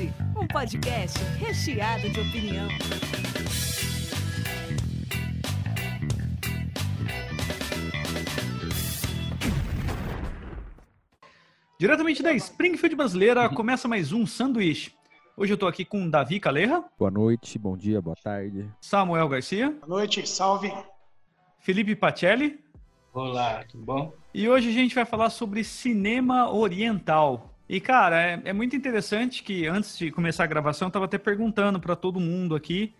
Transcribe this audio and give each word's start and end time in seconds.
Cast, 0.00 0.12
um 0.34 0.46
podcast 0.46 1.18
recheado 1.38 2.08
de 2.08 2.20
opinião. 2.20 2.68
Diretamente 11.78 12.22
da 12.22 12.32
Springfield 12.34 12.94
brasileira, 12.96 13.48
começa 13.48 13.88
mais 13.88 14.12
um 14.12 14.26
sanduíche. 14.26 14.92
Hoje 15.36 15.52
eu 15.54 15.56
tô 15.58 15.66
aqui 15.66 15.84
com 15.84 16.08
Davi 16.08 16.38
Calerra, 16.38 16.84
Boa 16.98 17.10
noite, 17.10 17.58
bom 17.58 17.76
dia, 17.76 18.00
boa 18.02 18.16
tarde. 18.16 18.68
Samuel 18.80 19.28
Garcia, 19.28 19.70
Boa 19.70 20.00
noite, 20.00 20.26
salve. 20.28 20.72
Felipe 21.58 21.94
Pacelli 21.96 22.58
Olá, 23.12 23.64
tudo 23.64 23.84
bom? 23.84 24.12
e 24.34 24.48
hoje 24.48 24.68
a 24.68 24.72
gente 24.72 24.94
vai 24.94 25.04
falar 25.04 25.30
sobre 25.30 25.64
cinema 25.64 26.50
oriental. 26.52 27.54
E 27.72 27.80
cara, 27.80 28.20
é, 28.20 28.42
é 28.46 28.52
muito 28.52 28.74
interessante 28.74 29.44
que 29.44 29.64
antes 29.64 29.96
de 29.96 30.10
começar 30.10 30.42
a 30.42 30.46
gravação 30.48 30.88
eu 30.88 30.92
tava 30.92 31.04
até 31.04 31.16
perguntando 31.16 31.78
pra 31.78 31.94
todo 31.94 32.18
mundo 32.18 32.56
aqui 32.56 32.92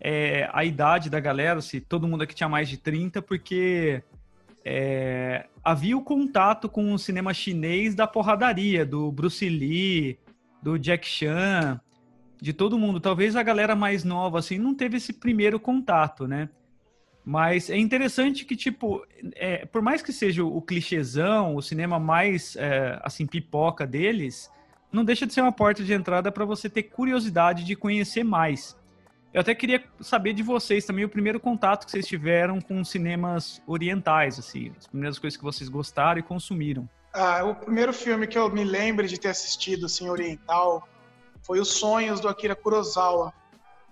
é, 0.00 0.50
a 0.52 0.64
idade 0.64 1.08
da 1.08 1.20
galera, 1.20 1.60
se 1.60 1.80
todo 1.80 2.08
mundo 2.08 2.22
aqui 2.22 2.34
tinha 2.34 2.48
mais 2.48 2.68
de 2.68 2.76
30, 2.76 3.22
porque 3.22 4.02
é, 4.64 5.46
havia 5.62 5.96
o 5.96 6.02
contato 6.02 6.68
com 6.68 6.92
o 6.92 6.98
cinema 6.98 7.32
chinês 7.32 7.94
da 7.94 8.04
porradaria, 8.04 8.84
do 8.84 9.12
Bruce 9.12 9.48
Lee, 9.48 10.18
do 10.60 10.76
Jack 10.76 11.06
Chan, 11.06 11.80
de 12.42 12.52
todo 12.52 12.76
mundo. 12.76 12.98
Talvez 12.98 13.36
a 13.36 13.44
galera 13.44 13.76
mais 13.76 14.02
nova, 14.02 14.40
assim, 14.40 14.58
não 14.58 14.74
teve 14.74 14.96
esse 14.96 15.12
primeiro 15.12 15.60
contato, 15.60 16.26
né? 16.26 16.48
Mas 17.28 17.68
é 17.68 17.76
interessante 17.76 18.44
que, 18.44 18.54
tipo, 18.54 19.04
é, 19.34 19.66
por 19.66 19.82
mais 19.82 20.00
que 20.00 20.12
seja 20.12 20.44
o 20.44 20.62
clichêzão, 20.62 21.56
o 21.56 21.60
cinema 21.60 21.98
mais, 21.98 22.54
é, 22.54 23.00
assim, 23.02 23.26
pipoca 23.26 23.84
deles, 23.84 24.48
não 24.92 25.04
deixa 25.04 25.26
de 25.26 25.34
ser 25.34 25.40
uma 25.40 25.50
porta 25.50 25.82
de 25.82 25.92
entrada 25.92 26.30
para 26.30 26.44
você 26.44 26.70
ter 26.70 26.84
curiosidade 26.84 27.64
de 27.64 27.74
conhecer 27.74 28.22
mais. 28.22 28.78
Eu 29.34 29.40
até 29.40 29.56
queria 29.56 29.82
saber 30.00 30.34
de 30.34 30.42
vocês 30.44 30.86
também 30.86 31.04
o 31.04 31.08
primeiro 31.08 31.40
contato 31.40 31.84
que 31.84 31.90
vocês 31.90 32.06
tiveram 32.06 32.60
com 32.60 32.84
cinemas 32.84 33.60
orientais, 33.66 34.38
assim, 34.38 34.72
as 34.78 34.86
primeiras 34.86 35.18
coisas 35.18 35.36
que 35.36 35.42
vocês 35.42 35.68
gostaram 35.68 36.20
e 36.20 36.22
consumiram. 36.22 36.88
Ah, 37.12 37.42
o 37.42 37.56
primeiro 37.56 37.92
filme 37.92 38.28
que 38.28 38.38
eu 38.38 38.48
me 38.48 38.62
lembro 38.62 39.04
de 39.04 39.18
ter 39.18 39.30
assistido, 39.30 39.86
assim, 39.86 40.08
oriental, 40.08 40.88
foi 41.42 41.58
Os 41.58 41.72
Sonhos 41.72 42.20
do 42.20 42.28
Akira 42.28 42.54
Kurosawa. 42.54 43.32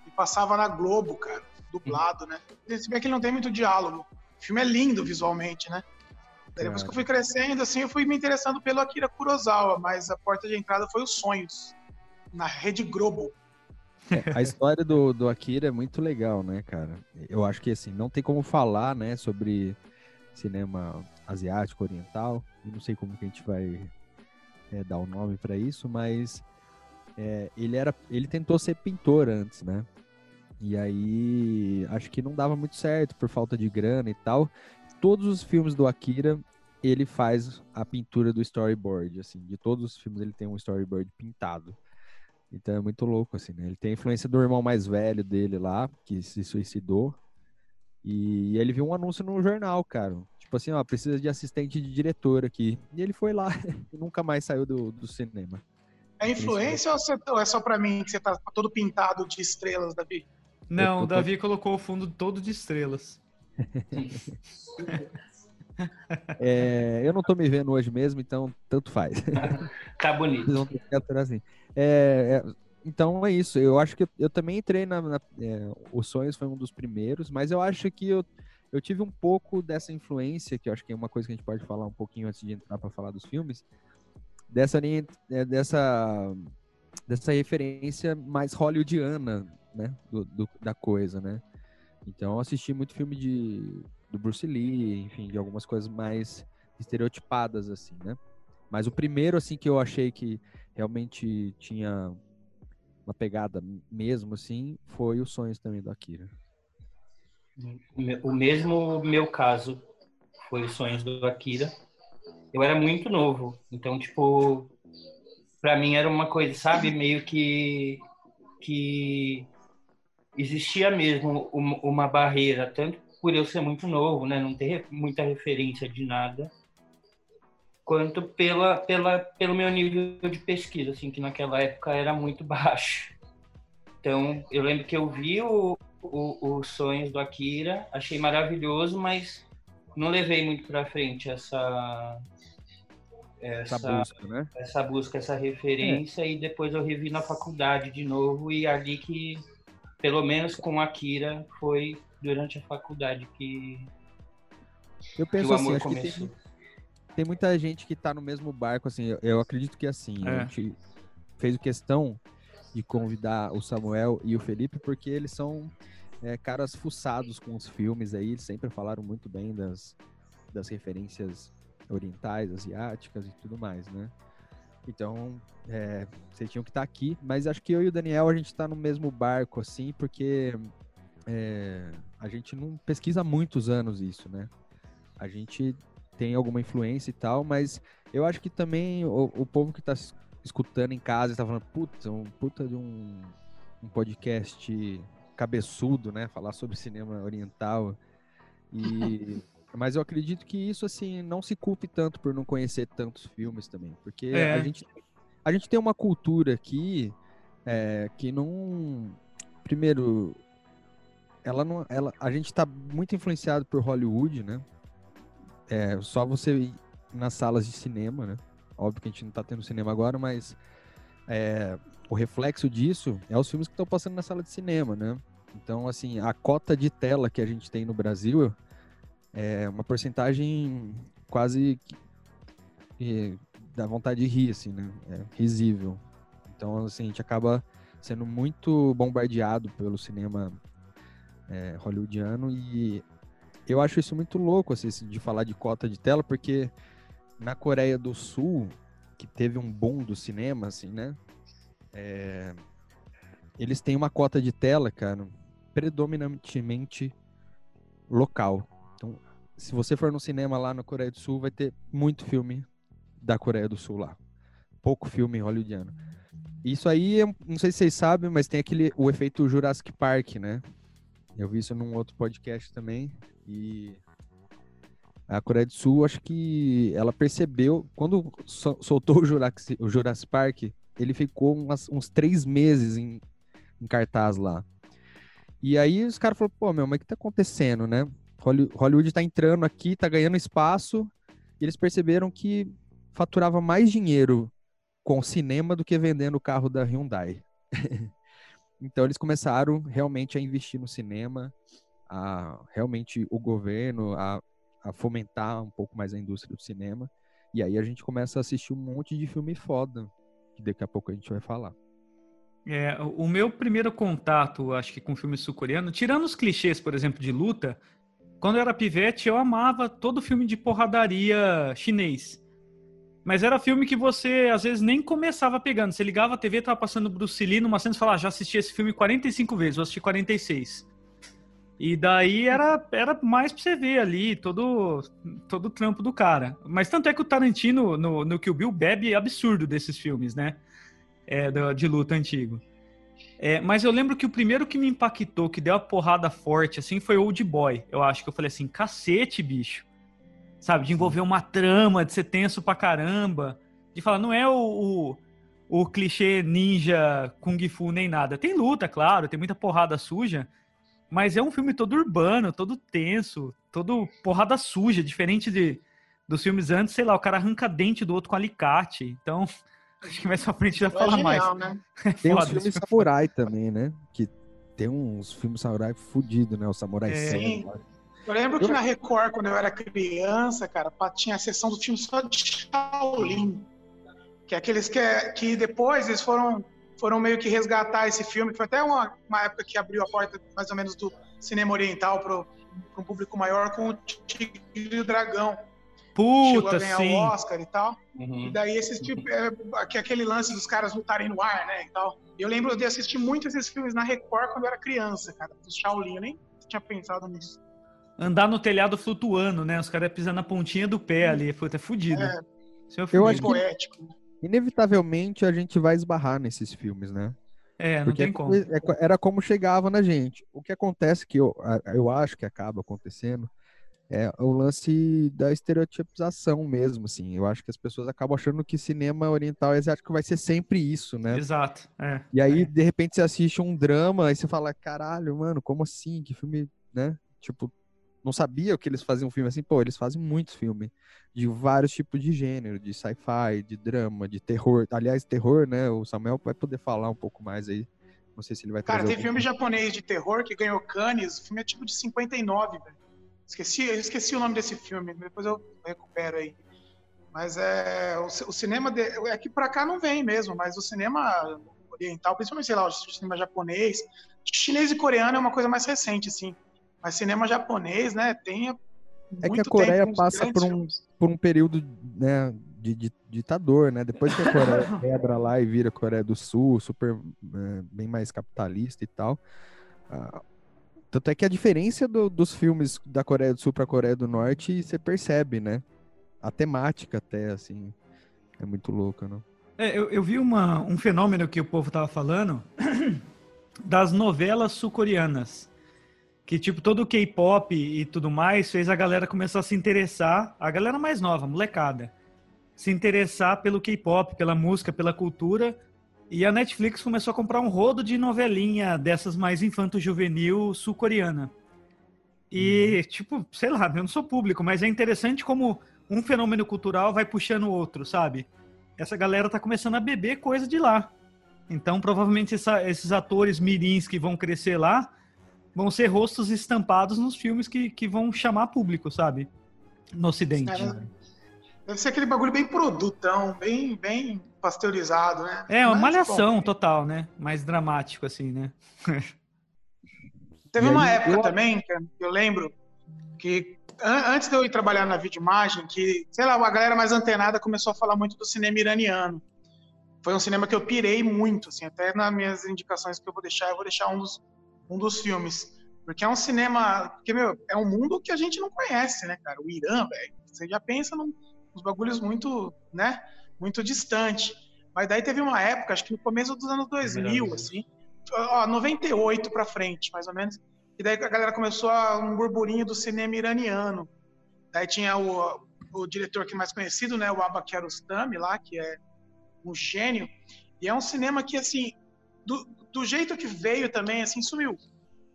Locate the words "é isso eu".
73.24-73.78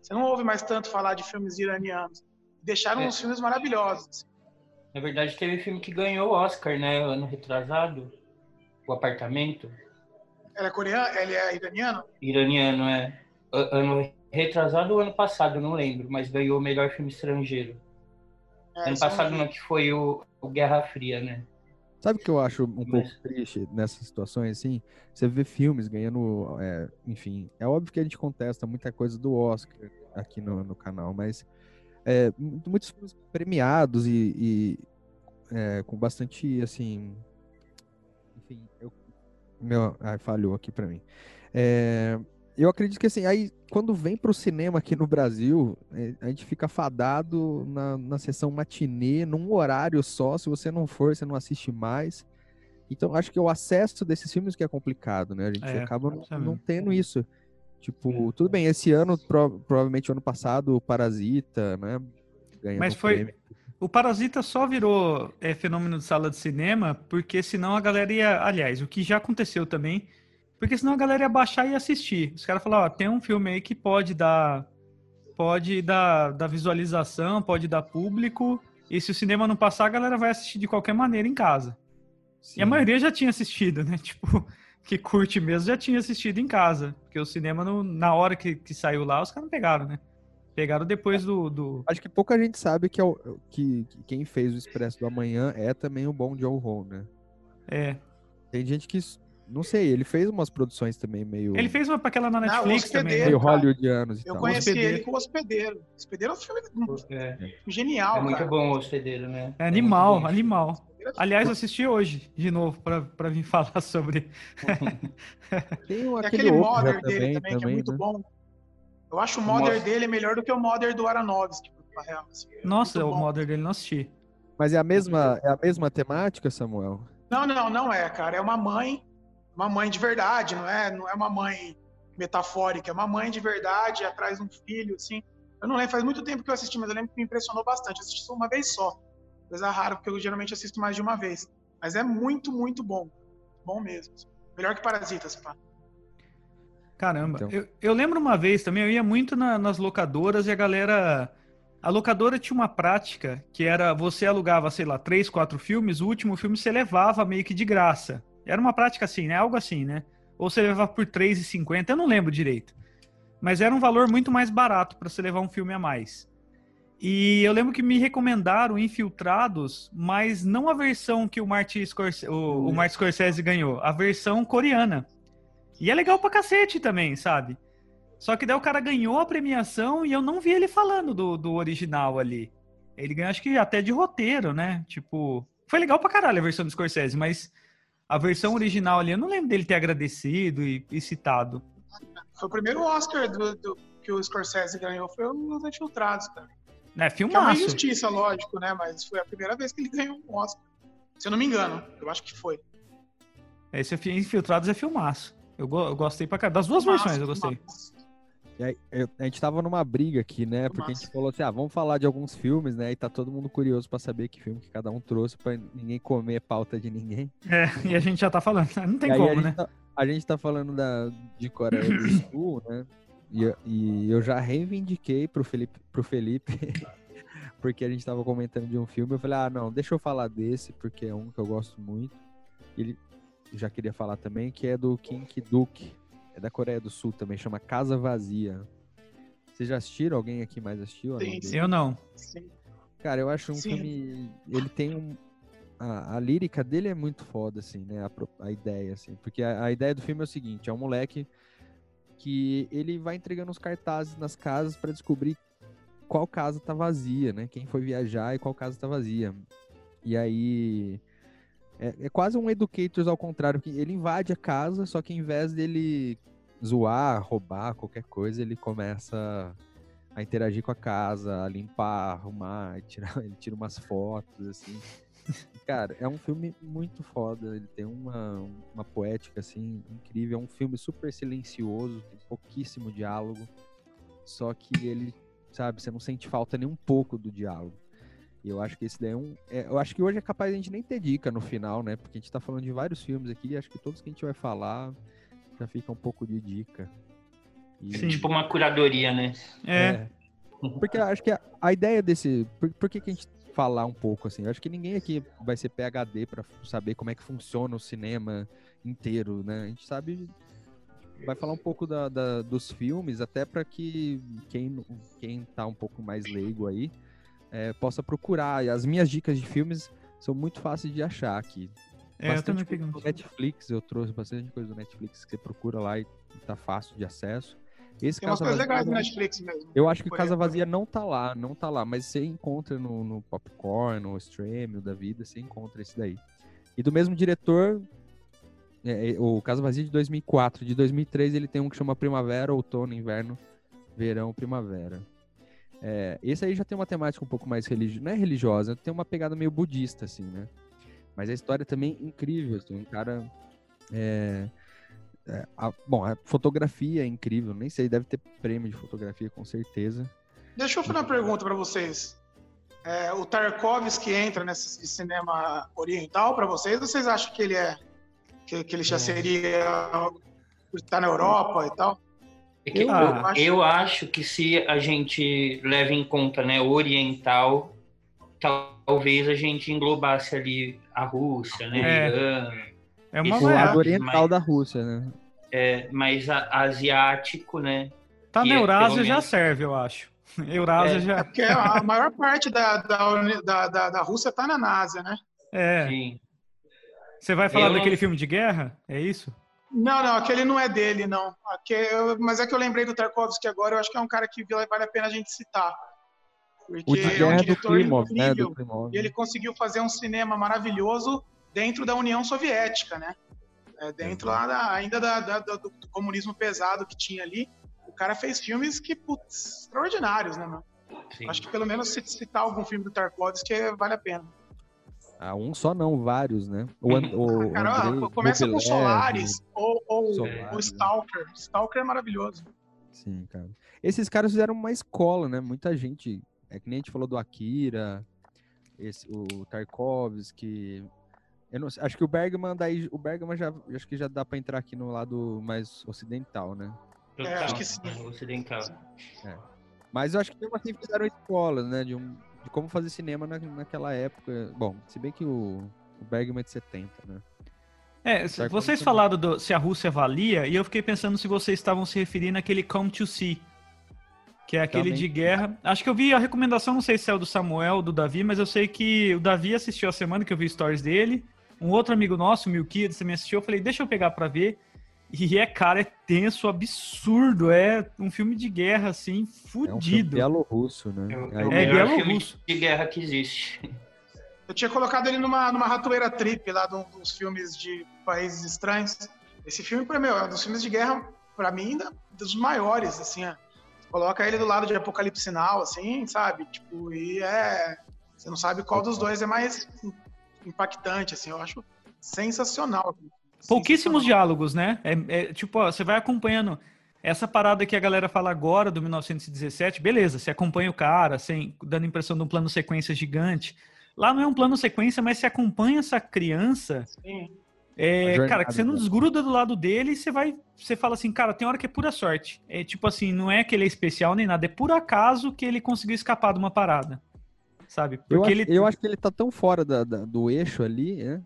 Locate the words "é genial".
107.12-108.17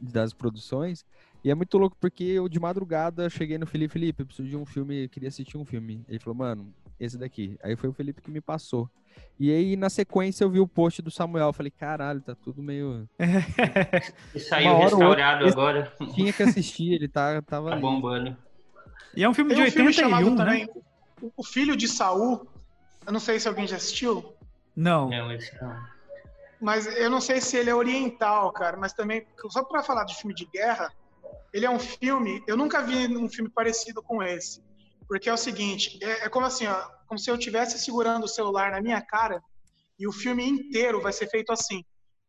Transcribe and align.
das 0.00 0.32
produções. 0.32 1.04
E 1.44 1.50
é 1.50 1.54
muito 1.54 1.76
louco 1.78 1.96
porque 2.00 2.22
eu 2.22 2.48
de 2.48 2.60
madrugada 2.60 3.28
cheguei 3.28 3.58
no 3.58 3.66
Felipe, 3.66 3.92
Felipe, 3.94 4.22
eu 4.22 4.26
preciso 4.26 4.48
de 4.48 4.56
um 4.56 4.64
filme, 4.64 5.08
queria 5.08 5.28
assistir 5.28 5.56
um 5.58 5.64
filme. 5.64 6.04
Ele 6.08 6.20
falou, 6.20 6.36
mano, 6.36 6.72
esse 7.00 7.18
daqui. 7.18 7.58
Aí 7.62 7.74
foi 7.74 7.88
o 7.88 7.92
Felipe 7.92 8.22
que 8.22 8.30
me 8.30 8.40
passou. 8.40 8.88
E 9.38 9.50
aí, 9.50 9.74
na 9.76 9.90
sequência, 9.90 10.44
eu 10.44 10.50
vi 10.50 10.60
o 10.60 10.66
post 10.68 11.02
do 11.02 11.10
Samuel. 11.10 11.48
Eu 11.48 11.52
falei, 11.52 11.72
caralho, 11.72 12.20
tá 12.20 12.34
tudo 12.36 12.62
meio. 12.62 13.08
E 14.34 14.38
saiu 14.40 14.76
restaurado 14.78 15.44
outra- 15.44 15.60
agora. 15.60 15.92
Tinha 16.14 16.32
que 16.32 16.42
assistir, 16.44 16.92
ele 16.92 17.08
tá, 17.08 17.42
tava 17.42 17.68
Tá 17.70 17.72
ali. 17.74 17.82
bombando. 17.82 18.36
E 19.16 19.24
é 19.24 19.28
um 19.28 19.34
filme 19.34 19.52
Tem 19.54 19.64
de 19.64 19.68
um 19.68 19.72
filme 19.72 19.88
81, 19.88 20.08
chamado 20.10 20.30
né? 20.30 20.36
também 20.36 20.68
o- 21.20 21.32
O 21.36 21.44
Filho 21.44 21.76
de 21.76 21.88
Saul. 21.88 22.46
Eu 23.06 23.12
não 23.12 23.20
sei 23.20 23.38
se 23.40 23.48
alguém 23.48 23.66
já 23.66 23.76
assistiu, 23.76 24.32
Não. 24.74 25.10
Mas 26.60 26.86
eu 26.86 27.10
não 27.10 27.20
sei 27.20 27.40
se 27.40 27.56
ele 27.56 27.70
é 27.70 27.74
oriental, 27.74 28.52
cara. 28.52 28.76
Mas 28.76 28.92
também, 28.92 29.26
só 29.50 29.64
pra 29.64 29.82
falar 29.82 30.04
de 30.04 30.14
filme 30.16 30.34
de 30.34 30.46
guerra, 30.46 30.92
ele 31.52 31.66
é 31.66 31.70
um 31.70 31.78
filme. 31.78 32.42
Eu 32.46 32.56
nunca 32.56 32.80
vi 32.82 33.06
um 33.16 33.28
filme 33.28 33.50
parecido 33.50 34.02
com 34.02 34.22
esse. 34.22 34.62
Porque 35.08 35.28
é 35.28 35.32
o 35.32 35.36
seguinte: 35.36 35.98
é, 36.02 36.26
é 36.26 36.28
como 36.28 36.46
assim, 36.46 36.66
ó, 36.66 36.80
como 37.06 37.18
se 37.18 37.30
eu 37.30 37.34
estivesse 37.34 37.78
segurando 37.78 38.24
o 38.24 38.28
celular 38.28 38.70
na 38.70 38.80
minha 38.80 39.00
cara 39.02 39.42
e 39.98 40.06
o 40.06 40.12
filme 40.12 40.48
inteiro 40.48 41.00
vai 41.00 41.12
ser 41.12 41.28
feito 41.28 41.52
assim. 41.52 41.84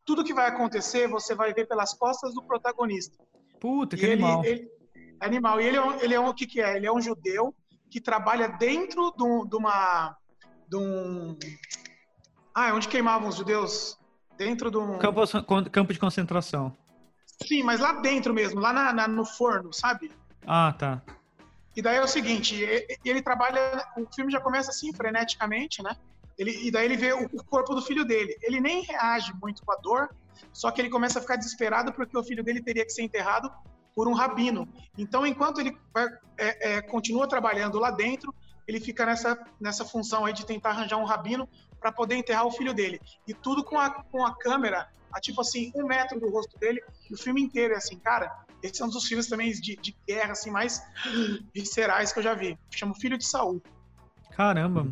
Tudo 0.06 0.24
que 0.24 0.34
vai 0.34 0.48
acontecer, 0.50 1.08
você 1.08 1.34
vai 1.34 1.54
ver 1.54 1.66
pelas 1.68 1.94
costas 1.94 2.34
do 2.34 2.44
protagonista. 2.44 3.16
Puta, 3.60 3.96
que 3.96 4.04
E 4.04 4.10
ele, 4.10 4.14
animal. 4.24 4.44
ele- 4.44 4.70
animal. 5.22 5.62
E 5.62 5.66
ele 5.68 5.78
é, 5.78 5.82
um, 5.82 6.00
ele 6.02 6.14
é 6.14 6.20
um, 6.20 6.28
o 6.28 6.34
que 6.34 6.46
que 6.46 6.60
é? 6.60 6.76
Ele 6.76 6.86
é 6.88 6.92
um 6.92 7.00
judeu 7.00 7.56
que 7.90 8.02
trabalha 8.02 8.48
dentro 8.50 9.14
de, 9.16 9.24
um- 9.24 9.46
de 9.48 9.56
uma, 9.56 10.18
de 10.68 10.76
um, 10.76 11.38
ah, 12.54 12.70
é 12.70 12.74
onde 12.74 12.88
queimavam 12.88 13.28
os 13.30 13.36
judeus? 13.36 13.98
Dentro 14.38 14.72
de 14.72 14.78
um, 14.78 14.98
Campo, 14.98 15.22
campo 15.72 15.94
de 15.94 16.00
concentração. 16.00 16.76
sim, 17.46 17.62
mas 17.64 17.80
lá 17.80 17.94
dentro 17.94 18.34
mesmo, 18.34 18.60
lá 18.60 18.74
na- 18.74 18.92
na- 18.94 19.08
no 19.08 19.26
forno, 19.26 19.72
sabe? 19.72 20.12
Ah, 20.48 20.74
tá. 20.78 21.02
E 21.76 21.82
daí 21.82 21.98
é 21.98 22.02
o 22.04 22.08
seguinte, 22.08 22.56
e- 22.56 22.86
e- 22.90 23.10
ele 23.10 23.22
trabalha, 23.22 23.60
o 23.98 24.06
filme 24.14 24.32
já 24.32 24.40
começa 24.40 24.70
assim, 24.72 24.94
freneticamente, 24.94 25.82
né? 25.84 25.96
Ele, 26.38 26.68
e 26.68 26.72
daí 26.72 26.86
ele 26.86 26.98
vê 26.98 27.14
o, 27.14 27.26
o 27.26 27.44
corpo 27.44 27.76
do 27.76 27.82
filho 27.82 28.04
dele. 28.06 28.36
Ele 28.42 28.60
nem 28.60 28.82
reage 28.84 29.32
muito 29.42 29.64
com 29.64 29.72
a 29.72 29.76
dor, 29.76 30.10
só 30.52 30.72
que 30.72 30.82
ele 30.82 30.90
começa 30.90 31.20
a 31.20 31.22
ficar 31.22 31.36
desesperado 31.36 31.94
porque 31.94 32.18
o 32.18 32.24
filho 32.24 32.44
dele 32.44 32.62
teria 32.62 32.84
que 32.86 32.92
ser 32.92 33.04
enterrado 33.04 33.52
por 33.96 34.08
um 34.08 34.14
rabino. 34.14 34.68
Então, 34.98 35.26
enquanto 35.28 35.62
ele 35.62 35.78
vai- 35.94 36.08
é, 36.38 36.76
é, 36.78 36.82
continua 36.82 37.28
trabalhando 37.28 37.78
lá 37.80 37.92
dentro, 37.92 38.34
ele 38.68 38.80
fica 38.80 39.06
nessa, 39.06 39.38
nessa 39.60 39.86
função 39.86 40.26
aí 40.26 40.34
de 40.34 40.46
tentar 40.46 40.70
arranjar 40.72 40.98
um 40.98 41.04
rabino 41.06 41.48
para 41.84 41.92
poder 41.92 42.16
enterrar 42.16 42.48
o 42.48 42.52
filho 42.52 42.74
dele. 42.74 42.98
E 43.28 43.34
tudo 43.34 43.62
com 43.62 43.78
a, 43.78 43.90
com 44.06 44.26
a 44.26 44.34
câmera 44.38 44.88
a 45.14 45.20
tipo 45.20 45.42
assim, 45.42 45.70
um 45.76 45.86
metro 45.86 46.18
do 46.20 46.32
rosto 46.32 46.58
dele, 46.58 46.82
e 47.12 47.14
o 47.14 47.18
filme 47.18 47.42
inteiro 47.44 47.74
é 47.74 47.78
assim, 47.78 48.00
cara. 48.00 48.32
Esse 48.64 48.82
é 48.82 48.86
um 48.86 48.90
dos 48.90 49.06
filmes 49.06 49.28
também 49.28 49.52
de, 49.52 49.76
de 49.76 49.96
guerra, 50.08 50.32
assim, 50.32 50.50
mais 50.50 50.82
viscerais 51.54 52.14
que 52.14 52.20
eu 52.20 52.24
já 52.24 52.34
vi. 52.34 52.58
Chama 52.72 52.96
Filho 52.96 53.18
de 53.18 53.26
Saul. 53.26 53.62
Caramba. 54.32 54.88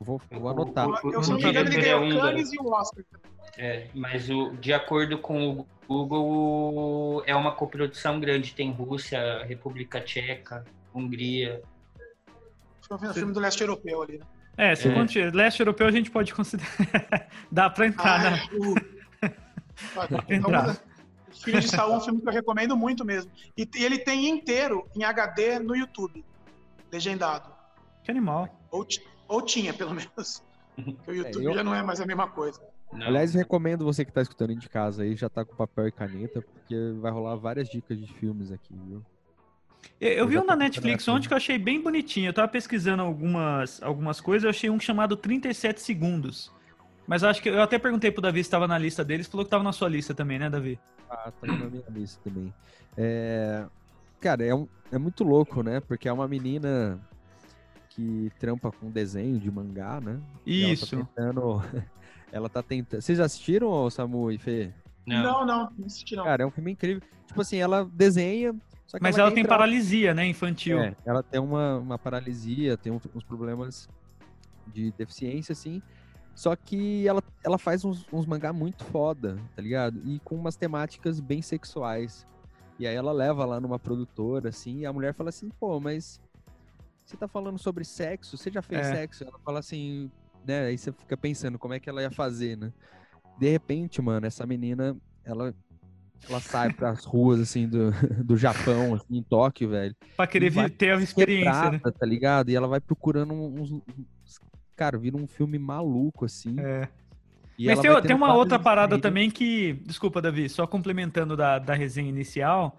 Vou, 0.00 0.20
vou 0.30 0.48
anotar. 0.50 0.88
O- 0.88 1.12
Eu, 1.12 1.22
se 1.22 1.30
não 1.30 1.38
me 1.38 1.44
o 1.44 1.48
engano, 1.48 1.68
ele 1.68 1.76
é 1.78 1.80
ganhou 1.80 2.18
o. 2.18 2.20
Cannes 2.20 2.52
e 2.52 2.58
o 2.58 2.66
Oscar. 2.70 3.04
É, 3.56 3.88
mas 3.94 4.28
o, 4.28 4.50
de 4.56 4.74
acordo 4.74 5.16
com 5.18 5.60
o 5.60 5.66
Google, 5.88 7.22
é 7.24 7.34
uma 7.34 7.52
coprodução 7.54 8.18
grande. 8.20 8.52
Tem 8.52 8.72
Rússia, 8.72 9.44
República 9.44 10.00
Tcheca, 10.00 10.64
Hungria. 10.92 11.62
Foi 12.82 12.96
um 13.08 13.14
filme 13.14 13.32
do 13.32 13.40
leste 13.40 13.62
europeu 13.62 14.02
ali, 14.02 14.18
né? 14.18 14.26
É, 14.56 14.74
se 14.74 14.88
É. 14.88 15.30
leste 15.30 15.60
europeu 15.60 15.86
a 15.86 15.90
gente 15.92 16.10
pode 16.10 16.32
considerar. 16.34 16.70
Dá 17.52 17.68
pra 17.70 17.86
entrar, 17.86 18.26
Ah, 18.26 18.30
né? 18.30 18.42
o-. 18.52 18.74
Então, 20.28 20.50
Entrar. 20.50 20.76
Filho 21.42 21.60
de 21.60 21.68
Saul 21.68 21.94
é 21.94 21.96
um 21.98 22.00
filme 22.00 22.20
que 22.22 22.28
eu 22.28 22.32
recomendo 22.32 22.74
muito 22.76 23.04
mesmo. 23.04 23.30
E 23.56 23.68
ele 23.76 23.98
tem 23.98 24.26
inteiro 24.28 24.88
em 24.96 25.04
HD 25.04 25.58
no 25.58 25.76
YouTube, 25.76 26.24
legendado. 26.90 27.52
Que 28.02 28.10
animal. 28.10 28.48
Ou, 28.70 28.86
ou 29.28 29.42
tinha, 29.42 29.74
pelo 29.74 29.90
menos. 29.90 30.42
Porque 30.74 31.10
o 31.10 31.14
YouTube 31.14 31.44
eu- 31.44 31.54
já 31.54 31.62
não 31.62 31.74
é 31.74 31.82
mais 31.82 32.00
a 32.00 32.06
mesma 32.06 32.26
coisa. 32.28 32.58
Não. 32.92 33.06
Aliás, 33.06 33.34
eu 33.34 33.38
recomendo 33.40 33.84
você 33.84 34.04
que 34.04 34.12
tá 34.12 34.22
escutando 34.22 34.50
aí 34.50 34.56
de 34.56 34.68
casa 34.68 35.02
aí, 35.02 35.14
já 35.14 35.28
tá 35.28 35.44
com 35.44 35.54
papel 35.54 35.88
e 35.88 35.92
caneta, 35.92 36.40
porque 36.40 36.74
vai 37.00 37.10
rolar 37.12 37.34
várias 37.36 37.68
dicas 37.68 37.98
de 37.98 38.06
filmes 38.14 38.50
aqui, 38.50 38.72
viu? 38.86 39.02
Eu, 40.00 40.26
vi 40.26 40.34
já 40.34 40.42
um 40.42 40.44
na 40.46 40.56
Netflix 40.56 41.06
ontem 41.08 41.28
que 41.28 41.32
eu 41.32 41.36
achei 41.36 41.58
bem 41.58 41.80
bonitinho. 41.82 42.28
Eu 42.28 42.32
tava 42.32 42.48
pesquisando 42.48 43.02
algumas, 43.02 43.82
algumas 43.82 44.20
coisas, 44.20 44.44
eu 44.44 44.50
achei 44.50 44.70
um 44.70 44.78
chamado 44.80 45.16
37 45.16 45.80
segundos. 45.80 46.52
Mas 47.06 47.22
eu 47.22 47.28
acho 47.28 47.40
que 47.40 47.48
eu 47.48 47.62
até 47.62 47.78
perguntei 47.78 48.10
pro 48.10 48.20
Davi 48.20 48.38
se 48.42 48.48
estava 48.48 48.66
na 48.66 48.76
lista 48.76 49.04
deles, 49.04 49.26
falou 49.26 49.44
que 49.44 49.50
tava 49.50 49.62
na 49.62 49.72
sua 49.72 49.88
lista 49.88 50.12
também, 50.14 50.38
né, 50.38 50.50
Davi? 50.50 50.78
Ah, 51.08 51.30
tá 51.40 51.46
na 51.46 51.54
minha 51.70 51.84
lista 51.90 52.20
também. 52.24 52.52
É... 52.96 53.64
Cara, 54.20 54.44
é, 54.44 54.54
um- 54.54 54.66
é 54.90 54.98
muito 54.98 55.22
louco, 55.22 55.62
né? 55.62 55.80
Porque 55.80 56.08
é 56.08 56.12
uma 56.12 56.26
menina 56.26 56.98
que 57.90 58.30
trampa 58.38 58.70
com 58.72 58.90
desenho 58.90 59.38
de 59.38 59.50
mangá, 59.50 60.00
né? 60.00 60.18
E 60.44 60.72
Isso. 60.72 60.94
Ela 60.94 61.04
tá 61.04 61.08
tentando. 61.14 61.62
Ela 62.32 62.48
tá 62.48 62.62
tentando. 62.62 63.00
Vocês 63.00 63.20
assistiram, 63.20 63.68
ô, 63.68 63.88
Samu 63.90 64.30
e 64.32 64.38
Fê? 64.38 64.72
Não. 65.06 65.22
Não, 65.22 65.46
não, 65.46 65.70
não 65.78 65.86
assisti 65.86 66.16
não. 66.16 66.24
Cara, 66.24 66.42
é 66.42 66.46
um 66.46 66.50
filme 66.50 66.72
incrível. 66.72 67.00
Tipo 67.26 67.40
assim, 67.40 67.58
ela 67.58 67.88
desenha. 67.92 68.54
Mas 69.00 69.18
ela 69.18 69.30
tem 69.30 69.40
entra- 69.40 69.56
paralisia, 69.56 70.14
né, 70.14 70.26
infantil. 70.26 70.78
É, 70.80 70.96
ela 71.04 71.22
tem 71.22 71.40
uma, 71.40 71.78
uma 71.78 71.98
paralisia, 71.98 72.76
tem 72.76 72.92
uns, 72.92 73.02
uns 73.14 73.24
problemas 73.24 73.88
de 74.66 74.92
deficiência, 74.92 75.52
assim. 75.52 75.82
Só 76.34 76.54
que 76.54 77.06
ela, 77.08 77.22
ela 77.42 77.58
faz 77.58 77.84
uns, 77.84 78.06
uns 78.12 78.26
mangá 78.26 78.52
muito 78.52 78.84
foda, 78.84 79.38
tá 79.54 79.62
ligado? 79.62 80.00
E 80.04 80.20
com 80.20 80.36
umas 80.36 80.56
temáticas 80.56 81.18
bem 81.18 81.40
sexuais. 81.42 82.26
E 82.78 82.86
aí 82.86 82.94
ela 82.94 83.10
leva 83.12 83.44
lá 83.44 83.58
numa 83.58 83.78
produtora, 83.78 84.50
assim, 84.50 84.80
e 84.80 84.86
a 84.86 84.92
mulher 84.92 85.14
fala 85.14 85.30
assim, 85.30 85.48
pô, 85.58 85.80
mas 85.80 86.20
você 87.06 87.16
tá 87.16 87.26
falando 87.26 87.58
sobre 87.58 87.84
sexo? 87.84 88.36
Você 88.36 88.50
já 88.50 88.60
fez 88.60 88.86
É. 88.88 88.96
sexo? 88.96 89.24
Ela 89.24 89.38
fala 89.44 89.60
assim, 89.60 90.10
né? 90.44 90.66
Aí 90.66 90.76
você 90.76 90.92
fica 90.92 91.16
pensando 91.16 91.58
como 91.58 91.72
é 91.72 91.80
que 91.80 91.88
ela 91.88 92.02
ia 92.02 92.10
fazer, 92.10 92.56
né? 92.56 92.70
De 93.38 93.48
repente, 93.50 94.02
mano, 94.02 94.26
essa 94.26 94.46
menina, 94.46 94.94
ela, 95.24 95.54
ela 96.28 96.40
sai 96.40 96.72
pras 96.72 97.04
ruas, 97.04 97.40
assim, 97.40 97.68
do, 97.68 97.90
do 98.24 98.36
Japão, 98.36 98.94
assim, 98.94 99.18
em 99.18 99.22
Tóquio, 99.22 99.68
velho 99.70 99.94
Pra 100.16 100.26
querer 100.26 100.50
vai 100.50 100.68
ter 100.70 100.92
a 100.92 101.00
experiência, 101.00 101.52
né? 101.52 101.70
quebrada, 101.78 101.92
tá 101.98 102.06
ligado? 102.06 102.50
E 102.50 102.56
ela 102.56 102.66
vai 102.68 102.80
procurando 102.80 103.32
uns. 103.32 103.70
uns- 103.72 103.82
Cara, 104.74 104.98
vira 104.98 105.16
um 105.16 105.26
filme 105.26 105.58
maluco, 105.58 106.24
assim. 106.26 106.54
É. 106.60 106.86
e 107.58 107.66
Mas 107.66 107.80
tem, 107.80 108.02
tem 108.02 108.14
uma 108.16 108.34
outra 108.34 108.58
parada 108.58 108.98
também 108.98 109.30
que. 109.30 109.72
Desculpa, 109.86 110.20
Davi, 110.20 110.48
só 110.50 110.66
complementando 110.66 111.34
da, 111.36 111.58
da 111.58 111.74
resenha 111.74 112.08
inicial. 112.10 112.78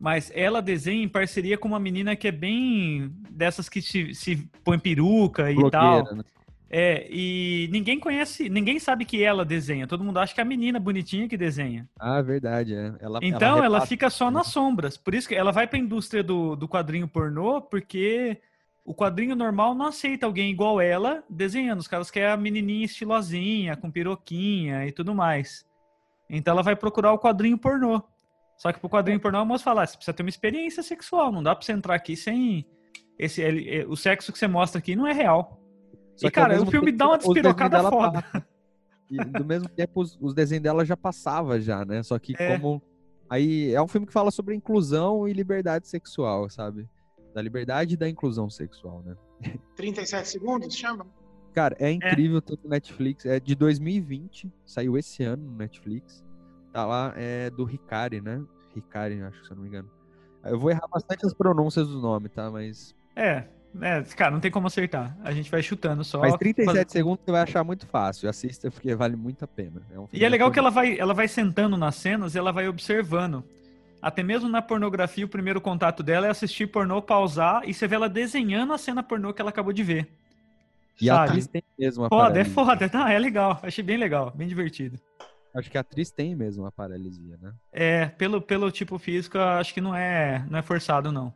Mas 0.00 0.32
ela 0.34 0.60
desenha 0.60 1.04
em 1.04 1.08
parceria 1.08 1.56
com 1.56 1.68
uma 1.68 1.78
menina 1.78 2.16
que 2.16 2.26
é 2.26 2.32
bem 2.32 3.14
dessas 3.30 3.68
que 3.68 3.80
se, 3.80 4.12
se 4.16 4.50
põe 4.64 4.76
peruca 4.76 5.52
e 5.52 5.70
tal. 5.70 6.12
Né? 6.16 6.24
É, 6.74 7.06
e 7.10 7.68
ninguém 7.70 8.00
conhece, 8.00 8.48
ninguém 8.48 8.78
sabe 8.78 9.04
que 9.04 9.22
ela 9.22 9.44
desenha. 9.44 9.86
Todo 9.86 10.02
mundo 10.02 10.18
acha 10.18 10.32
que 10.34 10.40
é 10.40 10.42
a 10.42 10.46
menina 10.46 10.80
bonitinha 10.80 11.28
que 11.28 11.36
desenha. 11.36 11.86
Ah, 12.00 12.22
verdade, 12.22 12.74
é. 12.74 12.94
Ela, 12.98 13.18
Então 13.22 13.58
ela, 13.58 13.76
repassa- 13.76 13.86
fica 13.86 14.08
só 14.08 14.30
nas 14.30 14.46
sombras. 14.46 14.96
Por 14.96 15.14
isso 15.14 15.28
que 15.28 15.34
ela 15.34 15.52
vai 15.52 15.66
pra 15.66 15.78
indústria 15.78 16.22
do, 16.22 16.56
do 16.56 16.66
quadrinho 16.66 17.06
pornô, 17.06 17.60
porque 17.60 18.40
o 18.86 18.94
quadrinho 18.94 19.36
normal 19.36 19.74
não 19.74 19.84
aceita 19.84 20.24
alguém 20.24 20.50
igual 20.50 20.80
ela 20.80 21.22
desenhando. 21.28 21.80
Os 21.80 21.86
caras 21.88 22.10
querem 22.10 22.30
a 22.30 22.36
menininha 22.38 22.86
estilosinha, 22.86 23.76
com 23.76 23.90
piroquinha 23.90 24.86
e 24.86 24.92
tudo 24.92 25.14
mais. 25.14 25.66
Então 26.30 26.52
ela 26.52 26.62
vai 26.62 26.74
procurar 26.74 27.12
o 27.12 27.18
quadrinho 27.18 27.58
pornô. 27.58 28.02
Só 28.56 28.72
que 28.72 28.80
pro 28.80 28.88
quadrinho 28.88 29.20
pornô 29.20 29.38
a 29.40 29.44
moça 29.44 29.62
fala, 29.64 29.82
ah, 29.82 29.86
você 29.86 29.96
precisa 29.96 30.14
ter 30.14 30.22
uma 30.22 30.30
experiência 30.30 30.82
sexual, 30.82 31.30
não 31.30 31.42
dá 31.42 31.54
pra 31.54 31.62
você 31.62 31.72
entrar 31.72 31.94
aqui 31.96 32.16
sem... 32.16 32.64
Esse, 33.18 33.42
ele- 33.42 33.84
o 33.84 33.94
sexo 33.96 34.32
que 34.32 34.38
você 34.38 34.48
mostra 34.48 34.78
aqui 34.78 34.96
não 34.96 35.06
é 35.06 35.12
real. 35.12 35.58
Só 36.16 36.26
e, 36.26 36.30
que 36.30 36.34
cara, 36.34 36.60
o 36.60 36.66
filme 36.66 36.86
tempo, 36.86 36.98
dá 36.98 37.08
uma 37.08 37.18
despirocada 37.18 37.76
dela 37.76 37.90
foda. 37.90 38.22
passa. 38.22 38.46
E 39.10 39.16
do 39.16 39.44
mesmo 39.44 39.68
tempo, 39.68 40.00
os, 40.00 40.18
os 40.20 40.32
desenhos 40.32 40.62
dela 40.62 40.84
já 40.84 40.96
passava 40.96 41.60
já, 41.60 41.84
né? 41.84 42.02
Só 42.02 42.18
que 42.18 42.34
É. 42.38 42.56
como... 42.56 42.82
Aí 43.28 43.72
é 43.72 43.80
um 43.80 43.88
filme 43.88 44.06
que 44.06 44.12
fala 44.12 44.30
sobre 44.30 44.54
inclusão 44.54 45.26
e 45.26 45.32
liberdade 45.32 45.88
sexual, 45.88 46.48
sabe? 46.50 46.88
Da 47.34 47.40
liberdade 47.40 47.94
e 47.94 47.96
da 47.96 48.08
inclusão 48.08 48.50
sexual, 48.50 49.02
né? 49.04 49.16
37 49.76 50.28
segundos, 50.28 50.74
chama? 50.74 51.06
Cara, 51.52 51.76
é 51.78 51.90
incrível 51.90 52.40
tá 52.40 52.54
no 52.62 52.70
Netflix. 52.70 53.26
É 53.26 53.38
de 53.40 53.54
2020, 53.54 54.50
saiu 54.64 54.96
esse 54.96 55.22
ano 55.22 55.44
no 55.44 55.56
Netflix. 55.56 56.24
Tá 56.72 56.86
lá, 56.86 57.12
é 57.16 57.50
do 57.50 57.64
Ricari, 57.64 58.20
né? 58.20 58.42
Ricari, 58.74 59.20
acho, 59.22 59.44
se 59.44 59.50
eu 59.50 59.56
não 59.56 59.62
me 59.62 59.68
engano. 59.68 59.90
Eu 60.44 60.58
vou 60.58 60.70
errar 60.70 60.88
bastante 60.88 61.24
as 61.26 61.34
pronúncias 61.34 61.88
do 61.88 62.00
nome, 62.00 62.28
tá? 62.28 62.50
Mas, 62.50 62.94
É, 63.14 63.46
é, 63.80 64.02
cara, 64.16 64.30
não 64.30 64.40
tem 64.40 64.50
como 64.50 64.66
acertar. 64.66 65.16
A 65.24 65.32
gente 65.32 65.50
vai 65.50 65.62
chutando 65.62 66.04
só. 66.04 66.20
mas 66.20 66.34
37 66.36 66.92
segundos 66.92 67.24
você 67.24 67.32
vai 67.32 67.42
achar 67.42 67.64
muito 67.64 67.86
fácil. 67.86 68.28
Assista 68.28 68.70
porque 68.70 68.94
vale 68.94 69.16
muito 69.16 69.44
a 69.44 69.48
pena. 69.48 69.80
É 69.92 69.98
um 69.98 70.06
E 70.12 70.24
é 70.24 70.28
legal 70.28 70.50
que 70.50 70.58
ela 70.58 70.70
vai, 70.70 70.98
ela 70.98 71.14
vai 71.14 71.28
sentando 71.28 71.76
nas 71.76 71.94
cenas 71.94 72.34
e 72.34 72.38
ela 72.38 72.52
vai 72.52 72.68
observando. 72.68 73.42
Até 74.00 74.22
mesmo 74.22 74.48
na 74.48 74.60
pornografia, 74.60 75.24
o 75.24 75.28
primeiro 75.28 75.60
contato 75.60 76.02
dela 76.02 76.26
é 76.26 76.30
assistir 76.30 76.66
pornô, 76.66 77.00
pausar 77.00 77.62
e 77.64 77.72
você 77.72 77.86
vê 77.86 77.94
ela 77.94 78.08
desenhando 78.08 78.72
a 78.72 78.78
cena 78.78 79.02
pornô 79.02 79.32
que 79.32 79.40
ela 79.40 79.50
acabou 79.50 79.72
de 79.72 79.82
ver. 79.84 80.08
E 81.00 81.08
a 81.08 81.14
sabe? 81.14 81.28
atriz 81.28 81.46
tem 81.46 81.62
mesmo 81.78 82.04
a 82.04 82.08
Foda, 82.08 82.40
é 82.40 82.44
paralisia. 82.44 82.54
foda. 82.54 82.90
Não, 82.92 83.08
é 83.08 83.18
legal. 83.18 83.60
Achei 83.62 83.82
bem 83.82 83.96
legal, 83.96 84.32
bem 84.34 84.48
divertido. 84.48 84.98
Acho 85.54 85.70
que 85.70 85.78
a 85.78 85.82
atriz 85.82 86.10
tem 86.10 86.34
mesmo 86.34 86.64
uma 86.64 86.72
paralisia, 86.72 87.38
né? 87.40 87.52
É, 87.70 88.06
pelo, 88.06 88.40
pelo 88.40 88.70
tipo 88.70 88.98
físico, 88.98 89.38
acho 89.38 89.72
que 89.72 89.80
não 89.80 89.94
é, 89.94 90.44
não 90.50 90.58
é 90.58 90.62
forçado, 90.62 91.12
não. 91.12 91.32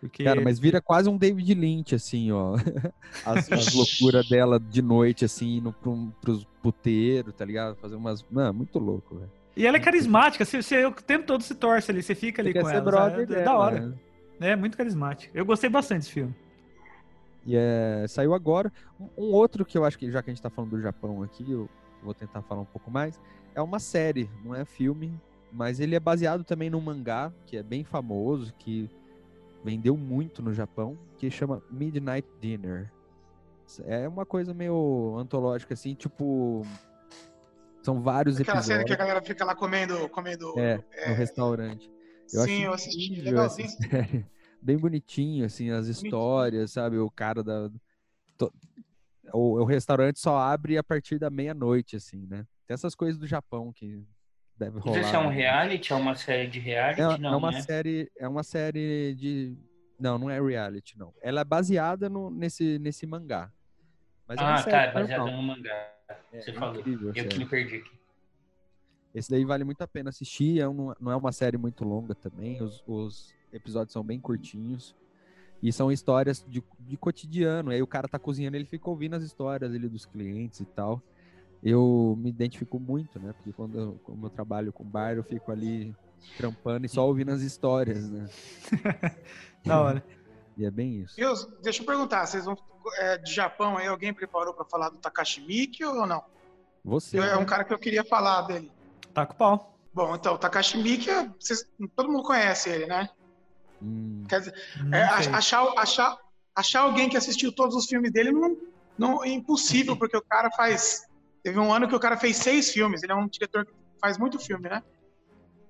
Porque... 0.00 0.22
Cara, 0.22 0.40
mas 0.40 0.58
vira 0.58 0.80
quase 0.80 1.08
um 1.08 1.16
David 1.16 1.54
Lynch, 1.54 1.94
assim, 1.94 2.30
ó. 2.30 2.56
As, 3.26 3.50
as 3.50 3.74
loucuras 3.74 4.28
dela 4.28 4.60
de 4.60 4.80
noite, 4.80 5.24
assim, 5.24 5.56
indo 5.56 5.72
pro, 5.72 6.12
pros 6.20 6.44
puteiros, 6.62 7.34
tá 7.34 7.44
ligado? 7.44 7.74
Fazer 7.76 7.96
umas. 7.96 8.24
Mano, 8.30 8.54
muito 8.54 8.78
louco, 8.78 9.16
velho. 9.16 9.30
E 9.56 9.66
ela 9.66 9.76
é 9.76 9.80
carismática, 9.80 10.44
você, 10.44 10.62
você, 10.62 10.84
o 10.86 10.92
tempo 10.92 11.26
todo 11.26 11.42
se 11.42 11.52
torce 11.52 11.90
ali, 11.90 12.00
você 12.00 12.14
fica 12.14 12.40
ali 12.40 12.52
Você 12.52 12.60
com 12.60 12.70
ela. 12.70 12.80
brother? 12.80 13.20
É 13.22 13.26
dela, 13.26 13.44
da 13.44 13.58
hora. 13.58 13.80
né? 14.38 14.50
É 14.50 14.56
muito 14.56 14.76
carismático. 14.76 15.36
Eu 15.36 15.44
gostei 15.44 15.68
bastante 15.68 16.02
desse 16.02 16.12
filme. 16.12 16.32
E 17.44 17.56
é, 17.56 18.04
saiu 18.06 18.34
agora. 18.34 18.72
Um, 19.00 19.08
um 19.16 19.32
outro 19.32 19.64
que 19.64 19.76
eu 19.76 19.84
acho 19.84 19.98
que, 19.98 20.08
já 20.12 20.22
que 20.22 20.30
a 20.30 20.32
gente 20.32 20.42
tá 20.42 20.48
falando 20.48 20.70
do 20.70 20.80
Japão 20.80 21.24
aqui, 21.24 21.50
eu 21.50 21.68
vou 22.04 22.14
tentar 22.14 22.40
falar 22.42 22.60
um 22.60 22.66
pouco 22.66 22.88
mais. 22.88 23.20
É 23.52 23.60
uma 23.60 23.80
série, 23.80 24.30
não 24.44 24.54
é 24.54 24.64
filme, 24.64 25.12
mas 25.52 25.80
ele 25.80 25.96
é 25.96 26.00
baseado 26.00 26.44
também 26.44 26.70
num 26.70 26.80
mangá, 26.80 27.32
que 27.44 27.56
é 27.56 27.62
bem 27.62 27.82
famoso, 27.82 28.54
que 28.60 28.88
vendeu 29.64 29.96
muito 29.96 30.42
no 30.42 30.52
Japão, 30.52 30.98
que 31.16 31.30
chama 31.30 31.62
Midnight 31.70 32.28
Dinner. 32.40 32.92
É 33.84 34.08
uma 34.08 34.24
coisa 34.24 34.54
meio 34.54 35.16
antológica, 35.18 35.74
assim, 35.74 35.94
tipo. 35.94 36.62
São 37.82 38.00
vários 38.02 38.40
Aquela 38.40 38.62
série 38.62 38.84
que 38.84 38.92
a 38.92 38.94
episódios. 38.94 38.98
galera 38.98 39.22
fica 39.22 39.44
lá 39.44 39.54
comendo. 39.54 40.08
comendo 40.08 40.58
É, 40.58 40.82
é, 40.92 41.10
no 41.10 41.14
restaurante. 41.14 41.90
Eu 42.32 42.42
sim, 42.42 42.62
eu 42.64 42.72
assisti. 42.72 43.20
Legalzinho. 43.20 43.68
Bem 44.60 44.76
bonitinho, 44.76 45.44
assim, 45.44 45.70
as 45.70 45.86
histórias, 45.86 46.72
sabe? 46.72 46.98
O 46.98 47.10
cara 47.10 47.42
da. 47.42 47.70
O, 49.32 49.60
o 49.60 49.64
restaurante 49.64 50.18
só 50.18 50.38
abre 50.38 50.78
a 50.78 50.82
partir 50.82 51.18
da 51.18 51.28
meia-noite, 51.28 51.96
assim, 51.96 52.26
né? 52.26 52.46
Tem 52.66 52.74
essas 52.74 52.94
coisas 52.94 53.18
do 53.18 53.26
Japão 53.26 53.72
que 53.72 54.02
deve 54.58 54.76
Não 54.76 54.82
rolar. 54.82 55.04
se 55.04 55.14
é 55.14 55.18
um 55.18 55.28
né? 55.28 55.34
reality, 55.34 55.92
é 55.92 55.96
uma 55.96 56.14
série 56.14 56.46
de 56.48 56.58
reality, 56.58 57.00
É, 57.00 57.18
não, 57.18 57.32
é 57.32 57.36
uma 57.36 57.52
né? 57.52 57.62
série, 57.62 58.10
é 58.18 58.28
uma 58.28 58.42
série 58.42 59.14
de. 59.14 59.56
Não, 59.98 60.18
não 60.18 60.30
é 60.30 60.40
reality, 60.40 60.98
não. 60.98 61.12
Ela 61.22 61.40
é 61.40 61.44
baseada 61.44 62.08
no, 62.08 62.30
nesse, 62.30 62.78
nesse 62.78 63.06
mangá. 63.06 63.50
Mas 64.26 64.38
é 64.40 64.44
Ah, 64.44 64.56
série 64.58 64.70
tá, 64.70 64.82
é 64.82 64.92
baseado 64.92 65.18
normal. 65.20 65.36
no 65.36 65.42
mangá. 65.48 65.94
É, 66.32 66.40
você 66.40 66.50
é 66.50 66.54
falou. 66.54 66.80
incrível 66.80 67.12
Eu 67.14 67.28
que 67.28 67.38
me 67.38 67.46
perdi 67.46 67.76
aqui. 67.76 67.90
Esse 69.14 69.30
daí 69.30 69.44
vale 69.44 69.64
muito 69.64 69.80
a 69.82 69.88
pena 69.88 70.10
assistir. 70.10 70.60
É 70.60 70.68
um- 70.68 70.92
não 71.00 71.10
é 71.10 71.16
uma 71.16 71.32
série 71.32 71.56
muito 71.56 71.82
longa 71.84 72.14
também. 72.14 72.62
Os, 72.62 72.82
os 72.86 73.34
episódios 73.52 73.92
são 73.92 74.04
bem 74.04 74.20
curtinhos. 74.20 74.94
E 75.60 75.72
são 75.72 75.90
histórias 75.90 76.44
de, 76.46 76.62
de 76.78 76.96
cotidiano. 76.96 77.70
Aí 77.70 77.82
o 77.82 77.86
cara 77.86 78.06
tá 78.06 78.18
cozinhando, 78.18 78.56
ele 78.56 78.64
fica 78.66 78.88
ouvindo 78.88 79.16
as 79.16 79.24
histórias 79.24 79.72
ali 79.74 79.88
dos 79.88 80.06
clientes 80.06 80.60
e 80.60 80.64
tal. 80.64 81.02
Eu 81.62 82.16
me 82.18 82.30
identifico 82.30 82.78
muito, 82.78 83.18
né? 83.18 83.32
Porque 83.32 83.52
quando 83.52 83.78
eu, 83.78 84.00
como 84.04 84.26
eu 84.26 84.30
trabalho 84.30 84.72
com 84.72 84.84
bar, 84.84 85.14
eu 85.16 85.24
fico 85.24 85.50
ali 85.50 85.94
trampando 86.36 86.86
e 86.86 86.88
só 86.88 87.06
ouvindo 87.06 87.32
as 87.32 87.40
histórias, 87.40 88.08
né? 88.08 88.28
Da 89.64 89.80
hora. 89.80 90.04
E 90.56 90.64
é 90.64 90.70
bem 90.70 91.00
isso. 91.02 91.14
Deixa 91.62 91.82
eu 91.82 91.86
perguntar, 91.86 92.26
vocês 92.26 92.44
vão 92.44 92.56
é, 92.98 93.18
de 93.18 93.32
Japão 93.32 93.76
aí, 93.76 93.86
alguém 93.86 94.14
preparou 94.14 94.54
pra 94.54 94.64
falar 94.64 94.88
do 94.88 94.96
Takashi 94.98 95.40
Miike 95.40 95.84
ou 95.84 96.06
não? 96.06 96.22
Você. 96.84 97.18
É 97.18 97.36
um 97.36 97.44
cara 97.44 97.64
que 97.64 97.74
eu 97.74 97.78
queria 97.78 98.04
falar 98.04 98.42
dele. 98.42 98.70
Tá 99.12 99.26
com 99.26 99.34
pau. 99.34 99.78
Bom, 99.92 100.14
então, 100.14 100.34
o 100.34 100.38
Takashi 100.38 100.78
Miike, 100.78 101.10
é- 101.10 101.28
vocês- 101.38 101.64
todo 101.94 102.10
mundo 102.10 102.22
conhece 102.22 102.70
ele, 102.70 102.86
né? 102.86 103.08
Hum, 103.82 104.24
Quer 104.28 104.40
dizer, 104.40 104.54
é, 104.92 105.02
achar, 105.02 105.72
achar, 105.76 106.16
achar 106.54 106.80
alguém 106.82 107.08
que 107.08 107.16
assistiu 107.16 107.52
todos 107.52 107.74
os 107.76 107.86
filmes 107.86 108.12
dele 108.12 108.30
não, 108.32 108.56
não 108.96 109.24
é 109.24 109.28
impossível, 109.28 109.96
porque 109.98 110.16
o 110.16 110.22
cara 110.22 110.50
faz. 110.52 111.07
Teve 111.48 111.60
um 111.60 111.72
ano 111.72 111.88
que 111.88 111.94
o 111.94 111.98
cara 111.98 112.14
fez 112.14 112.36
seis 112.36 112.70
filmes. 112.70 113.02
Ele 113.02 113.10
é 113.10 113.14
um 113.14 113.26
diretor 113.26 113.64
que 113.64 113.72
faz 113.98 114.18
muito 114.18 114.38
filme, 114.38 114.68
né? 114.68 114.82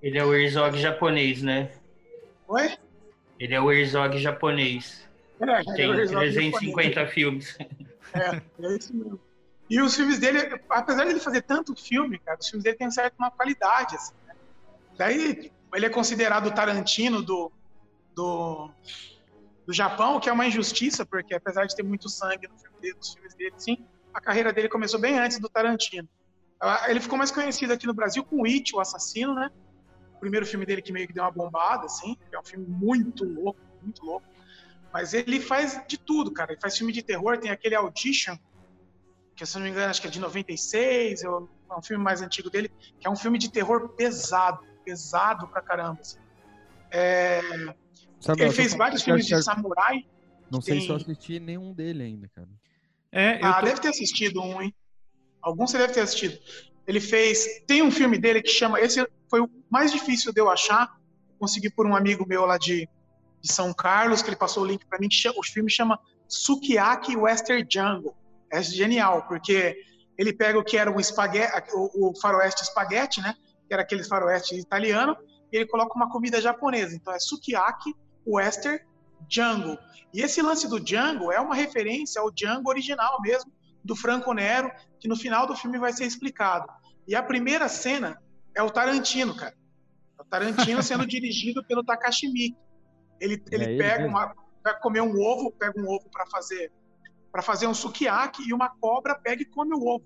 Ele 0.02 0.18
é 0.18 0.24
o 0.24 0.34
Herzog 0.34 0.76
japonês, 0.76 1.40
né? 1.40 1.70
Oi? 2.48 2.76
Ele 3.38 3.54
é 3.54 3.60
o 3.60 3.70
Herzog 3.70 4.18
japonês. 4.18 5.08
É, 5.40 5.62
Tem 5.76 5.88
ele 5.88 6.02
é 6.02 6.04
o 6.06 6.08
350 6.08 7.06
filmes. 7.06 7.56
É, 8.12 8.42
é 8.60 8.76
isso 8.76 8.92
mesmo. 8.92 9.20
E 9.70 9.80
os 9.80 9.94
filmes 9.94 10.18
dele, 10.18 10.60
apesar 10.68 11.04
de 11.04 11.10
ele 11.10 11.20
fazer 11.20 11.42
tanto 11.42 11.76
filme, 11.76 12.18
cara, 12.18 12.38
os 12.40 12.48
filmes 12.48 12.64
dele 12.64 12.76
têm 12.76 12.90
certa 12.90 13.14
uma 13.16 13.30
qualidade, 13.30 13.94
assim, 13.94 14.14
né? 14.26 14.34
Daí 14.96 15.52
ele 15.72 15.86
é 15.86 15.90
considerado 15.90 16.46
o 16.46 16.50
Tarantino 16.50 17.22
do, 17.22 17.52
do, 18.16 18.68
do 19.64 19.72
Japão, 19.72 20.18
que 20.18 20.28
é 20.28 20.32
uma 20.32 20.44
injustiça, 20.44 21.06
porque 21.06 21.36
apesar 21.36 21.66
de 21.66 21.76
ter 21.76 21.84
muito 21.84 22.08
sangue 22.08 22.48
no 22.48 22.58
filme 22.58 22.80
dele, 22.80 22.96
nos 22.96 23.12
filmes 23.12 23.34
dele, 23.34 23.54
sim, 23.58 23.86
a 24.14 24.20
carreira 24.20 24.52
dele 24.52 24.68
começou 24.68 25.00
bem 25.00 25.18
antes 25.18 25.38
do 25.38 25.48
Tarantino. 25.48 26.08
Ah, 26.60 26.86
Ele 26.90 27.00
ficou 27.00 27.16
mais 27.18 27.30
conhecido 27.30 27.72
aqui 27.72 27.86
no 27.86 27.94
Brasil 27.94 28.24
com 28.24 28.44
It, 28.44 28.74
o 28.74 28.80
Assassino, 28.80 29.34
né? 29.34 29.48
O 30.16 30.20
primeiro 30.20 30.44
filme 30.44 30.66
dele 30.66 30.82
que 30.82 30.92
meio 30.92 31.06
que 31.06 31.12
deu 31.12 31.22
uma 31.22 31.30
bombada, 31.30 31.84
assim, 31.86 32.16
é 32.34 32.38
um 32.38 32.44
filme 32.44 32.66
muito 32.66 33.24
louco, 33.24 33.60
muito 33.80 34.04
louco. 34.04 34.26
Mas 34.92 35.14
ele 35.14 35.38
faz 35.40 35.80
de 35.88 35.96
tudo, 35.98 36.32
cara. 36.32 36.52
Ele 36.52 36.60
faz 36.60 36.76
filme 36.76 36.92
de 36.92 37.02
terror, 37.02 37.38
tem 37.38 37.50
aquele 37.50 37.74
Audition, 37.76 38.36
que 39.36 39.46
se 39.46 39.54
não 39.56 39.62
me 39.62 39.70
engano, 39.70 39.90
acho 39.90 40.00
que 40.00 40.08
é 40.08 40.10
de 40.10 40.18
96, 40.18 41.22
é 41.22 41.28
um 41.30 41.82
filme 41.82 42.02
mais 42.02 42.20
antigo 42.20 42.50
dele, 42.50 42.68
que 42.98 43.06
é 43.06 43.10
um 43.10 43.14
filme 43.14 43.38
de 43.38 43.52
terror 43.52 43.90
pesado, 43.90 44.58
pesado 44.84 45.46
pra 45.48 45.62
caramba. 45.62 46.00
assim. 46.00 46.18
sabe, 48.20 48.42
Ele 48.42 48.52
fez 48.52 48.74
vários 48.74 49.02
filmes 49.02 49.26
de 49.26 49.40
samurai. 49.42 50.02
Não 50.50 50.60
sei 50.60 50.80
se 50.80 50.88
eu 50.88 50.96
tem- 50.96 51.04
assisti 51.12 51.38
nenhum 51.38 51.72
dele 51.72 52.02
ainda, 52.02 52.28
cara. 52.34 52.48
É, 53.12 53.40
Ah, 53.42 53.60
tô... 53.60 53.66
deve 53.66 53.80
ter 53.80 53.88
assistido 53.88 54.40
um, 54.42 54.60
hein? 54.60 54.74
Algum 55.42 55.66
você 55.66 55.78
deve 55.78 55.92
ter 55.92 56.00
assistido. 56.00 56.38
Ele 56.86 57.00
fez. 57.00 57.46
Tem 57.66 57.82
um 57.82 57.90
filme 57.90 58.18
dele 58.18 58.42
que 58.42 58.50
chama. 58.50 58.80
Esse 58.80 59.06
foi 59.30 59.40
o 59.40 59.50
mais 59.70 59.92
difícil 59.92 60.32
de 60.32 60.40
eu 60.40 60.50
achar. 60.50 60.88
Consegui 61.38 61.70
por 61.70 61.86
um 61.86 61.94
amigo 61.94 62.26
meu 62.26 62.44
lá 62.44 62.58
de, 62.58 62.88
de 63.40 63.52
São 63.52 63.72
Carlos, 63.72 64.22
que 64.22 64.28
ele 64.28 64.36
passou 64.36 64.62
o 64.62 64.66
link 64.66 64.84
pra 64.86 64.98
mim. 64.98 65.08
Que 65.08 65.14
chama, 65.14 65.36
o 65.38 65.44
filme 65.44 65.70
chama 65.70 65.98
Sukiyaki 66.26 67.16
Western 67.16 67.66
Jungle. 67.70 68.16
É 68.50 68.62
genial, 68.62 69.26
porque 69.28 69.76
ele 70.16 70.32
pega 70.32 70.58
o 70.58 70.64
que 70.64 70.76
era 70.76 70.90
um 70.90 70.98
espaguete, 70.98 71.70
o, 71.74 72.10
o 72.10 72.20
faroeste 72.20 72.62
espaguete, 72.62 73.20
né? 73.20 73.34
Que 73.66 73.74
era 73.74 73.82
aquele 73.82 74.02
faroeste 74.02 74.58
italiano, 74.58 75.16
e 75.52 75.56
ele 75.56 75.66
coloca 75.66 75.94
uma 75.94 76.10
comida 76.10 76.40
japonesa. 76.40 76.96
Então 76.96 77.12
é 77.12 77.20
Sukiyaki 77.20 77.94
Western 78.26 78.80
Django. 79.26 79.78
E 80.12 80.20
esse 80.20 80.40
lance 80.42 80.68
do 80.68 80.78
Django 80.80 81.30
é 81.32 81.40
uma 81.40 81.54
referência 81.54 82.20
ao 82.20 82.30
Django 82.30 82.68
original 82.70 83.18
mesmo, 83.20 83.52
do 83.84 83.94
Franco 83.96 84.32
Nero, 84.32 84.70
que 84.98 85.08
no 85.08 85.16
final 85.16 85.46
do 85.46 85.56
filme 85.56 85.78
vai 85.78 85.92
ser 85.92 86.04
explicado. 86.04 86.66
E 87.06 87.14
a 87.14 87.22
primeira 87.22 87.68
cena 87.68 88.20
é 88.54 88.62
o 88.62 88.70
Tarantino, 88.70 89.34
cara. 89.36 89.54
É 90.18 90.22
o 90.22 90.24
Tarantino 90.24 90.82
sendo 90.82 91.06
dirigido 91.06 91.64
pelo 91.64 91.84
Takashi 91.84 92.28
Miike. 92.28 92.56
Ele, 93.20 93.34
ele 93.50 93.64
ele 93.64 93.78
pega 93.78 94.06
uma, 94.06 94.34
vai 94.62 94.78
comer 94.80 95.00
um 95.00 95.18
ovo, 95.20 95.50
pega 95.52 95.80
um 95.80 95.88
ovo 95.88 96.08
para 96.10 96.26
fazer 96.26 96.72
para 97.30 97.42
fazer 97.42 97.66
um 97.66 97.74
sukiyaki 97.74 98.42
e 98.48 98.54
uma 98.54 98.70
cobra 98.70 99.14
pega 99.14 99.42
e 99.42 99.44
come 99.44 99.74
o 99.74 99.86
ovo. 99.86 100.04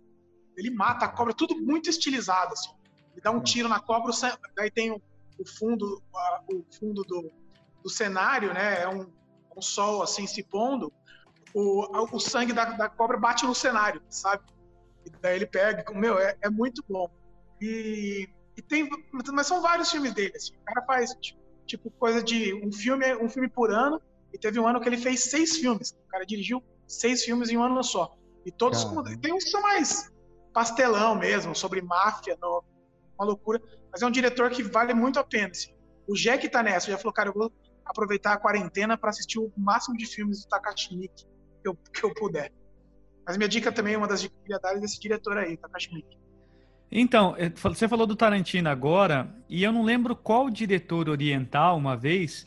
Ele 0.57 0.71
mata 0.71 1.05
a 1.07 1.09
cobra, 1.09 1.33
tudo 1.33 1.57
muito 1.57 1.89
estilizado 1.89 2.53
assim. 2.53 2.71
Ele 3.13 3.21
dá 3.23 3.31
um 3.31 3.41
tiro 3.41 3.69
na 3.69 3.79
cobra, 3.81 4.13
daí 4.57 4.71
tem 4.71 4.91
o, 4.91 4.97
o 5.39 5.47
fundo, 5.47 6.03
a- 6.15 6.43
o 6.53 6.65
fundo 6.79 7.03
do, 7.05 7.31
do 7.83 7.91
cenário, 7.91 8.53
né? 8.53 8.83
É 8.83 8.89
um, 8.89 9.07
um 9.57 9.63
sol 9.63 10.03
assim 10.03 10.27
se 10.27 10.43
pondo. 10.43 10.93
O, 11.55 12.17
o 12.17 12.19
sangue 12.21 12.53
da, 12.53 12.65
da 12.65 12.89
cobra 12.89 13.19
bate 13.19 13.45
no 13.45 13.55
cenário, 13.55 14.01
sabe? 14.09 14.43
E 15.05 15.11
daí 15.21 15.37
ele 15.37 15.47
pega, 15.47 15.85
meu, 15.93 16.19
é, 16.19 16.37
é 16.41 16.49
muito 16.49 16.83
bom. 16.89 17.11
E, 17.61 18.29
e 18.57 18.63
tem, 18.63 18.89
mas 19.33 19.47
são 19.47 19.61
vários 19.61 19.91
filmes 19.91 20.15
dele. 20.15 20.33
Assim. 20.35 20.55
O 20.55 20.65
cara 20.65 20.87
faz 20.87 21.11
tipo, 21.21 21.41
tipo, 21.67 21.91
coisa 21.93 22.23
de 22.23 22.55
um 22.55 22.73
filme, 22.73 23.15
um 23.17 23.29
filme 23.29 23.49
por 23.49 23.71
ano. 23.71 24.01
E 24.33 24.39
teve 24.39 24.59
um 24.59 24.67
ano 24.67 24.81
que 24.81 24.89
ele 24.89 24.97
fez 24.97 25.25
seis 25.25 25.59
filmes. 25.59 25.91
O 25.91 26.09
cara 26.09 26.25
dirigiu 26.25 26.63
seis 26.89 27.23
filmes 27.23 27.51
em 27.51 27.59
um 27.59 27.63
ano 27.63 27.83
só. 27.85 28.15
E 28.47 28.51
todos 28.51 28.83
Caramba. 28.85 29.17
tem 29.21 29.33
uns 29.35 29.45
que 29.45 29.51
são 29.51 29.61
mais 29.63 30.11
pastelão 30.55 31.15
mesmo, 31.15 31.55
sobre 31.55 31.83
máfia, 31.83 32.37
no- 32.41 32.65
uma 33.19 33.27
loucura. 33.27 33.61
Mas 33.91 34.01
é 34.01 34.07
um 34.07 34.11
diretor 34.11 34.51
que 34.51 34.63
vale 34.63 34.95
muito 34.95 35.19
a 35.19 35.25
pena. 35.25 35.49
assim. 35.51 35.75
O 36.09 36.15
Jack 36.15 36.49
tá 36.49 36.63
nessa, 36.63 36.91
já 36.91 36.97
falou, 36.99 37.13
cara, 37.13 37.29
eu 37.29 37.35
vou 37.35 37.53
aproveitar 37.85 38.33
a 38.33 38.37
quarentena 38.37 38.97
para 38.97 39.11
assistir 39.11 39.39
o 39.39 39.53
máximo 39.57 39.97
de 39.97 40.07
filmes 40.07 40.43
do 40.43 40.49
Takashi 40.49 40.97
Miike 40.97 41.25
que 41.63 41.69
eu, 41.69 41.75
que 41.75 42.05
eu 42.05 42.13
puder. 42.15 42.53
Mas 43.27 43.37
minha 43.37 43.49
dica 43.49 43.71
também, 43.71 43.97
uma 43.97 44.09
das 44.09 44.21
dicas 44.21 44.37
que 44.37 44.41
eu 44.41 44.59
queria 44.59 44.61
dar 44.61 44.77
é 44.77 44.81
desse 44.81 45.01
diretor 45.01 45.39
aí, 45.39 45.57
Takashi 45.57 45.93
Miike. 45.93 46.19
Então, 46.91 47.35
eh, 47.39 47.49
você 47.49 47.89
falou 47.89 48.07
do 48.07 48.17
Tarantino 48.17 48.69
agora, 48.69 49.35
e 49.49 49.63
eu 49.63 49.73
não 49.73 49.83
lembro 49.83 50.15
qual 50.15 50.51
diretor 50.51 51.09
oriental, 51.09 51.79
uma 51.79 51.97
vez, 51.97 52.47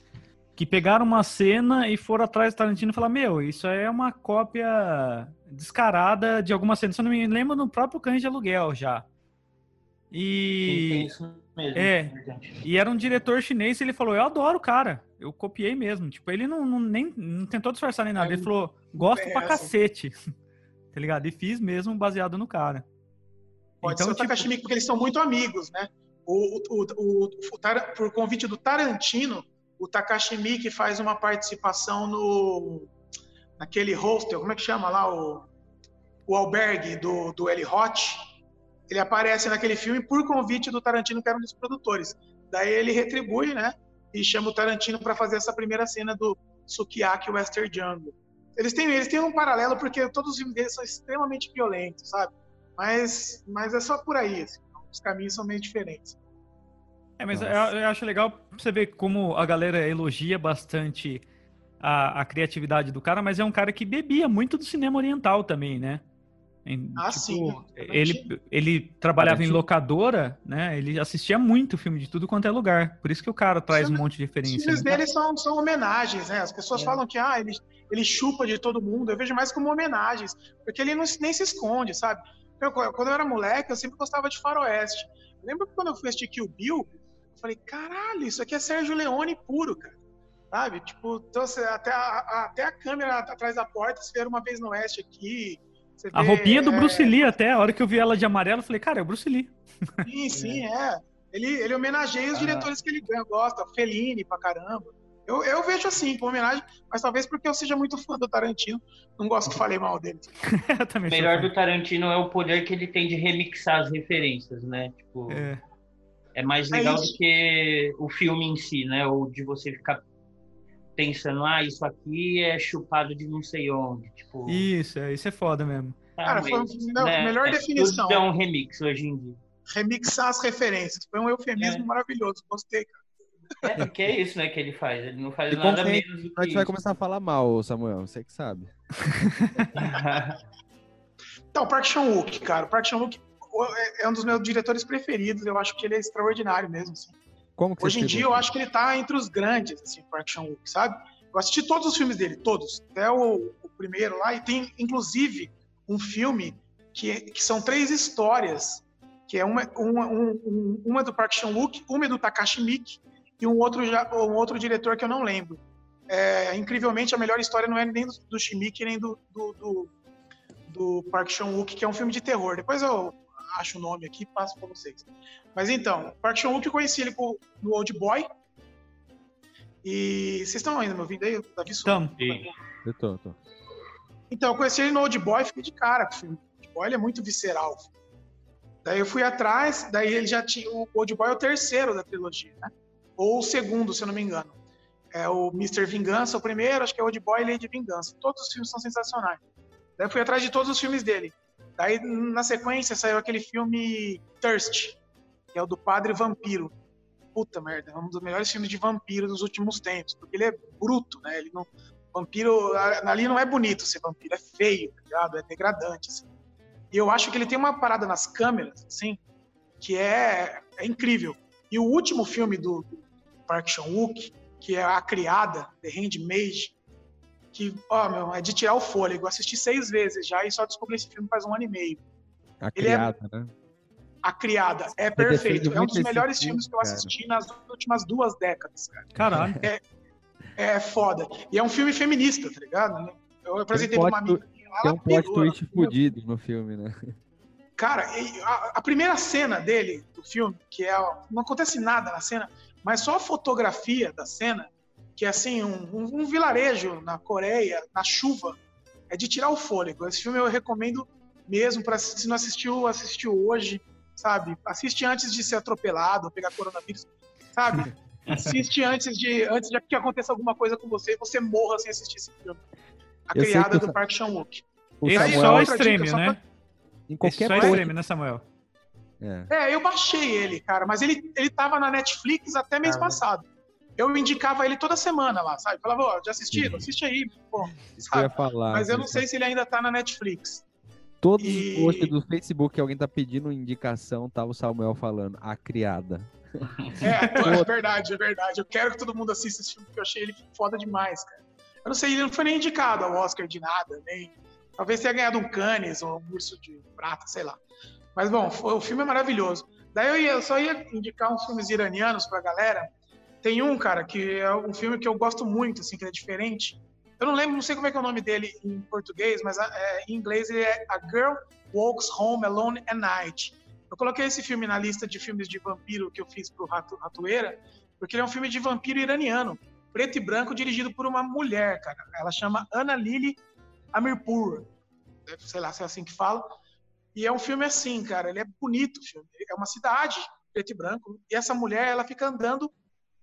que 0.55 0.65
pegaram 0.65 1.05
uma 1.05 1.23
cena 1.23 1.89
e 1.89 1.97
foram 1.97 2.25
atrás 2.25 2.53
do 2.53 2.57
Tarantino 2.57 2.91
e 2.91 2.93
falaram, 2.93 3.13
meu, 3.13 3.41
isso 3.41 3.65
é 3.67 3.89
uma 3.89 4.11
cópia 4.11 5.27
descarada 5.49 6.43
de 6.43 6.53
alguma 6.53 6.75
cena. 6.75 6.93
Se 6.93 7.01
eu 7.01 7.03
não 7.03 7.11
me 7.11 7.25
lembro, 7.25 7.55
no 7.55 7.67
próprio 7.67 7.99
Cães 7.99 8.21
de 8.21 8.27
Aluguel 8.27 8.75
já. 8.75 9.03
E, 10.11 11.05
isso 11.07 11.23
mesmo. 11.57 11.77
É. 11.77 12.11
e 12.63 12.77
era 12.77 12.89
um 12.89 12.95
diretor 12.95 13.41
chinês 13.41 13.79
e 13.79 13.83
ele 13.83 13.93
falou, 13.93 14.15
eu 14.15 14.23
adoro 14.23 14.57
o 14.57 14.61
cara. 14.61 15.03
Eu 15.25 15.33
copiei 15.33 15.75
mesmo. 15.75 16.09
Tipo, 16.09 16.29
ele 16.31 16.47
não, 16.47 16.65
não- 16.65 16.79
nem, 16.79 17.13
não 17.17 17.45
tentou 17.45 17.71
disfarçar 17.71 18.05
nem 18.05 18.13
nada. 18.13 18.31
Ele 18.31 18.41
falou, 18.43 18.75
gosto 18.93 19.23
pra 19.31 19.41
cacete. 19.47 20.11
tá 20.93 20.99
ligado? 20.99 21.25
E 21.25 21.31
fiz 21.31 21.59
mesmo 21.59 21.95
baseado 21.95 22.37
no 22.37 22.47
cara. 22.47 22.85
Pode 23.81 23.95
Então, 23.95 24.05
ser 24.05 24.11
o 24.11 24.15
tipo- 24.15 24.23
Takashi 24.23 24.47
Miike, 24.47 24.61
porque 24.61 24.73
eles 24.75 24.85
são 24.85 24.95
muito 24.97 25.19
amigos, 25.19 25.71
né? 25.71 25.89
O, 26.25 26.57
o, 26.69 26.85
o, 26.97 27.25
o 27.53 27.57
Tar- 27.59 27.93
por 27.95 28.11
convite 28.11 28.47
do 28.47 28.55
Tarantino, 28.57 29.43
o 29.79 29.87
Takashi 29.87 30.37
Miike 30.37 30.71
faz 30.71 30.99
uma 30.99 31.15
participação 31.15 32.07
no 32.07 32.87
naquele 33.59 33.93
hostel, 33.93 34.39
como 34.39 34.51
é 34.51 34.55
que 34.55 34.61
chama 34.61 34.89
lá 34.89 35.13
o, 35.13 35.45
o 36.27 36.35
albergue 36.35 36.97
do, 36.97 37.31
do 37.33 37.49
Eli 37.49 37.63
Roth. 37.63 37.99
Ele 38.89 38.99
aparece 38.99 39.47
naquele 39.49 39.75
filme 39.75 40.01
por 40.01 40.25
convite 40.27 40.69
do 40.71 40.81
Tarantino, 40.81 41.21
que 41.21 41.29
era 41.29 41.37
um 41.37 41.41
dos 41.41 41.53
produtores. 41.53 42.15
Daí 42.51 42.69
ele 42.73 42.91
retribui, 42.91 43.53
né? 43.53 43.73
E 44.13 44.23
chama 44.23 44.49
o 44.49 44.53
Tarantino 44.53 44.99
para 44.99 45.15
fazer 45.15 45.37
essa 45.37 45.53
primeira 45.53 45.85
cena 45.85 46.15
do 46.15 46.37
Sukiyaki 46.65 47.31
Western 47.31 47.69
Jungle. 47.71 48.13
Eles 48.57 48.73
têm, 48.73 48.85
eles 48.85 49.07
têm 49.07 49.19
um 49.19 49.33
paralelo 49.33 49.75
porque 49.77 50.09
todos 50.09 50.31
os 50.31 50.37
filmes 50.37 50.55
deles 50.55 50.73
são 50.73 50.83
extremamente 50.83 51.51
violentos, 51.53 52.09
sabe? 52.09 52.33
Mas, 52.77 53.43
mas 53.47 53.73
é 53.73 53.79
só 53.79 53.97
por 53.97 54.15
aí. 54.15 54.43
assim. 54.43 54.61
Os 54.91 54.99
caminhos 54.99 55.35
são 55.35 55.45
meio 55.45 55.59
diferentes. 55.59 56.17
É, 57.19 57.25
mas 57.25 57.41
eu, 57.41 57.47
eu 57.47 57.87
acho 57.87 58.05
legal 58.05 58.39
você 58.57 58.71
ver 58.71 58.87
como 58.87 59.35
a 59.35 59.45
galera 59.45 59.87
elogia 59.87 60.37
bastante 60.37 61.21
a, 61.79 62.21
a 62.21 62.25
criatividade 62.25 62.91
do 62.91 63.01
cara, 63.01 63.21
mas 63.21 63.39
é 63.39 63.43
um 63.43 63.51
cara 63.51 63.71
que 63.71 63.85
bebia 63.85 64.27
muito 64.27 64.57
do 64.57 64.65
cinema 64.65 64.97
oriental 64.97 65.43
também, 65.43 65.79
né? 65.79 66.01
Em- 66.65 66.91
Ah, 66.97 67.11
sim. 67.11 67.53
Ele, 67.75 68.41
ele 68.49 68.81
trabalhava 68.99 69.43
em 69.43 69.47
locadora, 69.47 70.39
né? 70.43 70.75
Ele 70.77 70.99
assistia 70.99 71.37
muito 71.37 71.77
filme 71.77 71.99
de 71.99 72.09
tudo 72.09 72.27
quanto 72.27 72.47
é 72.47 72.51
lugar. 72.51 72.97
Por 73.01 73.11
isso 73.11 73.21
que 73.21 73.29
o 73.29 73.33
cara 73.33 73.61
traz 73.61 73.87
um 73.89 73.93
monte 73.93 74.17
de 74.17 74.23
Os 74.23 74.27
referência. 74.29 74.59
filmes 74.59 74.83
né? 74.83 74.91
dele 74.91 75.05
são, 75.07 75.37
são 75.37 75.57
homenagens, 75.57 76.29
né? 76.29 76.39
As 76.39 76.51
pessoas 76.51 76.81
É. 76.81 76.85
falam 76.85 77.05
que 77.05 77.17
ah, 77.19 77.39
ele, 77.39 77.51
ele 77.91 78.03
chupa 78.03 78.47
de 78.47 78.57
todo 78.57 78.81
mundo. 78.81 79.11
Eu 79.11 79.17
vejo 79.17 79.35
mais 79.35 79.51
como 79.51 79.69
homenagens, 79.71 80.33
porque 80.63 80.81
ele 80.81 80.95
não, 80.95 81.03
nem 81.21 81.31
se 81.33 81.43
esconde, 81.43 81.93
sabe? 81.93 82.19
Eu, 82.59 82.71
quando 82.71 83.09
eu 83.09 83.13
era 83.13 83.25
moleque, 83.25 83.71
eu 83.71 83.75
sempre 83.75 83.97
gostava 83.97 84.27
de 84.27 84.39
faroeste. 84.41 85.05
Lembro 85.43 85.67
que 85.67 85.73
quando 85.75 85.89
eu 85.89 85.95
fui 85.95 86.09
assistir 86.09 86.27
Kill 86.29 86.47
Bill, 86.47 86.77
eu 86.77 87.39
falei, 87.39 87.55
caralho, 87.57 88.23
isso 88.23 88.41
aqui 88.41 88.55
é 88.55 88.59
Sérgio 88.59 88.95
Leone 88.95 89.37
puro, 89.47 89.75
cara. 89.75 89.93
Sabe? 90.49 90.79
Tipo, 90.79 91.23
então, 91.29 91.43
até, 91.43 91.91
a, 91.91 91.97
a- 91.97 92.45
até 92.49 92.63
a 92.63 92.71
câmera 92.71 93.19
atrás 93.19 93.55
da 93.55 93.65
porta, 93.65 94.01
se 94.01 94.11
vier 94.13 94.25
uma 94.27 94.41
vez 94.41 94.59
no 94.59 94.69
oeste 94.69 95.01
aqui. 95.01 95.59
Você 96.09 96.17
A 96.17 96.21
vê, 96.21 96.27
roupinha 96.27 96.61
do 96.61 96.71
é, 96.73 96.75
Bruce 96.79 97.03
Lee 97.03 97.23
até, 97.23 97.51
a 97.51 97.59
hora 97.59 97.73
que 97.73 97.81
eu 97.81 97.87
vi 97.87 97.97
ela 97.99 98.15
de 98.17 98.25
amarelo, 98.25 98.59
eu 98.59 98.63
falei, 98.63 98.79
cara, 98.79 98.99
é 98.99 99.01
o 99.01 99.05
Bruce 99.05 99.27
Lee. 99.29 99.49
Sim, 100.05 100.29
sim, 100.29 100.65
é. 100.73 100.99
Ele, 101.33 101.47
ele 101.47 101.73
homenageia 101.75 102.31
os 102.31 102.37
Ah. 102.37 102.39
diretores 102.39 102.81
que 102.81 102.89
ele 102.89 103.01
gosta, 103.29 103.65
Fellini 103.75 104.23
pra 104.23 104.37
caramba. 104.37 104.85
Eu, 105.27 105.43
eu 105.43 105.63
vejo 105.65 105.87
assim, 105.87 106.17
com 106.19 106.27
homenagem, 106.27 106.63
mas 106.89 107.01
talvez 107.01 107.25
porque 107.25 107.47
eu 107.47 107.53
seja 107.53 107.75
muito 107.75 107.97
fã 107.97 108.15
do 108.17 108.27
Tarantino, 108.27 108.79
não 109.19 109.27
gosto 109.27 109.49
que 109.49 109.57
falei 109.57 109.79
mal 109.79 109.99
dele. 109.99 110.19
O 110.95 110.99
melhor 111.01 111.41
do 111.41 111.51
Tarantino 111.51 112.05
é 112.07 112.15
o 112.15 112.29
poder 112.29 112.61
que 112.63 112.73
ele 112.73 112.85
tem 112.85 113.07
de 113.07 113.15
remixar 113.15 113.79
as 113.81 113.91
referências, 113.91 114.63
né? 114.63 114.93
Tipo, 114.95 115.31
é, 115.31 115.59
É. 116.35 116.43
mais 116.43 116.71
É 116.71 116.77
legal 116.77 116.93
isso. 116.95 117.11
do 117.13 117.17
que 117.17 117.93
o 117.97 118.07
filme 118.07 118.45
em 118.45 118.55
si, 118.55 118.85
né? 118.85 119.07
Ou 119.07 119.29
de 119.31 119.43
você 119.43 119.71
ficar 119.71 119.99
pensando, 120.95 121.43
ah, 121.45 121.63
isso 121.63 121.83
aqui 121.85 122.41
é 122.43 122.57
chupado 122.57 123.13
de 123.15 123.27
não 123.27 123.43
sei 123.43 123.69
onde. 123.71 124.09
Tipo, 124.15 124.49
Isso, 124.49 124.97
é, 124.99 125.13
isso 125.13 125.27
é 125.27 125.31
foda 125.31 125.65
mesmo. 125.65 125.93
tá, 126.15 126.23
Cara, 126.25 126.41
foi 126.43 126.53
a 126.53 126.63
me- 126.63 127.23
melhor 127.25 127.47
é, 127.47 127.51
definição. 127.51 128.09
É 128.11 128.17
um 128.19 128.31
remix 128.31 128.79
hoje 128.81 129.07
em 129.07 129.17
dia. 129.17 129.35
Remixar 129.73 130.27
as 130.29 130.41
referências. 130.43 131.07
Foi 131.09 131.19
um 131.19 131.29
eufemismo 131.29 131.83
É. 131.83 131.85
maravilhoso, 131.85 132.43
gostei, 132.49 132.85
cara. 132.85 133.05
É, 133.73 133.85
porque 133.85 134.01
é 134.01 134.19
isso, 134.21 134.37
né, 134.37 134.47
que 134.49 134.59
ele 134.59 134.71
faz. 134.73 135.05
Ele 135.05 135.21
não 135.21 135.31
faz 135.31 135.53
E 135.53 135.55
nada 135.55 135.83
menos 135.83 136.23
do 136.23 136.31
A 136.35 136.41
que 136.41 136.45
gente 136.45 136.55
vai 136.55 136.65
começar 136.65 136.91
a 136.91 136.95
falar 136.95 137.19
mal, 137.19 137.61
Samuel, 137.61 138.07
você 138.07 138.23
que 138.23 138.33
sabe. 138.33 138.67
Então, 141.49 141.63
o 141.63 141.67
Park 141.67 141.85
Chan-wook, 141.85 142.39
cara. 142.41 142.65
O 142.65 142.69
Park 142.69 142.85
Chan-wook 142.85 143.17
é- 143.77 144.03
é 144.03 144.09
um 144.09 144.13
dos 144.13 144.25
meus 144.25 144.41
diretores 144.43 144.83
preferidos. 144.83 145.45
Eu 145.45 145.57
acho 145.57 145.75
que 145.77 145.85
ele 145.85 145.95
é 145.95 145.99
extraordinário 145.99 146.69
mesmo, 146.69 146.91
assim. 146.91 147.13
Como 147.55 147.75
que 147.75 147.85
Hoje 147.85 147.99
em 148.01 148.05
dia 148.05 148.23
eu 148.23 148.33
acho 148.33 148.51
que 148.51 148.57
ele 148.59 148.69
tá 148.69 148.97
entre 148.97 149.15
os 149.15 149.27
grandes, 149.29 149.81
assim, 149.81 150.01
o 150.01 150.03
Park 150.05 150.27
Chan-wook, 150.29 150.69
sabe? 150.69 150.95
Eu 151.33 151.39
assisti 151.39 151.65
todos 151.65 151.87
os 151.87 151.95
filmes 151.97 152.17
dele, 152.17 152.35
todos. 152.35 152.81
Até 152.91 153.09
o, 153.09 153.51
o 153.63 153.69
primeiro 153.77 154.17
lá. 154.19 154.33
E 154.33 154.41
tem, 154.41 154.73
inclusive, 154.77 155.49
um 155.87 155.97
filme 155.99 156.55
que, 156.93 157.21
que 157.21 157.43
são 157.43 157.61
três 157.61 157.89
histórias. 157.91 158.83
Que 159.27 159.39
é 159.39 159.45
uma, 159.45 159.69
uma, 159.75 160.05
um- 160.05 160.39
um- 160.45 160.81
uma 160.85 161.03
do 161.03 161.13
Park 161.13 161.33
Chan-wook, 161.33 161.83
uma 161.89 162.05
é 162.05 162.07
do 162.07 162.19
Takashi 162.19 162.61
Miike 162.61 162.99
e 163.41 163.47
um 163.47 163.57
outro, 163.57 163.81
um 163.83 164.33
outro 164.35 164.57
diretor 164.59 164.95
que 164.95 165.03
eu 165.03 165.09
não 165.09 165.23
lembro. 165.23 165.59
É, 166.07 166.55
incrivelmente, 166.55 167.15
a 167.15 167.17
melhor 167.17 167.39
história 167.39 167.67
não 167.67 167.77
é 167.77 167.83
nem 167.85 168.05
do, 168.05 168.13
do 168.29 168.39
Shimique, 168.39 168.85
nem 168.85 168.99
do, 168.99 169.17
do, 169.33 169.53
do, 169.53 169.89
do 170.69 171.03
Park 171.11 171.29
Chan-wook, 171.31 171.75
que 171.75 171.83
é 171.83 171.87
um 171.87 171.93
filme 171.93 172.11
de 172.11 172.21
terror. 172.21 172.55
Depois 172.57 172.81
eu 172.83 173.13
acho 173.57 173.77
o 173.77 173.81
nome 173.81 174.05
aqui 174.05 174.23
e 174.23 174.25
passo 174.25 174.57
para 174.57 174.67
vocês. 174.67 175.05
Mas 175.55 175.69
então, 175.69 176.13
Park 176.21 176.37
Chan-wook 176.37 176.65
eu 176.65 176.71
conheci 176.71 177.01
ele 177.01 177.13
com- 177.13 177.37
no 177.61 177.73
Old 177.73 177.91
Boy. 177.93 178.25
E 179.83 180.37
vocês 180.39 180.55
estão 180.55 180.79
ainda 180.79 180.93
me 180.95 181.01
ouvindo 181.01 181.23
aí? 181.23 181.41
Davi? 181.55 181.71
Então, 181.79 182.09
Sim. 182.17 182.45
Eu 182.85 182.93
tô, 182.93 183.17
tô. 183.19 183.33
Então, 184.31 184.51
eu 184.51 184.57
conheci 184.57 184.81
ele 184.81 184.91
no 184.91 185.01
Old 185.01 185.17
Boy, 185.19 185.45
fiquei 185.45 185.61
de 185.63 185.71
cara 185.71 186.05
com 186.07 186.15
o 186.15 186.19
filme. 186.19 186.37
Old 186.59 186.73
Boy 186.73 186.87
ele 186.87 186.95
é 186.95 186.97
muito 186.97 187.23
visceral. 187.23 187.77
Daí 188.83 188.99
eu 188.99 189.05
fui 189.05 189.23
atrás, 189.23 189.87
daí 189.91 190.13
ele 190.13 190.27
já 190.27 190.43
tinha. 190.43 190.69
O 190.71 190.87
Old 190.93 191.13
Boy 191.15 191.29
é 191.29 191.31
o 191.31 191.35
terceiro 191.35 191.93
da 191.93 192.03
trilogia, 192.03 192.53
né? 192.61 192.69
Ou 193.15 193.39
o 193.39 193.43
segundo, 193.43 193.93
se 193.93 194.03
eu 194.03 194.07
não 194.07 194.13
me 194.13 194.21
engano. 194.21 194.53
É 195.13 195.29
o 195.29 195.47
Mr. 195.53 195.85
Vingança, 195.85 196.37
o 196.37 196.41
primeiro, 196.41 196.83
acho 196.83 196.93
que 196.93 196.99
é 196.99 197.03
Old 197.03 197.19
Boy 197.19 197.41
e 197.41 197.51
Lady 197.51 197.67
Vingança. 197.67 198.15
Todos 198.19 198.41
os 198.43 198.51
filmes 198.51 198.69
são 198.69 198.79
sensacionais. 198.79 199.39
Daí 199.97 200.07
eu 200.07 200.09
fui 200.11 200.19
atrás 200.21 200.41
de 200.43 200.49
todos 200.51 200.69
os 200.69 200.79
filmes 200.79 201.03
dele. 201.03 201.31
Daí, 201.75 201.99
na 201.99 202.43
sequência, 202.43 202.95
saiu 202.95 203.17
aquele 203.17 203.39
filme 203.39 204.21
Thirst, 204.39 204.95
que 205.51 205.59
é 205.59 205.61
o 205.61 205.67
do 205.67 205.77
Padre 205.77 206.13
Vampiro. 206.13 206.71
Puta 207.33 207.59
merda, 207.59 207.91
é 207.91 207.97
um 207.97 208.09
dos 208.09 208.21
melhores 208.21 208.49
filmes 208.49 208.69
de 208.69 208.77
vampiro 208.77 209.27
dos 209.27 209.41
últimos 209.41 209.81
tempos, 209.81 210.13
porque 210.13 210.37
ele 210.37 210.45
é 210.45 210.57
bruto, 210.79 211.19
né? 211.21 211.37
Ele 211.37 211.51
não, 211.53 211.67
vampiro 212.13 212.71
ali 212.77 213.27
não 213.27 213.37
é 213.37 213.45
bonito 213.45 213.83
ser 213.83 213.99
vampiro, 213.99 214.33
é 214.33 214.37
feio, 214.37 214.89
tá 214.93 215.01
ligado? 215.03 215.37
É 215.37 215.43
degradante. 215.43 216.09
Assim. 216.09 216.25
E 216.91 216.97
eu 216.97 217.11
acho 217.11 217.29
que 217.29 217.37
ele 217.37 217.45
tem 217.45 217.57
uma 217.57 217.77
parada 217.77 218.05
nas 218.07 218.25
câmeras, 218.25 218.85
assim, 218.85 219.17
que 219.81 219.97
é, 219.97 220.61
é 220.77 220.85
incrível. 220.85 221.35
E 221.69 221.77
o 221.77 221.83
último 221.83 222.23
filme 222.23 222.55
do, 222.55 222.83
do 222.83 223.03
Park 223.45 223.67
Chan-wook, 223.67 224.33
que 224.61 224.77
é 224.77 224.83
A 224.83 225.01
Criada, 225.01 225.67
The 225.81 225.89
Handmaid, 225.89 226.74
que, 227.55 227.73
ó, 227.89 228.09
meu, 228.09 228.35
é 228.35 228.41
de 228.41 228.53
tirar 228.53 228.73
o 228.73 228.81
fôlego. 228.81 229.23
Eu 229.23 229.29
assisti 229.29 229.55
seis 229.55 229.89
vezes 229.89 230.27
já 230.27 230.45
e 230.45 230.51
só 230.51 230.65
descobri 230.65 230.95
esse 230.95 231.07
filme 231.07 231.25
faz 231.29 231.45
um 231.45 231.53
ano 231.55 231.63
e 231.63 231.67
meio. 231.67 231.97
A 232.59 232.69
Ele 232.75 232.89
é- 232.89 232.95
criada, 232.95 233.29
né? 233.31 233.47
A 234.21 234.33
Criada 234.33 234.87
é 234.97 235.09
defende 235.09 235.29
perfeito. 235.29 235.73
É 235.73 235.79
um 235.81 235.85
dos 235.85 235.99
melhores 236.01 236.39
filme, 236.39 236.49
filmes 236.49 236.67
que 236.67 236.73
eu 236.75 236.79
cara. 236.79 236.93
assisti 236.93 237.27
nas 237.27 237.47
últimas 237.69 238.05
duas 238.05 238.35
décadas, 238.39 238.87
cara. 238.87 239.05
caralho. 239.13 239.55
É 240.57 240.79
foda. 240.79 241.27
E 241.51 241.57
é 241.59 241.63
um 241.63 241.69
filme 241.69 241.93
feminista, 241.93 242.51
tá 242.51 242.59
ligado? 242.59 243.13
Eu 243.45 243.59
apresentei 243.59 243.99
pra 243.99 244.07
uma 244.07 244.17
amiga 244.17 244.45
minha 244.51 244.69
lá, 244.69 244.81
Tem 244.81 244.89
ela 244.89 244.93
um 244.95 244.97
plot 244.99 245.33
twist 245.33 245.65
fudido 245.73 246.23
no 246.25 246.37
filme, 246.37 246.75
né? 246.75 246.95
Cara, 247.75 248.05
a, 248.43 248.71
a 248.75 248.81
primeira 248.81 249.15
cena 249.15 249.59
dele, 249.59 250.03
do 250.13 250.23
filme, 250.23 250.57
que 250.69 250.83
é. 250.85 250.97
Não 251.29 251.41
acontece 251.43 251.79
nada 251.79 252.11
na 252.11 252.19
cena, 252.19 252.49
mas 252.83 253.01
só 253.01 253.17
a 253.17 253.19
fotografia 253.19 254.11
da 254.11 254.25
cena, 254.25 254.67
que 255.15 255.25
é 255.25 255.29
assim, 255.29 255.63
um, 255.63 255.83
um- 255.93 256.21
um 256.21 256.25
vilarejo 256.25 256.99
na 257.01 257.17
Coreia, 257.17 257.81
na 257.93 258.03
chuva, 258.03 258.57
é 259.09 259.15
de 259.15 259.27
tirar 259.27 259.49
o 259.49 259.55
fôlego. 259.55 260.07
Esse 260.07 260.21
filme 260.21 260.37
eu 260.37 260.45
recomendo 260.47 261.07
mesmo, 261.47 261.83
para 261.83 261.97
se 261.97 262.27
não 262.27 262.35
assistiu, 262.35 262.87
assistiu 262.87 263.33
hoje, 263.47 263.79
sabe? 264.15 264.57
Assiste 264.65 265.05
antes 265.05 265.31
de 265.31 265.43
ser 265.43 265.55
atropelado, 265.55 266.29
pegar 266.31 266.51
coronavírus, 266.51 267.05
sabe? 267.51 267.93
Assiste 268.27 268.83
antes 268.83 269.15
de, 269.15 269.43
antes 269.43 269.69
de 269.69 269.79
que 269.81 269.95
aconteça 269.95 270.33
alguma 270.33 270.55
coisa 270.55 270.75
com 270.75 270.89
você 270.89 271.13
e 271.13 271.17
você 271.17 271.39
morra 271.39 271.77
sem 271.77 271.91
assistir 271.91 272.17
esse 272.17 272.31
filme. 272.41 272.59
A 273.27 273.37
Eu 273.37 273.43
criada 273.43 273.77
do 273.77 273.85
o- 273.87 273.93
Park 273.93 274.09
Chan-wook. 274.11 274.63
O 274.99 275.07
Esse 275.07 275.17
Aí, 275.17 275.33
só 275.33 275.59
é 275.61 275.65
só 275.65 276.17
né? 276.17 276.41
Em 277.07 277.13
Esse 277.13 277.17
qualquer 277.19 277.47
só 277.47 277.53
é 277.53 277.59
post. 277.59 277.67
extremo, 277.71 277.93
né, 277.93 278.01
Samuel? 278.01 278.41
É. 279.21 279.45
É, 279.49 279.75
eu 279.75 279.79
baixei 279.81 280.31
ele, 280.31 280.59
cara, 280.59 280.87
mas 280.87 281.03
ele, 281.03 281.31
ele 281.37 281.49
tava 281.51 281.79
na 281.79 281.91
Netflix 281.91 282.55
até 282.55 282.79
mês 282.79 282.95
Ah. 282.95 282.99
passado. 282.99 283.45
Eu 283.97 284.15
indicava 284.17 284.65
ele 284.65 284.77
toda 284.77 284.95
semana 284.95 285.41
lá, 285.41 285.57
sabe? 285.57 285.79
Falava, 285.81 286.01
ó, 286.03 286.21
já 286.25 286.31
assistiram? 286.31 286.77
Assiste 286.77 287.05
aí, 287.05 287.29
pô. 287.49 287.63
Que 287.63 287.69
eu 287.71 287.73
ia 287.95 288.01
Sabe? 288.01 288.35
falar. 288.35 288.71
Mas 288.73 288.89
eu 288.89 288.97
não 288.97 289.07
sei 289.07 289.25
se 289.27 289.35
ele 289.37 289.45
ainda 289.45 289.65
tá 289.65 289.81
na 289.81 289.89
Netflix. 289.91 290.65
Todos 291.21 291.45
E- 291.47 291.75
os 291.77 291.83
posts 291.83 292.09
do 292.09 292.21
Facebook 292.21 292.75
que 292.75 292.81
alguém 292.81 292.97
tá 292.97 293.07
pedindo 293.07 293.51
indicação, 293.51 294.29
tava 294.29 294.51
o 294.51 294.53
Samuel 294.53 294.93
falando, 294.95 295.37
a 295.41 295.55
criada. 295.55 296.19
É, 297.01 297.39
é 297.59 297.63
verdade, 297.63 298.13
é 298.13 298.17
verdade. 298.17 298.59
Eu 298.59 298.65
quero 298.65 298.91
que 298.91 298.97
todo 298.97 299.15
mundo 299.15 299.31
assista 299.31 299.61
esse 299.61 299.73
filme, 299.73 299.85
porque 299.87 299.99
eu 299.99 300.03
achei 300.03 300.21
ele 300.23 300.35
foda 300.55 300.77
demais, 300.77 301.23
cara. 301.23 301.43
Eu 301.83 301.89
não 301.89 301.93
sei, 301.95 302.13
ele 302.13 302.23
não 302.23 302.31
foi 302.31 302.43
nem 302.43 302.57
indicado 302.57 303.03
ao 303.05 303.13
Oscar 303.13 303.47
de 303.47 303.59
nada, 303.59 304.01
nem. 304.05 304.33
Talvez 304.75 304.99
tenha 304.99 305.13
ganhado 305.13 305.37
um 305.37 305.49
Cannes 305.49 306.01
ou 306.01 306.19
um 306.19 306.33
urso 306.33 306.59
de 306.59 306.79
prata, 306.95 307.25
sei 307.27 307.43
lá. 307.43 307.57
Mas 308.15 308.29
bom, 308.29 308.49
foi- 308.51 308.73
o 308.73 308.81
filme 308.81 309.03
é 309.03 309.05
maravilhoso. 309.05 309.67
Daí 309.93 310.07
eu, 310.09 310.17
ia- 310.19 310.31
eu 310.33 310.41
só 310.41 310.59
ia 310.59 310.85
indicar 310.93 311.31
uns 311.33 311.45
filmes 311.45 311.69
iranianos 311.69 312.25
pra 312.27 312.41
galera. 312.41 312.89
Tem 313.45 313.61
um, 313.61 313.77
cara, 313.77 314.03
que 314.03 314.39
é 314.39 314.55
um 314.55 314.73
filme 314.73 314.97
que 314.97 315.07
eu 315.07 315.13
gosto 315.13 315.45
muito, 315.45 315.81
assim, 315.81 315.95
que 315.95 316.03
é 316.03 316.09
diferente. 316.09 316.81
Eu 317.19 317.27
não 317.27 317.35
lembro, 317.35 317.53
não 317.53 317.61
sei 317.61 317.75
como 317.75 317.85
é 317.85 317.91
que 317.91 317.97
é 317.97 317.99
o 317.99 318.03
nome 318.03 318.19
dele 318.19 318.51
em 318.63 318.81
português, 318.81 319.43
mas 319.43 319.59
é, 319.59 320.05
em 320.07 320.15
inglês 320.15 320.49
ele 320.49 320.61
é 320.61 320.83
A 320.89 320.99
Girl 321.07 321.35
Walks 321.71 322.09
Home 322.17 322.43
Alone 322.43 322.79
at 322.87 322.95
Night. 322.95 323.53
Eu 323.91 323.95
coloquei 323.95 324.25
esse 324.25 324.41
filme 324.41 324.65
na 324.65 324.79
lista 324.79 325.05
de 325.05 325.19
filmes 325.19 325.47
de 325.47 325.59
vampiro 325.59 326.09
que 326.09 326.19
eu 326.19 326.25
fiz 326.25 326.49
pro 326.49 326.65
Rato, 326.65 326.95
Ratoeira, 326.95 327.59
porque 327.99 328.15
ele 328.15 328.21
é 328.21 328.25
um 328.25 328.27
filme 328.27 328.49
de 328.49 328.57
vampiro 328.57 328.97
iraniano, 328.97 329.59
preto 329.93 330.17
e 330.17 330.21
branco, 330.21 330.55
dirigido 330.55 330.91
por 330.91 331.05
uma 331.05 331.21
mulher, 331.21 331.79
cara. 331.81 332.03
Ela 332.19 332.31
chama 332.31 332.67
Ana 332.73 332.95
Lili 332.95 333.35
Amirpur. 333.93 334.65
Sei 335.37 335.61
lá 335.61 335.71
se 335.71 335.83
é 335.83 335.85
assim 335.85 336.03
que 336.03 336.13
fala. 336.13 336.43
E 337.15 337.27
é 337.27 337.31
um 337.31 337.37
filme 337.37 337.63
assim, 337.63 338.03
cara. 338.03 338.27
Ele 338.27 338.39
é 338.39 338.45
bonito, 338.59 338.99
filme. 339.07 339.29
É 339.47 339.53
uma 339.53 339.67
cidade, 339.67 340.19
preto 340.51 340.71
e 340.71 340.75
branco. 340.75 341.19
E 341.29 341.35
essa 341.35 341.53
mulher, 341.53 341.89
ela 341.89 342.03
fica 342.03 342.27
andando 342.27 342.73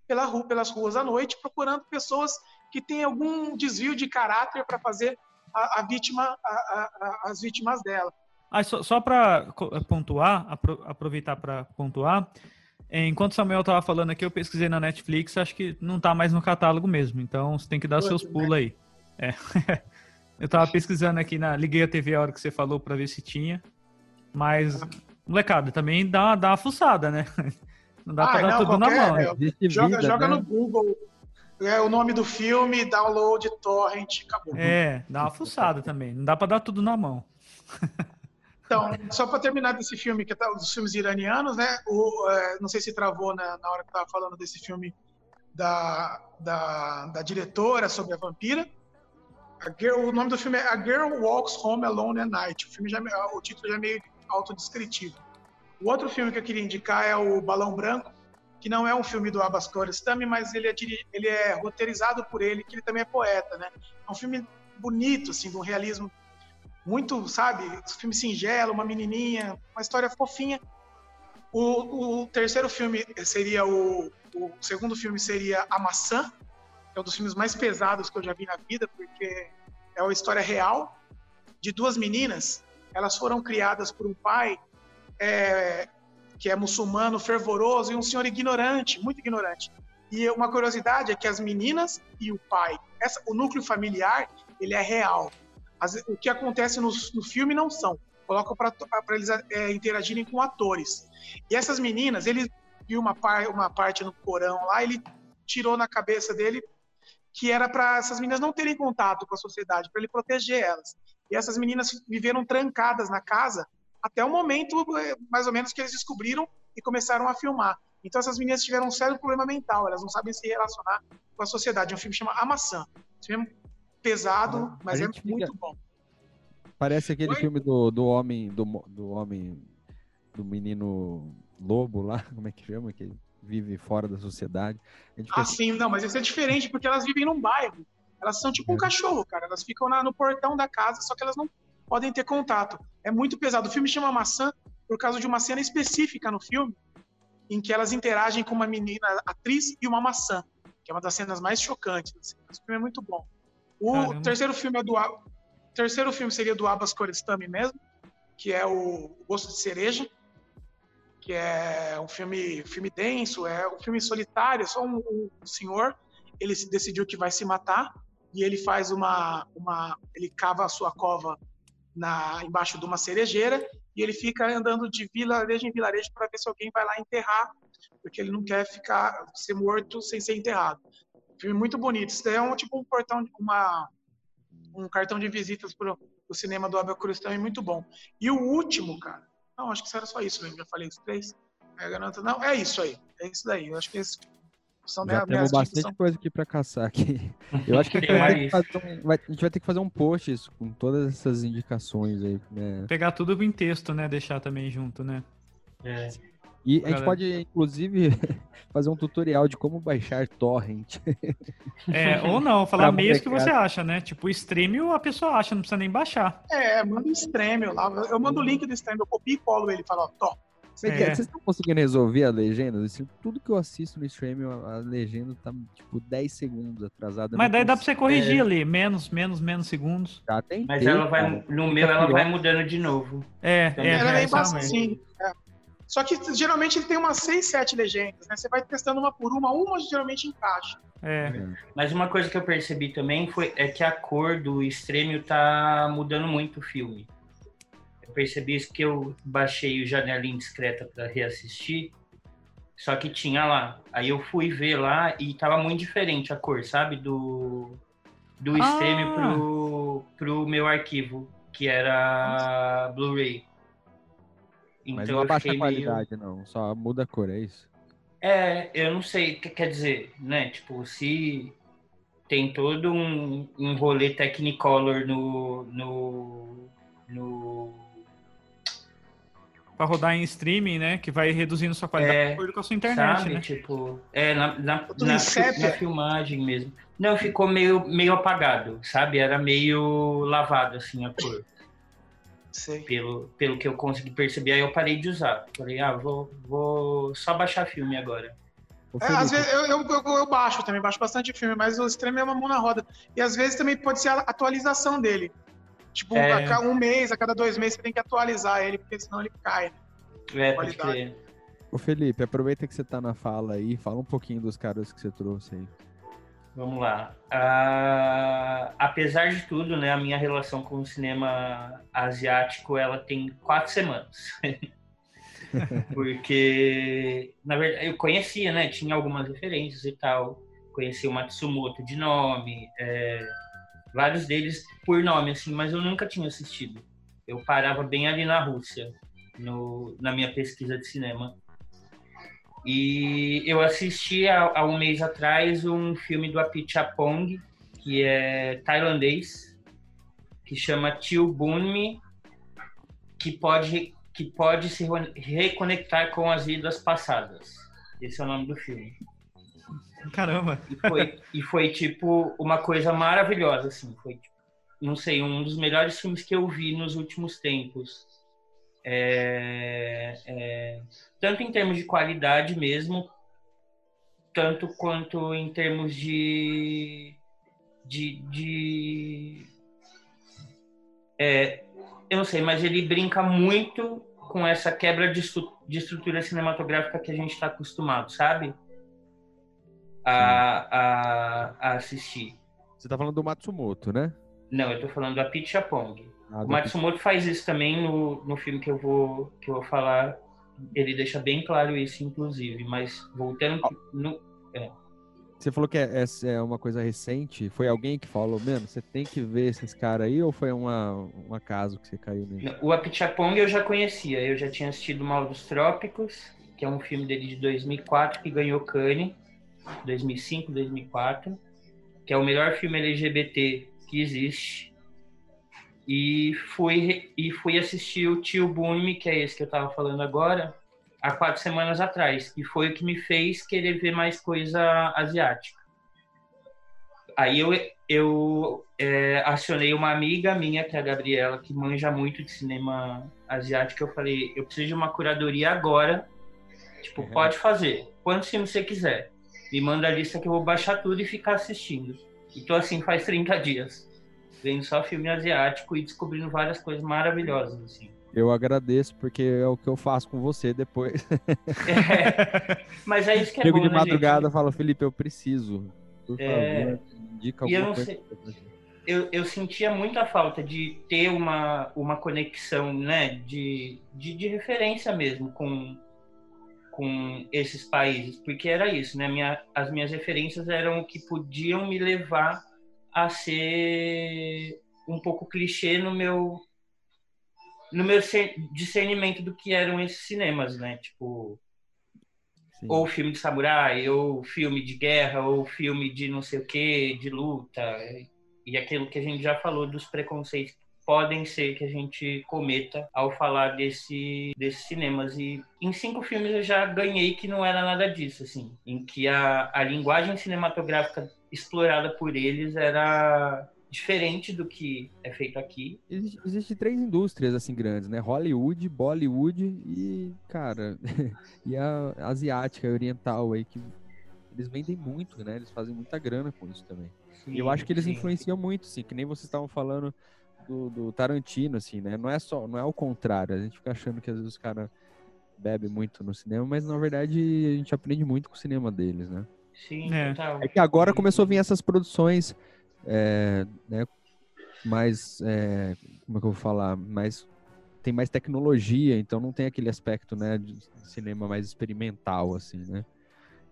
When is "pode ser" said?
303.76-304.10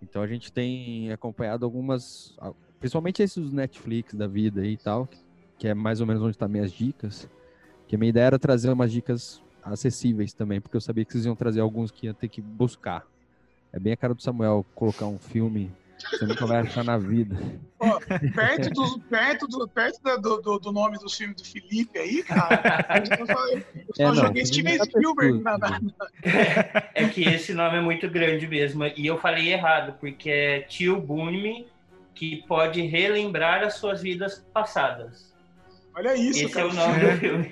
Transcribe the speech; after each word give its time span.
Então 0.01 0.23
a 0.23 0.27
gente 0.27 0.53
tem 0.53 1.11
acompanhado 1.13 1.65
algumas, 1.65 2.37
principalmente 2.79 3.23
esses 3.23 3.53
Netflix 3.53 4.15
da 4.15 4.27
vida 4.27 4.61
aí 4.63 4.73
e 4.73 4.79
tal, 4.79 5.07
que 5.07 5.19
é 5.69 5.75
mais 5.75 6.01
ou 6.01 6.07
menos 6.07 6.23
onde 6.23 6.33
estão 6.33 6.49
minhas 6.49 6.73
dicas, 6.73 7.29
que 7.89 7.97
a 7.97 7.99
minha 7.99 8.11
ideia 8.11 8.25
era 8.27 8.39
trazer 8.39 8.71
umas 8.71 8.93
dicas 8.93 9.43
acessíveis 9.63 10.33
também, 10.33 10.61
porque 10.61 10.77
eu 10.77 10.81
sabia 10.81 11.05
que 11.05 11.13
vocês 11.13 11.27
iam 11.27 11.37
trazer 11.37 11.61
alguns 11.61 11.91
que 11.91 12.07
ia 12.07 12.15
ter 12.15 12.29
que 12.29 12.41
buscar. 12.41 13.05
É 13.73 13.79
bem 13.79 13.93
a 13.93 13.97
cara 13.97 14.15
do 14.15 14.23
Samuel 14.23 14.65
colocar 14.75 15.07
um 15.07 15.19
filme 15.19 15.71
Você 16.13 16.25
nunca 16.27 16.47
vai 16.47 16.61
achar 16.61 16.83
na 16.83 16.97
vida. 16.97 17.37
Pô, 17.79 18.01
perto 18.35 18.71
do, 18.71 19.01
perto 19.01 19.47
do, 19.47 19.69
perto 19.69 20.03
da- 20.03 20.17
do, 20.17 20.41
do, 20.41 20.59
do 20.59 20.73
nome 20.73 20.99
dos 20.99 21.15
filmes 21.15 21.37
do 21.37 21.45
Felipe 21.45 21.99
aí, 21.99 22.23
cara, 22.23 22.87
eu 23.19 23.27
só, 23.27 23.49
eu 23.49 23.63
só 23.95 24.03
É, 24.03 24.07
não, 24.07 24.15
joguei 24.15 24.47
Steven 24.47 24.79
tá 24.79 24.85
Spielberg 24.85 25.43
na, 25.43 25.59
na, 25.59 25.81
É 26.95 27.09
que 27.09 27.23
esse 27.23 27.53
nome 27.53 27.77
é 27.77 27.81
muito 27.81 28.09
grande 28.09 28.47
mesmo. 28.47 28.85
E 28.85 29.07
eu 29.07 29.19
falei 29.19 29.53
errado, 29.53 29.97
porque 30.01 30.31
é 30.31 30.61
Tio 30.63 31.01
Bunme, 31.01 31.67
que 32.15 32.45
pode 32.47 32.81
relembrar 32.83 33.63
as 33.63 33.75
suas 33.75 34.03
vidas 34.03 34.45
passadas. 34.53 35.30
Olha 36.01 36.17
isso, 36.17 36.47
Esse 36.47 36.55
cara. 36.55 36.67
é 36.67 36.71
o 36.71 36.73
nome 36.73 37.01
do 37.01 37.17
filme. 37.19 37.51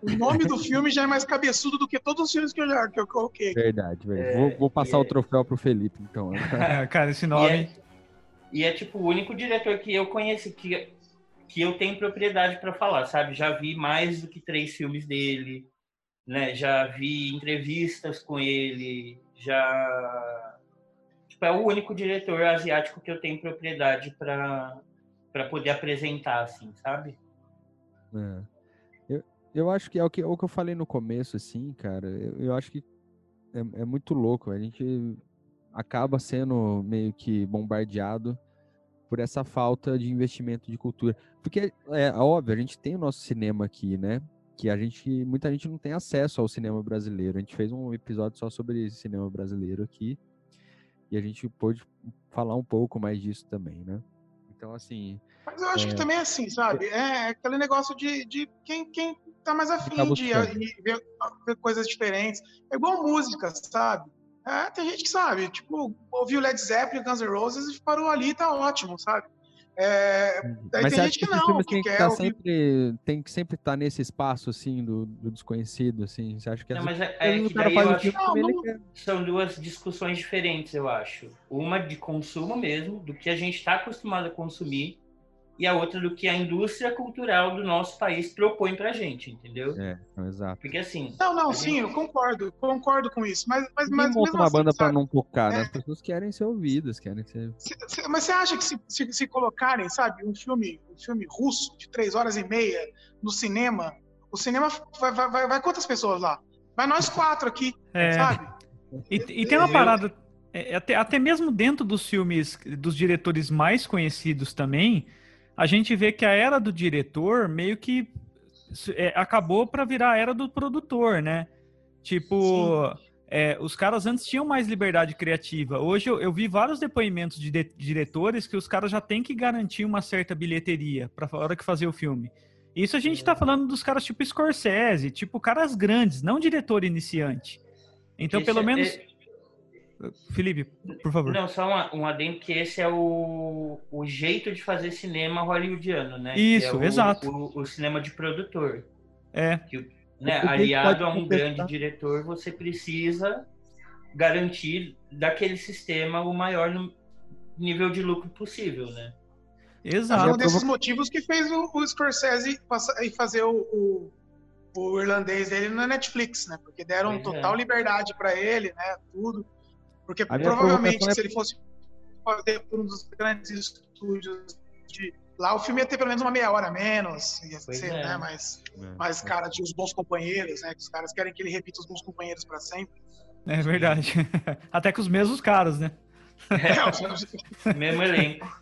O 0.00 0.10
nome 0.16 0.44
do 0.46 0.56
filme 0.58 0.90
já 0.90 1.02
é 1.02 1.06
mais 1.06 1.26
cabeçudo 1.26 1.76
do 1.76 1.86
que 1.86 1.98
todos 1.98 2.24
os 2.24 2.32
filmes 2.32 2.50
que 2.50 2.60
eu 2.62 2.66
já 2.66 2.88
que 2.88 2.98
eu 2.98 3.06
coloquei. 3.06 3.52
Verdade, 3.52 4.06
velho. 4.06 4.18
É, 4.18 4.32
vou, 4.34 4.50
vou 4.56 4.70
passar 4.70 4.96
e 4.96 5.00
o 5.00 5.02
é- 5.02 5.08
troféu 5.08 5.44
pro 5.44 5.58
Felipe, 5.58 5.98
então. 6.00 6.32
É, 6.34 6.86
cara, 6.88 7.10
esse 7.10 7.26
E 7.26 7.28
nome. 7.28 7.48
é, 7.48 7.68
e 8.50 8.64
é, 8.64 8.72
tipo 8.72 8.98
o 8.98 9.06
único 9.06 9.34
diretor 9.34 9.78
que 9.78 9.94
eu 9.94 10.06
conheço 10.06 10.50
que, 10.54 10.88
que 11.48 11.60
eu 11.60 11.76
tenho 11.76 11.98
propriedade 11.98 12.58
para 12.62 12.72
falar, 12.72 13.04
sabe? 13.04 13.34
Já 13.34 13.50
vi 13.50 13.76
mais 13.76 14.22
do 14.22 14.28
que 14.28 14.40
três 14.40 14.74
filmes 14.74 15.06
dele, 15.06 15.68
né? 16.26 16.54
Já 16.54 16.86
vi 16.86 17.34
entrevistas 17.36 18.18
com 18.20 18.40
ele, 18.40 19.20
já 19.34 20.56
tipo, 21.28 21.44
é 21.44 21.50
o 21.50 21.62
único 21.66 21.94
diretor 21.94 22.42
asiático 22.42 23.02
que 23.02 23.10
eu 23.10 23.20
tenho 23.20 23.38
propriedade 23.38 24.16
para 24.18 24.78
para 25.30 25.44
poder 25.50 25.68
apresentar, 25.68 26.44
assim, 26.44 26.72
sabe? 26.76 27.14
É. 28.18 28.42
Eu, 29.08 29.24
eu 29.54 29.70
acho 29.70 29.90
que 29.90 29.98
é 29.98 30.04
o 30.04 30.10
que, 30.10 30.22
o 30.24 30.36
que 30.36 30.44
eu 30.44 30.48
falei 30.48 30.74
no 30.74 30.86
começo, 30.86 31.36
assim, 31.36 31.72
cara. 31.72 32.08
Eu, 32.08 32.32
eu 32.38 32.54
acho 32.54 32.70
que 32.70 32.84
é, 33.54 33.80
é 33.80 33.84
muito 33.84 34.14
louco. 34.14 34.50
A 34.50 34.58
gente 34.58 35.16
acaba 35.72 36.18
sendo 36.18 36.82
meio 36.82 37.12
que 37.12 37.44
bombardeado 37.46 38.38
por 39.08 39.18
essa 39.18 39.44
falta 39.44 39.98
de 39.98 40.10
investimento 40.10 40.70
de 40.70 40.76
cultura. 40.76 41.16
Porque, 41.42 41.72
é 41.88 42.10
óbvio, 42.12 42.54
a 42.54 42.56
gente 42.58 42.78
tem 42.78 42.96
o 42.96 42.98
nosso 42.98 43.20
cinema 43.20 43.64
aqui, 43.64 43.96
né? 43.96 44.20
Que 44.56 44.68
a 44.68 44.76
gente, 44.76 45.24
muita 45.24 45.50
gente 45.50 45.68
não 45.68 45.78
tem 45.78 45.92
acesso 45.92 46.40
ao 46.40 46.48
cinema 46.48 46.82
brasileiro. 46.82 47.36
A 47.36 47.40
gente 47.40 47.54
fez 47.54 47.70
um 47.72 47.92
episódio 47.92 48.38
só 48.38 48.50
sobre 48.50 48.90
cinema 48.90 49.30
brasileiro 49.30 49.82
aqui. 49.82 50.18
E 51.10 51.16
a 51.16 51.20
gente 51.20 51.48
pôde 51.48 51.84
falar 52.30 52.56
um 52.56 52.64
pouco 52.64 52.98
mais 52.98 53.20
disso 53.20 53.46
também, 53.46 53.84
né? 53.84 54.02
Então, 54.66 54.74
assim, 54.74 55.20
Mas 55.46 55.62
eu 55.62 55.68
acho 55.68 55.86
É. 55.86 55.88
que 55.90 55.94
também 55.94 56.16
é 56.16 56.20
assim, 56.20 56.50
sabe? 56.50 56.86
É 56.88 57.28
aquele 57.28 57.56
negócio 57.56 57.94
de, 57.94 58.24
de 58.24 58.50
quem, 58.64 58.90
quem 58.90 59.16
tá 59.44 59.54
mais 59.54 59.70
afim 59.70 60.12
de 60.12 60.32
ver, 60.82 61.00
ver 61.46 61.56
coisas 61.60 61.86
diferentes. 61.86 62.40
É 62.72 62.74
igual 62.74 63.02
música, 63.04 63.52
sabe? 63.54 64.10
É, 64.44 64.70
tem 64.70 64.90
gente 64.90 65.04
que 65.04 65.08
sabe, 65.08 65.48
tipo, 65.48 65.94
ouviu 66.10 66.40
Led 66.40 66.60
Zeppelin, 66.60 67.02
Guns 67.02 67.20
N' 67.20 67.28
Roses 67.28 67.76
e 67.76 67.82
parou 67.82 68.08
ali, 68.08 68.34
tá 68.34 68.52
ótimo, 68.52 68.98
sabe? 68.98 69.26
É, 69.78 70.40
daí 70.70 70.82
Mas 70.82 70.82
tem 70.82 70.90
você 70.90 70.96
gente 70.96 70.98
acha 71.00 71.18
que 71.18 71.24
esses 71.26 71.36
não, 71.36 71.46
que 71.58 71.64
tem 71.74 71.82
que 71.82 71.88
quer 71.88 71.92
estar 71.94 72.04
ouvir. 72.08 72.16
sempre 72.16 72.94
tem 73.04 73.22
que 73.22 73.30
sempre 73.30 73.54
estar 73.56 73.76
nesse 73.76 74.00
espaço 74.00 74.48
assim 74.50 74.82
do, 74.82 75.04
do 75.04 75.30
desconhecido 75.30 76.04
assim? 76.04 76.38
Você 76.38 76.48
acha 76.48 76.64
que 76.64 76.72
Não, 76.72 76.82
mas 76.82 77.00
é, 77.00 77.16
é 77.20 77.38
que 77.48 77.54
cara 77.54 77.68
daí 77.68 77.76
eu 77.76 77.90
acho 77.90 78.12
Não, 78.12 78.34
não- 78.34 78.80
são 78.94 79.22
duas 79.22 79.56
discussões 79.56 80.16
diferentes, 80.16 80.72
eu 80.74 80.88
acho. 80.88 81.30
Uma 81.50 81.78
de 81.78 81.96
consumo 81.96 82.56
mesmo, 82.56 83.00
do 83.00 83.12
que 83.12 83.28
a 83.28 83.36
gente 83.36 83.56
está 83.56 83.74
acostumado 83.74 84.28
a 84.28 84.30
consumir, 84.30 84.98
e 85.58 85.66
a 85.66 85.72
outra 85.74 86.00
do 86.00 86.14
que 86.14 86.28
a 86.28 86.34
indústria 86.34 86.92
cultural 86.92 87.56
do 87.56 87.64
nosso 87.64 87.98
país 87.98 88.32
propõe 88.34 88.74
pra 88.74 88.92
gente, 88.92 89.30
entendeu? 89.30 89.74
é 89.80 89.98
exato 90.28 90.60
Porque 90.60 90.78
assim, 90.78 91.14
Não, 91.18 91.34
não, 91.34 91.50
A 91.50 91.54
sim, 91.54 91.70
gente- 91.76 91.80
eu 91.82 91.92
concordo, 91.92 92.52
concordo 92.60 93.10
com 93.10 93.24
isso. 93.24 93.44
Mas, 93.48 93.62
mas, 93.76 93.88
Ninguém 93.88 94.06
mas 94.06 94.14
monta 94.16 94.32
uma 94.32 94.44
assim, 94.44 94.52
banda 94.52 94.74
para 94.74 94.92
não 94.92 95.06
tocar 95.06 95.50
né 95.50 95.58
É. 95.58 95.62
as 95.62 95.70
pessoas 95.70 96.00
querem 96.02 96.30
ser 96.32 96.44
ouvidas 96.44 96.98
querem 97.00 97.24
ser 97.24 97.52
Se- 97.58 97.74
se- 97.88 98.08
Mas 98.08 98.24
você 98.24 98.32
acha 98.32 98.56
que 98.56 98.64
se, 98.64 98.78
se, 98.88 99.12
se 99.12 99.26
colocarem, 99.26 99.88
sabe, 99.88 100.24
um 100.26 100.34
filme, 100.34 100.80
um 100.92 100.98
filme 100.98 101.26
russo 101.30 101.76
de 101.78 101.88
três 101.88 102.14
horas 102.14 102.36
e 102.36 102.44
meia 102.46 102.80
no 103.22 103.30
cinema, 103.30 103.94
o 104.30 104.36
cinema 104.36 104.68
vai, 105.00 105.12
vai, 105.12 105.30
vai, 105.30 105.48
vai 105.48 105.62
quantas 105.62 105.86
pessoas 105.86 106.20
lá? 106.20 106.38
Vai 106.76 106.86
nós 106.86 107.08
quatro 107.08 107.48
aqui, 107.48 107.72
É. 107.94 108.12
sabe? 108.12 108.46
E, 109.10 109.16
e 109.16 109.46
tem 109.46 109.56
uma 109.58 109.68
parada, 109.72 110.12
é, 110.52 110.74
até, 110.76 110.94
até 110.94 111.18
mesmo 111.18 111.50
dentro 111.50 111.84
dos 111.84 112.06
filmes 112.08 112.58
dos 112.78 112.94
diretores 112.94 113.50
mais 113.50 113.86
conhecidos 113.86 114.52
também, 114.54 115.06
a 115.56 115.66
gente 115.66 115.94
vê 115.96 116.12
que 116.12 116.24
a 116.24 116.30
era 116.30 116.58
do 116.58 116.72
diretor 116.72 117.48
meio 117.48 117.76
que 117.76 118.08
é, 118.94 119.12
acabou 119.16 119.66
para 119.66 119.84
virar 119.84 120.12
a 120.12 120.16
era 120.16 120.34
do 120.34 120.48
produtor, 120.48 121.22
né? 121.22 121.46
Tipo, 122.02 122.94
é, 123.28 123.56
os 123.60 123.74
caras 123.74 124.06
antes 124.06 124.24
tinham 124.24 124.44
mais 124.44 124.68
liberdade 124.68 125.14
criativa. 125.14 125.78
Hoje 125.80 126.08
eu, 126.08 126.20
eu 126.20 126.32
vi 126.32 126.46
vários 126.46 126.78
depoimentos 126.78 127.38
de, 127.38 127.50
de- 127.50 127.70
diretores 127.76 128.46
que 128.46 128.56
os 128.56 128.68
caras 128.68 128.90
já 128.90 129.00
têm 129.00 129.22
que 129.22 129.34
garantir 129.34 129.84
uma 129.84 130.00
certa 130.02 130.34
bilheteria 130.34 131.10
para 131.14 131.28
a 131.30 131.36
hora 131.36 131.56
que 131.56 131.64
fazer 131.64 131.86
o 131.86 131.92
filme. 131.92 132.30
Isso 132.74 132.96
a 132.96 133.00
gente 133.00 133.24
tá 133.24 133.34
falando 133.34 133.66
dos 133.66 133.82
caras 133.82 134.04
tipo 134.04 134.24
Scorsese, 134.24 135.10
tipo 135.10 135.40
caras 135.40 135.74
grandes, 135.74 136.22
não 136.22 136.38
diretor 136.38 136.84
iniciante. 136.84 137.60
Então, 138.18 138.40
esse 138.40 138.46
pelo 138.46 138.60
é- 138.60 138.62
menos. 138.62 138.88
é- 138.88 139.06
Felipe, 140.32 140.64
por 141.02 141.10
favor. 141.10 141.32
não, 141.32 141.48
só 141.48 141.66
uma- 141.66 141.94
um 141.94 142.06
adendo 142.06 142.38
que 142.38 142.52
esse 142.52 142.80
é 142.82 142.88
o, 142.88 143.80
o 143.90 144.04
jeito 144.06 144.52
de 144.52 144.62
fazer 144.62 144.90
cinema 144.90 145.42
hollywoodiano, 145.42 146.18
né? 146.18 146.38
Isso, 146.38 146.66
é 146.66 146.72
o, 146.74 146.84
exato. 146.84 147.30
O, 147.30 147.60
o 147.60 147.66
cinema 147.66 148.00
de 148.00 148.10
produtor. 148.10 148.84
É, 149.32 149.56
Né? 150.20 150.40
Que 150.40 150.46
Aliado 150.46 150.88
pode 150.88 151.02
a 151.02 151.08
um 151.08 151.22
contestar? 151.22 151.54
grande 151.54 151.66
diretor, 151.70 152.22
você 152.24 152.50
precisa 152.52 153.46
garantir 154.14 154.96
daquele 155.12 155.56
sistema 155.56 156.20
o 156.22 156.32
maior 156.32 156.72
nível 157.58 157.90
de 157.90 158.02
lucro 158.02 158.28
possível, 158.30 158.90
né? 158.90 159.12
É 159.84 159.94
um 159.94 159.98
exato. 159.98 160.36
desses 160.36 160.62
motivos 160.64 161.08
que 161.08 161.20
fez 161.20 161.50
o, 161.50 161.70
o 161.72 161.86
Scorsese 161.86 162.60
passar, 162.68 163.02
e 163.04 163.10
fazer 163.10 163.42
o, 163.44 163.50
o, 163.72 164.12
o 164.76 165.00
irlandês 165.00 165.50
dele 165.50 165.68
na 165.68 165.86
Netflix, 165.86 166.46
né? 166.48 166.58
Porque 166.62 166.84
deram 166.84 167.12
Pois 167.20 167.22
total 167.22 167.54
é. 167.54 167.56
liberdade 167.56 168.14
para 168.18 168.34
ele, 168.34 168.72
né? 168.74 168.96
Tudo. 169.12 169.46
Porque 170.06 170.24
provavelmente, 170.24 171.08
é- 171.08 171.14
se 171.14 171.20
ele 171.20 171.30
fosse 171.30 171.56
fazer 172.24 172.60
por 172.60 172.80
um 172.80 172.86
dos 172.86 173.02
grandes 173.18 173.50
estúdios 173.50 174.56
de 174.88 175.12
lá, 175.38 175.54
o 175.54 175.58
filme 175.58 175.80
ia 175.80 175.86
ter 175.86 175.96
pelo 175.98 176.08
menos 176.08 176.22
uma 176.22 176.30
meia 176.30 176.50
hora 176.50 176.68
a 176.68 176.70
menos, 176.70 177.42
ia 177.44 177.58
Pois 177.64 177.78
ser, 177.78 177.92
é. 177.92 178.04
né? 178.04 178.16
Mas, 178.16 178.62
É. 178.76 178.86
mas 178.96 179.20
cara, 179.20 179.48
tinha 179.50 179.64
os 179.64 179.72
bons 179.72 179.92
companheiros, 179.92 180.62
né? 180.62 180.72
Que 180.74 180.80
os 180.80 180.88
caras 180.88 181.12
querem 181.12 181.32
que 181.32 181.42
ele 181.42 181.50
repita 181.50 181.80
os 181.80 181.86
bons 181.86 182.02
companheiros 182.02 182.44
para 182.44 182.58
sempre. 182.60 182.94
É 183.46 183.60
verdade. 183.62 184.12
Até 184.72 184.90
que 184.92 185.00
os 185.00 185.08
mesmos 185.08 185.40
caras, 185.40 185.78
né? 185.78 185.90
É, 186.50 187.72
Mesmo 187.74 188.02
elenco. 188.02 188.60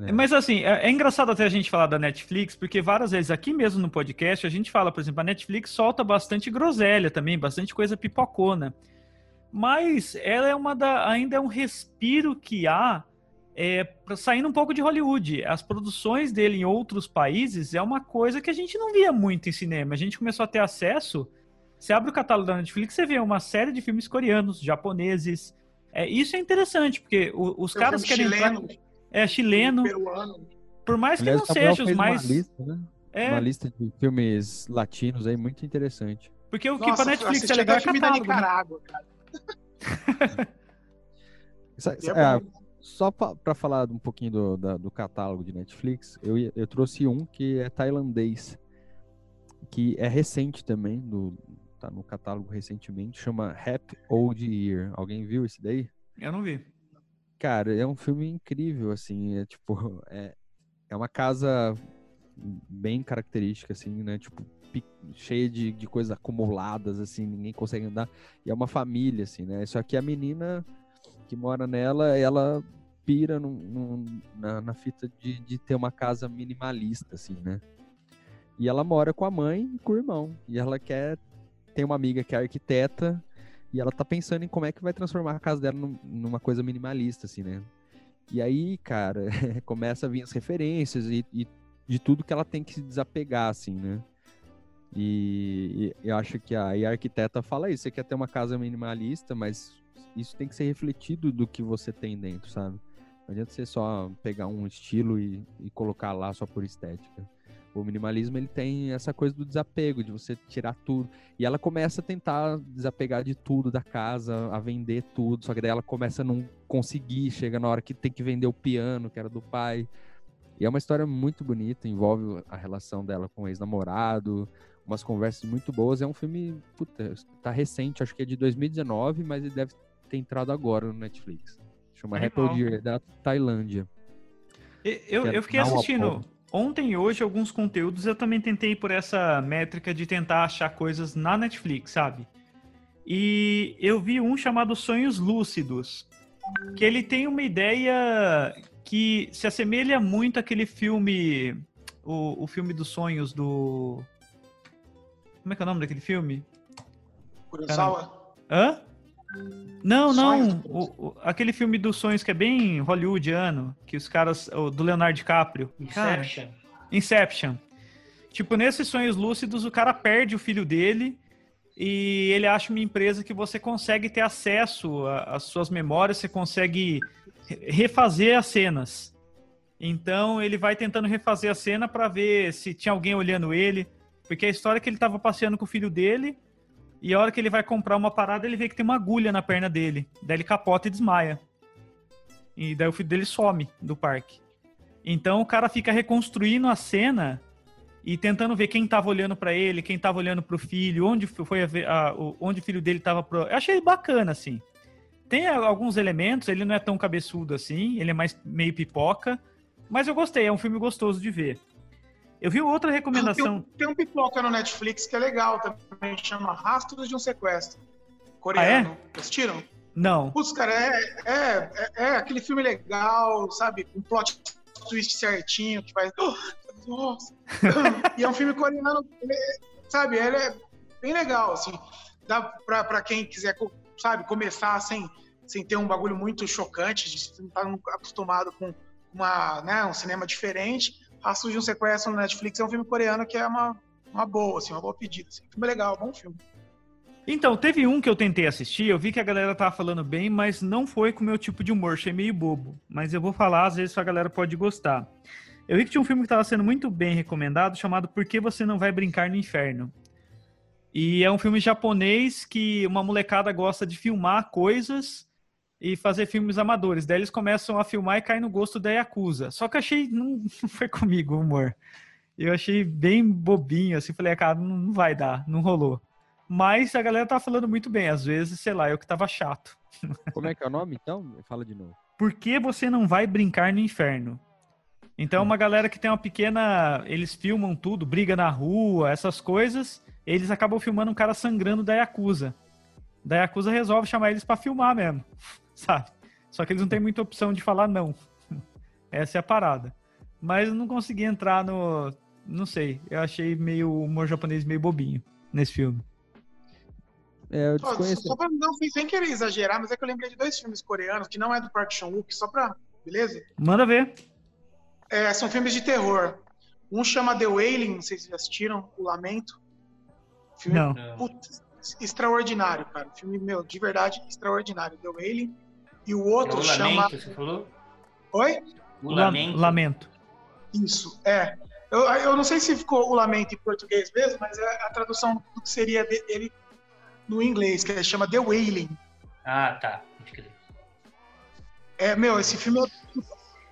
É. 0.00 0.12
Mas 0.12 0.32
assim, 0.32 0.60
é, 0.64 0.86
é 0.86 0.90
engraçado 0.90 1.30
até 1.30 1.44
a 1.44 1.48
gente 1.48 1.70
falar 1.70 1.86
da 1.86 1.98
Netflix, 1.98 2.56
porque 2.56 2.80
várias 2.80 3.10
vezes 3.12 3.30
aqui 3.30 3.52
mesmo 3.52 3.80
no 3.80 3.88
podcast 3.90 4.46
a 4.46 4.50
gente 4.50 4.70
fala, 4.70 4.90
por 4.90 5.00
exemplo, 5.00 5.20
a 5.20 5.24
Netflix 5.24 5.70
solta 5.70 6.02
bastante 6.02 6.50
groselha 6.50 7.10
também, 7.10 7.38
bastante 7.38 7.74
coisa 7.74 7.96
pipocona. 7.96 8.74
Mas 9.52 10.16
ela 10.16 10.48
é 10.48 10.54
uma 10.54 10.74
da. 10.74 11.08
ainda 11.08 11.36
é 11.36 11.40
um 11.40 11.46
respiro 11.46 12.34
que 12.34 12.66
há 12.66 13.04
é, 13.54 13.86
saindo 14.16 14.48
um 14.48 14.52
pouco 14.52 14.72
de 14.72 14.80
Hollywood. 14.80 15.44
As 15.44 15.60
produções 15.60 16.32
dele 16.32 16.56
em 16.58 16.64
outros 16.64 17.06
países 17.06 17.74
é 17.74 17.82
uma 17.82 18.00
coisa 18.00 18.40
que 18.40 18.48
a 18.48 18.52
gente 18.54 18.78
não 18.78 18.92
via 18.92 19.12
muito 19.12 19.48
em 19.48 19.52
cinema. 19.52 19.92
A 19.94 19.96
gente 19.98 20.18
começou 20.18 20.44
a 20.44 20.46
ter 20.46 20.60
acesso. 20.60 21.28
Você 21.78 21.92
abre 21.92 22.10
o 22.10 22.12
catálogo 22.14 22.46
da 22.46 22.56
Netflix, 22.56 22.94
você 22.94 23.04
vê 23.04 23.18
uma 23.18 23.40
série 23.40 23.72
de 23.72 23.80
filmes 23.82 24.08
coreanos, 24.08 24.58
japoneses. 24.60 25.54
É, 25.92 26.08
isso 26.08 26.34
é 26.34 26.38
interessante, 26.38 27.00
porque 27.02 27.30
o- 27.34 27.54
os 27.62 27.74
caras 27.74 28.02
querem 28.04 28.24
entrar. 28.26 28.38
chileno, 28.54 28.68
É 29.10 29.26
chileno. 29.26 29.82
peruano. 29.82 30.46
Por 30.86 30.96
mais 30.96 31.20
que 31.20 31.28
Aliás, 31.28 31.46
não 31.46 31.54
seja 31.54 31.84
os 31.84 31.92
mais. 31.92 32.24
uma 32.24 32.34
lista, 32.34 32.64
né? 32.64 32.78
É, 33.12 33.28
uma 33.28 33.40
lista 33.40 33.70
de 33.78 33.92
filmes 34.00 34.66
latinos 34.68 35.26
aí 35.26 35.36
muito 35.36 35.66
interessante 35.66 36.32
porque 36.50 36.70
o 36.70 36.78
que 36.78 36.86
Nossa, 36.88 37.02
pra 37.02 37.10
Netflix 37.12 37.50
é 37.50 37.54
legal 37.54 37.76
é 37.76 37.80
filme 37.80 38.00
da 38.00 38.08
catálogo. 38.08 38.28
né? 38.28 38.34
Nicarágua, 38.36 38.80
cara. 38.84 39.04
É 42.16 42.40
bom. 42.40 42.50
só 42.80 43.10
para 43.10 43.54
falar 43.54 43.90
um 43.90 43.98
pouquinho 43.98 44.30
do, 44.32 44.56
da- 44.56 44.76
do 44.76 44.90
catálogo 44.90 45.42
de 45.44 45.52
Netflix, 45.52 46.18
eu, 46.22 46.36
eu 46.38 46.66
trouxe 46.66 47.06
um 47.06 47.24
que 47.24 47.58
é 47.58 47.70
tailandês, 47.70 48.58
que 49.70 49.96
é 49.98 50.06
recente 50.08 50.64
também, 50.64 51.00
do, 51.00 51.36
tá 51.80 51.90
no 51.90 52.02
catálogo 52.04 52.50
recentemente, 52.50 53.18
chama 53.20 53.50
Happy 53.52 53.96
Old 54.08 54.44
Year. 54.44 54.92
Alguém 54.94 55.24
viu 55.24 55.44
esse 55.44 55.60
daí? 55.60 55.88
Eu 56.18 56.30
não 56.30 56.42
vi. 56.42 56.64
Cara, 57.38 57.74
é 57.74 57.86
um 57.86 57.96
filme 57.96 58.28
incrível, 58.28 58.92
assim, 58.92 59.36
é 59.38 59.46
tipo, 59.46 60.00
é, 60.08 60.34
é 60.88 60.96
uma 60.96 61.08
casa 61.08 61.74
bem 62.36 63.02
característica, 63.02 63.72
assim, 63.72 63.90
né, 64.02 64.18
tipo, 64.18 64.44
cheia 65.14 65.48
de, 65.48 65.72
de 65.72 65.86
coisas 65.86 66.10
acumuladas, 66.10 66.98
assim, 66.98 67.26
ninguém 67.26 67.52
consegue 67.52 67.86
andar, 67.86 68.08
e 68.44 68.50
é 68.50 68.54
uma 68.54 68.66
família, 68.66 69.24
assim, 69.24 69.44
né, 69.44 69.64
só 69.66 69.82
que 69.82 69.96
a 69.96 70.02
menina 70.02 70.64
que 71.28 71.36
mora 71.36 71.66
nela, 71.66 72.16
ela 72.16 72.62
pira 73.04 73.38
num- 73.40 74.20
na, 74.36 74.60
na 74.60 74.74
fita 74.74 75.10
de, 75.20 75.38
de 75.40 75.58
ter 75.58 75.74
uma 75.74 75.90
casa 75.92 76.28
minimalista, 76.28 77.14
assim, 77.16 77.34
né, 77.44 77.60
e 78.58 78.68
ela 78.68 78.82
mora 78.84 79.12
com 79.12 79.24
a 79.24 79.30
mãe 79.30 79.70
e 79.74 79.78
com 79.78 79.92
o 79.92 79.96
irmão, 79.96 80.36
e 80.48 80.58
ela 80.58 80.78
quer, 80.78 81.18
tem 81.74 81.84
uma 81.84 81.94
amiga 81.96 82.22
que 82.24 82.34
é 82.34 82.38
arquiteta, 82.38 83.22
E 83.74 83.80
ela 83.80 83.90
tá 83.90 84.04
pensando 84.04 84.42
em 84.42 84.48
como 84.48 84.66
é 84.66 84.70
que 84.72 84.82
vai 84.82 84.92
transformar 84.92 85.30
a 85.34 85.40
casa 85.40 85.58
dela 85.62 85.78
num- 85.78 85.98
numa 86.04 86.38
coisa 86.38 86.62
minimalista, 86.62 87.24
assim, 87.24 87.42
né? 87.42 87.62
E 88.30 88.42
aí, 88.42 88.76
cara, 88.76 89.28
começa 89.64 90.04
a 90.04 90.10
vir 90.10 90.20
as 90.22 90.30
referências 90.30 91.06
e, 91.06 91.24
e 91.32 91.46
de 91.86 91.98
tudo 91.98 92.24
que 92.24 92.32
ela 92.32 92.44
tem 92.44 92.62
que 92.62 92.74
se 92.74 92.82
desapegar, 92.82 93.50
assim, 93.50 93.72
né? 93.72 94.02
E, 94.94 95.94
e 96.02 96.08
eu 96.08 96.16
acho 96.16 96.38
que 96.38 96.54
a, 96.54 96.70
a 96.70 96.90
arquiteta 96.90 97.42
fala 97.42 97.70
isso, 97.70 97.84
você 97.84 97.90
quer 97.90 98.04
ter 98.04 98.14
uma 98.14 98.28
casa 98.28 98.58
minimalista, 98.58 99.34
mas 99.34 99.72
isso 100.14 100.36
tem 100.36 100.46
que 100.46 100.54
ser 100.54 100.64
refletido 100.64 101.32
do 101.32 101.46
que 101.46 101.62
você 101.62 101.92
tem 101.92 102.18
dentro, 102.18 102.50
sabe? 102.50 102.78
Não 103.26 103.32
adianta 103.32 103.52
você 103.52 103.64
só 103.64 104.10
pegar 104.22 104.46
um 104.46 104.66
estilo 104.66 105.18
e, 105.18 105.42
e 105.60 105.70
colocar 105.70 106.12
lá 106.12 106.32
só 106.34 106.44
por 106.44 106.62
estética. 106.62 107.26
O 107.74 107.82
minimalismo 107.82 108.36
ele 108.36 108.48
tem 108.48 108.92
essa 108.92 109.14
coisa 109.14 109.34
do 109.34 109.46
desapego, 109.46 110.04
de 110.04 110.12
você 110.12 110.36
tirar 110.46 110.74
tudo. 110.84 111.08
E 111.38 111.46
ela 111.46 111.58
começa 111.58 112.02
a 112.02 112.04
tentar 112.04 112.58
desapegar 112.58 113.24
de 113.24 113.34
tudo 113.34 113.70
da 113.70 113.82
casa, 113.82 114.50
a 114.52 114.58
vender 114.58 115.02
tudo, 115.14 115.44
só 115.46 115.54
que 115.54 115.60
daí 115.60 115.70
ela 115.70 115.82
começa 115.82 116.20
a 116.20 116.24
não 116.24 116.46
conseguir, 116.68 117.30
chega 117.30 117.58
na 117.58 117.68
hora 117.68 117.80
que 117.80 117.94
tem 117.94 118.12
que 118.12 118.22
vender 118.22 118.46
o 118.46 118.52
piano, 118.52 119.08
que 119.08 119.18
era 119.18 119.28
do 119.28 119.40
pai. 119.40 119.88
E 120.62 120.64
é 120.64 120.68
uma 120.68 120.78
história 120.78 121.04
muito 121.04 121.42
bonita, 121.42 121.88
envolve 121.88 122.40
a 122.48 122.56
relação 122.56 123.04
dela 123.04 123.28
com 123.28 123.42
o 123.42 123.48
ex-namorado, 123.48 124.48
umas 124.86 125.02
conversas 125.02 125.42
muito 125.50 125.72
boas. 125.72 126.00
É 126.00 126.06
um 126.06 126.12
filme, 126.12 126.54
puta, 126.76 127.16
tá 127.42 127.50
recente, 127.50 128.00
acho 128.00 128.14
que 128.14 128.22
é 128.22 128.24
de 128.24 128.36
2019, 128.36 129.24
mas 129.24 129.42
ele 129.42 129.52
deve 129.52 129.72
ter 130.08 130.18
entrado 130.18 130.52
agora 130.52 130.86
no 130.86 130.92
Netflix. 130.92 131.58
Chama 131.96 132.20
Deer, 132.20 132.74
é 132.74 132.80
da 132.80 133.00
Tailândia. 133.24 133.88
Eu, 134.84 135.26
eu 135.26 135.42
fiquei 135.42 135.58
assistindo 135.58 136.24
ontem 136.52 136.92
e 136.92 136.96
hoje 136.96 137.24
alguns 137.24 137.50
conteúdos, 137.50 138.06
eu 138.06 138.14
também 138.14 138.40
tentei 138.40 138.76
por 138.76 138.92
essa 138.92 139.42
métrica 139.42 139.92
de 139.92 140.06
tentar 140.06 140.44
achar 140.44 140.68
coisas 140.68 141.16
na 141.16 141.36
Netflix, 141.36 141.90
sabe? 141.90 142.24
E 143.04 143.74
eu 143.80 144.00
vi 144.00 144.20
um 144.20 144.36
chamado 144.36 144.76
Sonhos 144.76 145.18
Lúcidos, 145.18 146.06
que 146.76 146.84
ele 146.84 147.02
tem 147.02 147.26
uma 147.26 147.42
ideia 147.42 148.54
que 148.84 149.28
se 149.32 149.46
assemelha 149.46 149.98
muito 150.00 150.38
àquele 150.38 150.66
filme, 150.66 151.56
o, 152.04 152.44
o 152.44 152.46
filme 152.46 152.72
dos 152.72 152.88
sonhos 152.88 153.32
do... 153.32 154.02
Como 155.42 155.52
é 155.52 155.56
que 155.56 155.62
é 155.62 155.64
o 155.64 155.66
nome 155.66 155.80
daquele 155.80 156.00
filme? 156.00 156.44
Kurosawa. 157.50 158.34
Hã? 158.50 158.80
Não, 159.82 160.12
não. 160.12 160.62
O, 160.66 161.08
o- 161.08 161.16
aquele 161.22 161.52
filme 161.52 161.78
dos 161.78 161.96
sonhos 161.96 162.22
que 162.22 162.30
é 162.30 162.34
bem 162.34 162.80
hollywoodiano, 162.80 163.74
que 163.86 163.96
os 163.96 164.08
caras. 164.08 164.48
o 164.48 164.70
do 164.70 164.82
Leonardo 164.84 165.16
DiCaprio. 165.16 165.72
Cara, 165.92 166.20
Inception. 166.20 166.48
Inception. 166.92 167.54
Tipo, 168.30 168.56
nesses 168.56 168.88
sonhos 168.88 169.16
lúcidos, 169.16 169.64
o 169.64 169.70
cara 169.70 169.92
perde 169.92 170.34
o 170.36 170.38
filho 170.38 170.64
dele 170.64 171.18
e 171.76 172.30
ele 172.32 172.46
acha 172.46 172.72
uma 172.72 172.80
empresa 172.80 173.24
que 173.24 173.32
você 173.32 173.58
consegue 173.58 174.10
ter 174.10 174.20
acesso 174.20 175.06
às 175.26 175.44
suas 175.44 175.70
memórias, 175.70 176.18
você 176.18 176.28
consegue 176.28 177.00
re- 177.48 177.70
refazer 177.70 178.36
as 178.38 178.46
cenas. 178.46 179.12
Então 179.80 180.40
ele 180.40 180.56
vai 180.56 180.76
tentando 180.76 181.08
refazer 181.08 181.50
a 181.50 181.54
cena 181.54 181.88
pra 181.88 182.08
ver 182.08 182.52
se 182.52 182.72
tinha 182.72 182.92
alguém 182.92 183.14
olhando 183.14 183.52
ele, 183.52 183.86
porque 184.28 184.46
a 184.46 184.50
história 184.50 184.78
é 184.78 184.80
que 184.80 184.88
ele 184.88 184.98
tava 184.98 185.18
passeando 185.18 185.58
com 185.58 185.64
o 185.64 185.68
filho 185.68 185.90
dele 185.90 186.38
e 187.00 187.12
a 187.12 187.18
hora 187.18 187.32
que 187.32 187.40
ele 187.40 187.50
vai 187.50 187.64
comprar 187.64 187.96
uma 187.96 188.10
parada, 188.10 188.46
ele 188.46 188.56
vê 188.56 188.68
que 188.68 188.76
tem 188.76 188.84
uma 188.84 188.94
agulha 188.94 189.32
na 189.32 189.42
perna 189.42 189.68
dele. 189.68 190.08
Daí 190.22 190.36
ele 190.36 190.44
capota 190.44 190.86
e 190.86 190.90
desmaia. 190.90 191.40
E 192.56 192.76
daí 192.76 192.86
o 192.86 192.92
filho 192.92 193.08
dele 193.08 193.24
some 193.24 193.68
do 193.80 193.96
parque. 193.96 194.40
Então 195.04 195.40
o 195.40 195.46
cara 195.46 195.68
fica 195.68 195.90
reconstruindo 195.90 196.68
a 196.68 196.76
cena 196.76 197.40
e 198.04 198.16
tentando 198.16 198.56
ver 198.56 198.68
quem 198.68 198.86
tava 198.86 199.08
olhando 199.08 199.36
pra 199.36 199.52
ele, 199.54 199.80
quem 199.82 199.98
tava 199.98 200.18
olhando 200.18 200.42
pro 200.42 200.58
filho, 200.58 201.06
onde 201.06 201.26
foi 201.26 201.62
a, 201.62 201.68
a- 201.88 202.14
o- 202.14 202.36
onde 202.40 202.60
o 202.60 202.62
filho 202.62 202.80
dele 202.82 202.98
tava 203.00 203.22
pro... 203.22 203.42
Eu 203.42 203.56
achei 203.56 203.80
bacana 203.80 204.32
assim. 204.32 204.60
Tem 205.28 205.46
alguns 205.46 205.96
elementos, 205.96 206.48
ele 206.48 206.64
não 206.64 206.74
é 206.74 206.78
tão 206.78 206.98
cabeçudo 206.98 207.54
assim, 207.54 207.98
ele 208.00 208.10
é 208.10 208.14
mais 208.14 208.36
meio 208.44 208.74
pipoca, 208.74 209.38
mas 209.88 210.06
eu 210.08 210.14
gostei, 210.14 210.46
é 210.46 210.52
um 210.52 210.58
filme 210.58 210.78
gostoso 210.78 211.20
de 211.20 211.30
ver. 211.30 211.58
Eu 212.40 212.50
vi 212.50 212.60
outra 212.60 212.90
recomendação. 212.90 213.64
Tem 213.78 213.86
um 213.86 213.94
pipoca 213.94 214.42
no 214.42 214.50
Netflix 214.50 215.06
que 215.06 215.14
é 215.14 215.18
legal 215.18 215.60
também, 215.60 216.16
chama 216.18 216.52
Rastros 216.52 217.08
de 217.08 217.14
um 217.14 217.18
Sequestro. 217.18 217.80
Coreano. 218.40 218.96
Assistiram? 219.16 219.62
Não. 219.94 220.30
Putz, 220.32 220.52
cara, 220.52 220.72
é, 220.72 221.14
é, 221.24 221.70
é, 221.96 222.04
é 222.04 222.16
aquele 222.16 222.40
filme 222.40 222.62
legal, 222.62 223.48
sabe? 223.52 223.86
Um 223.94 224.02
plot 224.02 224.40
twist 224.88 225.16
certinho, 225.16 225.82
que 225.82 225.92
vai. 225.92 226.10
Oh, 226.18 226.34
nossa! 226.86 227.34
e 228.16 228.24
é 228.24 228.28
um 228.28 228.34
filme 228.34 228.54
coreano, 228.54 229.04
sabe? 229.88 230.16
Ele 230.16 230.36
é 230.36 230.54
bem 231.00 231.12
legal, 231.12 231.52
assim. 231.52 231.72
Dá 232.26 232.40
pra, 232.40 232.84
pra 232.84 233.02
quem 233.02 233.26
quiser, 233.26 233.56
sabe, 233.98 234.26
começar 234.26 234.80
sem, 234.80 235.08
sem 235.46 235.64
ter 235.64 235.76
um 235.76 235.86
bagulho 235.86 236.16
muito 236.16 236.46
chocante, 236.46 237.10
de 237.10 237.42
não 237.42 237.78
tá 237.78 237.94
acostumado 237.94 238.52
com 238.52 238.72
uma, 239.12 239.60
né, 239.62 239.84
um 239.84 239.92
cinema 239.92 240.26
diferente. 240.26 241.00
Rastros 241.22 241.52
de 241.52 241.58
um 241.58 241.62
Sequestro 241.62 242.12
no 242.12 242.18
Netflix 242.18 242.58
é 242.58 242.64
um 242.64 242.68
filme 242.68 242.84
coreano 242.84 243.26
que 243.26 243.36
é 243.36 243.46
uma, 243.46 243.76
uma 244.12 244.26
boa, 244.26 244.58
assim, 244.58 244.72
uma 244.72 244.80
boa 244.80 244.94
pedida. 244.94 245.28
Assim. 245.28 245.42
Filme 245.50 245.66
legal, 245.66 245.96
bom 245.96 246.12
filme. 246.12 246.36
Então, 247.26 247.56
teve 247.56 247.86
um 247.86 248.00
que 248.00 248.08
eu 248.08 248.16
tentei 248.16 248.48
assistir, 248.48 248.86
eu 248.86 248.98
vi 248.98 249.12
que 249.12 249.20
a 249.20 249.24
galera 249.24 249.54
tava 249.54 249.74
falando 249.74 250.02
bem, 250.02 250.28
mas 250.28 250.60
não 250.60 250.86
foi 250.86 251.12
com 251.12 251.20
o 251.20 251.24
meu 251.24 251.38
tipo 251.38 251.62
de 251.62 251.70
humor, 251.70 251.94
achei 251.94 252.12
meio 252.12 252.34
bobo. 252.34 252.76
Mas 252.88 253.14
eu 253.14 253.20
vou 253.20 253.32
falar, 253.32 253.66
às 253.66 253.76
vezes 253.76 253.96
a 253.96 254.02
galera 254.02 254.28
pode 254.28 254.56
gostar. 254.56 255.08
Eu 255.72 255.78
vi 255.78 255.86
que 255.86 255.90
tinha 255.90 256.02
um 256.02 256.04
filme 256.04 256.20
que 256.20 256.26
estava 256.26 256.44
sendo 256.44 256.62
muito 256.62 256.90
bem 256.90 257.14
recomendado, 257.14 257.78
chamado 257.78 258.06
Por 258.06 258.26
que 258.26 258.38
Você 258.38 258.66
Não 258.66 258.78
Vai 258.78 258.92
Brincar 258.92 259.30
no 259.30 259.36
Inferno? 259.36 259.90
E 260.92 261.24
é 261.24 261.30
um 261.30 261.38
filme 261.38 261.58
japonês 261.58 262.44
que 262.44 262.86
uma 262.86 263.02
molecada 263.02 263.50
gosta 263.52 263.86
de 263.86 263.96
filmar 263.96 264.50
coisas 264.50 265.26
e 265.80 265.96
fazer 265.96 266.26
filmes 266.26 266.58
amadores. 266.58 267.06
Daí 267.06 267.16
eles 267.16 267.30
começam 267.30 267.78
a 267.78 267.84
filmar 267.84 268.18
e 268.18 268.20
caem 268.20 268.42
no 268.42 268.50
gosto 268.50 268.78
da 268.78 268.90
Yakuza. 268.90 269.50
Só 269.50 269.66
que 269.66 269.78
achei, 269.78 270.08
não, 270.08 270.44
não 270.62 270.68
foi 270.68 270.90
comigo 270.90 271.36
o 271.36 271.40
humor. 271.40 271.74
Eu 272.36 272.52
achei 272.52 272.84
bem 272.84 273.26
bobinho, 273.26 273.96
assim, 273.96 274.12
falei, 274.12 274.34
"Ah, 274.34 274.36
cara, 274.36 274.58
não, 274.58 274.76
não 274.76 274.92
vai 274.92 275.14
dar, 275.14 275.42
não 275.48 275.62
rolou. 275.62 276.02
Mas 276.46 276.94
a 276.94 277.00
galera 277.00 277.24
tá 277.24 277.40
falando 277.40 277.66
muito 277.66 277.88
bem, 277.88 278.10
às 278.10 278.26
vezes, 278.26 278.60
sei 278.60 278.74
lá, 278.74 278.90
eu 278.90 278.98
que 278.98 279.06
tava 279.06 279.26
chato. 279.26 279.74
Como 280.34 280.48
é 280.48 280.54
que 280.54 280.62
é 280.62 280.66
o 280.66 280.70
nome, 280.70 280.98
então? 281.00 281.34
Fala 281.48 281.64
de 281.64 281.74
novo. 281.74 281.96
Por 282.18 282.34
que 282.34 282.60
você 282.60 282.90
não 282.90 283.08
vai 283.08 283.26
brincar 283.26 283.72
no 283.72 283.80
inferno? 283.80 284.38
Então, 285.22 285.38
é 285.38 285.42
uma 285.44 285.56
galera 285.56 285.88
que 285.88 286.00
tem 286.00 286.10
uma 286.10 286.18
pequena. 286.18 287.04
Eles 287.06 287.32
filmam 287.32 287.76
tudo, 287.76 288.04
briga 288.04 288.34
na 288.34 288.50
rua, 288.50 289.08
essas 289.08 289.40
coisas. 289.40 290.02
Eles 290.26 290.50
acabam 290.50 290.80
filmando 290.80 291.12
um 291.12 291.14
cara 291.14 291.32
sangrando 291.32 291.84
da 291.84 291.94
Yakuza. 291.94 292.52
Da 293.24 293.36
Yakuza 293.36 293.70
resolve 293.70 294.08
chamar 294.08 294.32
eles 294.32 294.42
pra 294.42 294.56
filmar 294.56 294.96
mesmo, 294.96 295.24
sabe? 295.76 296.10
Só 296.50 296.66
que 296.66 296.72
eles 296.72 296.80
não 296.80 296.88
têm 296.88 296.98
muita 296.98 297.22
opção 297.22 297.52
de 297.52 297.62
falar 297.62 297.86
não. 297.86 298.12
Essa 299.12 299.38
é 299.38 299.40
a 299.40 299.44
parada. 299.44 299.94
Mas 300.40 300.68
eu 300.68 300.74
não 300.74 300.88
consegui 300.88 301.22
entrar 301.22 301.64
no. 301.64 302.12
Não 302.44 302.66
sei. 302.66 303.00
Eu 303.08 303.20
achei 303.20 303.54
meio 303.54 303.90
o 303.90 304.02
humor 304.02 304.26
japonês 304.26 304.64
meio 304.64 304.80
bobinho 304.80 305.22
nesse 305.52 305.72
filme. 305.72 306.00
É, 307.48 307.68
eu 307.68 307.76
desconheço. 307.76 308.22
Só 308.22 308.34
pra 308.34 308.48
não 308.50 308.74
sem, 308.74 308.90
sem 308.90 309.06
querer 309.06 309.26
exagerar, 309.26 309.80
mas 309.80 309.92
é 309.92 309.96
que 309.96 310.02
eu 310.02 310.08
lembrei 310.08 310.30
de 310.30 310.36
dois 310.36 310.58
filmes 310.58 310.82
coreanos 310.82 311.28
que 311.28 311.38
não 311.38 311.54
é 311.54 311.60
do 311.60 311.70
Park 311.70 311.92
Chan-wook, 311.92 312.34
só 312.34 312.48
pra. 312.48 312.74
Beleza? 313.04 313.40
Manda 313.56 313.86
ver. 313.86 314.31
É, 315.12 315.32
são 315.34 315.50
filmes 315.50 315.72
de 315.74 315.82
terror. 315.82 316.38
Um 316.90 317.04
chama 317.04 317.36
The 317.38 317.46
Wailing, 317.46 317.94
não 317.96 318.02
sei 318.02 318.18
se 318.18 318.28
já 318.30 318.36
assistiram, 318.36 318.90
O 318.96 319.04
Lamento. 319.04 319.60
Filme 320.58 320.78
Não. 320.78 320.94
Putz, 321.16 321.62
extraordinário, 322.00 322.86
cara. 322.86 323.08
Filme, 323.14 323.38
meu, 323.38 323.62
de 323.62 323.78
verdade, 323.78 324.22
extraordinário. 324.28 324.96
The 324.98 325.08
Wailing. 325.08 325.54
E 326.06 326.14
o 326.14 326.20
É 326.22 326.24
outro 326.32 326.58
o 326.60 326.62
chama. 326.62 327.02
Lamento, 327.02 327.20
você 327.22 327.34
falou? 327.34 327.68
Oi? 328.32 328.62
O 329.02 329.10
La- 329.10 329.24
Lamento. 329.26 329.56
Lamento. 329.58 330.10
Isso, 330.72 331.20
é. 331.24 331.56
Eu, 331.90 332.00
eu 332.00 332.34
não 332.36 332.44
sei 332.44 332.58
se 332.58 332.74
ficou 332.74 333.10
o 333.10 333.14
lamento 333.14 333.54
em 333.54 333.58
português 333.58 334.10
mesmo, 334.14 334.38
mas 334.40 334.56
é 334.58 334.86
a 334.86 334.90
tradução 334.90 335.42
do 335.54 335.60
que 335.60 335.68
seria 335.68 336.04
dele 336.04 336.50
no 337.28 337.42
inglês, 337.42 337.84
que 337.84 338.02
chama 338.02 338.26
The 338.30 338.38
Wailing. 338.38 338.88
Ah, 339.44 339.78
tá. 339.80 340.02
É, 341.98 342.16
meu, 342.16 342.40
esse 342.40 342.56
filme 342.56 342.80
é, 342.80 342.84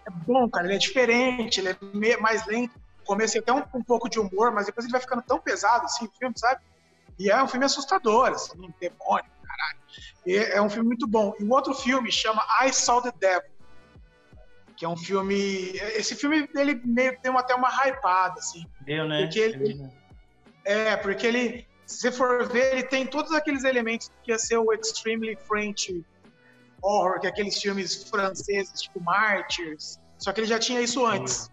é 0.07 0.11
bom, 0.11 0.49
cara. 0.49 0.67
Ele 0.67 0.75
é 0.75 0.79
diferente, 0.79 1.61
ele 1.61 1.77
é 2.13 2.17
mais 2.19 2.47
lento. 2.47 2.75
No 2.99 3.05
começo 3.05 3.33
tem 3.35 3.43
até 3.43 3.53
um, 3.53 3.81
um 3.81 3.83
pouco 3.83 4.09
de 4.09 4.19
humor, 4.21 4.53
mas 4.53 4.67
depois 4.67 4.85
ele 4.85 4.93
vai 4.93 5.01
ficando 5.01 5.23
tão 5.23 5.41
pesado, 5.41 5.85
assim, 5.85 6.05
o 6.07 6.11
filme, 6.19 6.35
sabe? 6.39 6.61
E 7.19 7.31
é 7.31 7.43
um 7.43 7.49
filme 7.49 7.67
assustador, 7.67 8.29
assim, 8.29 8.53
um 8.59 8.73
demônio, 8.81 9.31
caralho. 9.43 9.79
E 10.25 10.37
é, 10.37 10.61
um 10.63 10.71
filme 10.71 10.89
muito 10.89 11.07
bom. 11.07 11.35
E 11.39 11.45
o 11.45 11.51
outro 11.51 11.75
filme 11.75 12.11
chama 12.11 12.43
I 12.63 12.73
Saw 12.73 13.03
the 13.03 13.13
Devil, 13.19 13.51
que 14.77 14.85
é 14.85 14.89
um 14.89 14.97
filme... 14.97 15.73
Esse 15.97 16.15
filme, 16.15 16.49
ele 16.55 16.81
meio 16.85 17.19
tem 17.21 17.35
até 17.37 17.55
uma 17.55 17.69
hypada, 17.69 18.39
assim. 18.39 18.65
Deu, 18.83 19.07
né? 19.07 19.23
Porque 19.23 19.39
ele- 19.39 19.91
É, 20.65 20.97
porque 20.97 21.27
ele, 21.27 21.67
se 21.87 22.01
você 22.01 22.13
for 22.13 22.47
ver, 22.47 22.73
ele 22.75 22.83
tem 22.85 23.07
todos 23.07 23.33
aqueles 23.33 23.65
elementos 23.65 24.11
que 24.23 24.31
ia 24.31 24.39
ser 24.39 24.59
o 24.59 24.73
Extremely 24.73 25.37
French 25.49 26.05
Horror, 26.83 27.21
que 27.21 27.27
é 27.27 27.31
aqueles 27.31 27.59
filmes 27.59 28.05
franceses, 28.05 28.83
tipo 28.83 29.01
Martyrs, 29.01 29.99
só 30.19 30.33
que 30.33 30.41
ele 30.41 30.47
já 30.47 30.59
tinha 30.59 30.81
isso 30.81 31.05
antes. 31.05 31.51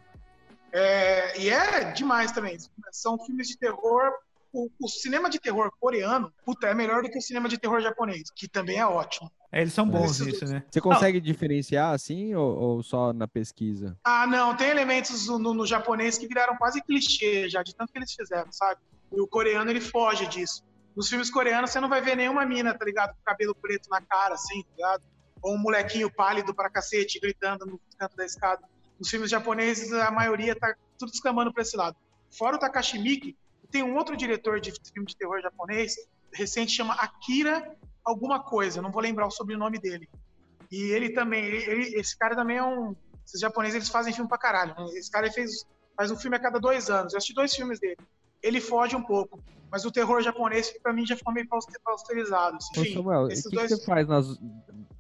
É, 0.73 1.39
e 1.39 1.49
é 1.49 1.91
demais 1.91 2.32
também. 2.32 2.57
São 2.91 3.17
filmes 3.25 3.47
de 3.47 3.57
terror 3.57 4.13
o, 4.57 4.69
o 4.82 4.88
cinema 4.88 5.30
de 5.30 5.39
terror 5.39 5.71
coreano, 5.80 6.34
puta, 6.45 6.67
é 6.67 6.73
melhor 6.73 7.03
do 7.03 7.09
que 7.09 7.17
o 7.17 7.21
cinema 7.21 7.47
de 7.47 7.57
terror 7.57 7.80
japonês, 7.82 8.32
que 8.36 8.47
também 8.47 8.80
é 8.80 8.86
ótimo. 8.86 9.32
É, 9.51 9.61
eles 9.61 9.73
são 9.73 9.88
bons 9.88 10.11
Isso- 10.19 10.25
nisso, 10.25 10.45
né? 10.45 10.63
Você 10.69 10.82
consegue 10.82 11.21
diferenciar 11.21 11.93
assim 11.93 12.34
ou, 12.34 12.57
ou 12.57 12.84
só 12.84 13.13
na 13.13 13.28
pesquisa? 13.28 13.97
Ah, 14.03 14.25
não, 14.25 14.55
tem 14.55 14.69
elementos 14.69 15.28
no, 15.28 15.53
no 15.53 15.65
japonês 15.65 16.17
que 16.17 16.28
viraram 16.28 16.57
quase 16.57 16.82
clichê 16.82 17.49
já, 17.49 17.61
de 17.63 17.75
tanto 17.75 17.91
que 17.91 17.99
eles 17.99 18.11
fizeram, 18.13 18.51
sabe? 18.51 18.82
E 19.11 19.21
o 19.21 19.28
coreano, 19.28 19.69
ele 19.69 19.80
foge 19.80 20.28
disso. 20.28 20.63
Nos 20.95 21.07
filmes 21.07 21.30
coreanos, 21.30 21.69
você 21.69 21.80
não 21.80 21.88
vai 21.88 22.01
ver 22.01 22.17
nenhuma 22.17 22.45
mina, 22.45 22.73
tá 22.73 22.84
ligado? 22.84 23.13
Com 23.13 23.21
cabelo 23.23 23.55
preto 23.55 23.88
na 23.89 24.01
cara, 24.01 24.34
assim, 24.34 24.63
tá 24.63 24.69
ligado? 24.75 25.03
Ou 25.41 25.55
um 25.55 25.57
molequinho 25.57 26.11
pálido 26.11 26.53
pra 26.53 26.69
cacete, 26.69 27.19
gritando 27.19 27.65
no 27.65 27.79
canto 27.97 28.15
da 28.15 28.25
escada. 28.25 28.61
Nos 28.99 29.09
filmes 29.09 29.29
japoneses, 29.29 29.91
a 29.93 30.09
maioria 30.11 30.55
tá 30.55 30.75
tudo 30.97 31.11
descamando 31.11 31.53
pra 31.53 31.61
esse 31.61 31.77
lado. 31.77 31.95
Fora 32.38 32.55
o 32.55 32.59
Takashi 32.59 32.97
Miike, 32.99 33.38
tem 33.71 33.83
um 33.83 33.95
outro 33.95 34.15
diretor 34.17 34.59
de 34.59 34.71
filme 34.93 35.07
de 35.07 35.15
terror 35.15 35.41
japonês, 35.41 35.95
recente, 36.33 36.71
chama 36.71 36.93
Akira 36.95 37.75
alguma 38.03 38.41
coisa, 38.41 38.81
não 38.81 38.91
vou 38.91 39.01
lembrar 39.01 39.27
o 39.27 39.31
sobrenome 39.31 39.77
dele. 39.79 40.09
E 40.71 40.91
ele 40.91 41.09
também, 41.13 41.43
ele- 41.45 41.99
esse 41.99 42.17
cara 42.17 42.35
também 42.35 42.57
é 42.57 42.63
um... 42.63 42.95
Esses 43.25 43.41
japoneses, 43.41 43.75
eles 43.75 43.89
fazem 43.89 44.13
filme 44.13 44.29
pra 44.29 44.38
caralho. 44.38 44.73
né? 44.73 44.85
Esse 44.97 45.11
cara 45.11 45.29
fez, 45.31 45.65
faz 45.95 46.09
um 46.11 46.15
filme 46.15 46.38
a 46.38 46.39
cada 46.39 46.59
dois 46.59 46.89
anos. 46.89 47.11
Eu 47.13 47.17
assisti 47.17 47.33
dois 47.33 47.53
filmes 47.53 47.79
dele. 47.79 47.97
Ele 48.48 48.62
foge 48.62 48.95
um 48.95 49.04
pouco. 49.04 49.43
Mas 49.70 49.84
o 49.84 49.91
terror 49.91 50.22
japonês, 50.22 50.72
pra 50.82 50.93
mim, 50.93 51.06
já 51.06 51.18
ficou 51.18 51.34
meio 51.34 51.45
pauster- 51.48 51.82
pausterizado. 51.84 52.56
assim. 52.56 52.80
Ô, 52.80 52.82
Enfim, 52.84 52.93
Samuel, 52.93 53.24
o 53.24 53.28
que, 53.28 53.34
esses 53.34 53.48
que 53.50 53.56
dois... 53.56 53.70
você 53.70 53.86
faz 53.86 54.08
nas, 54.08 54.39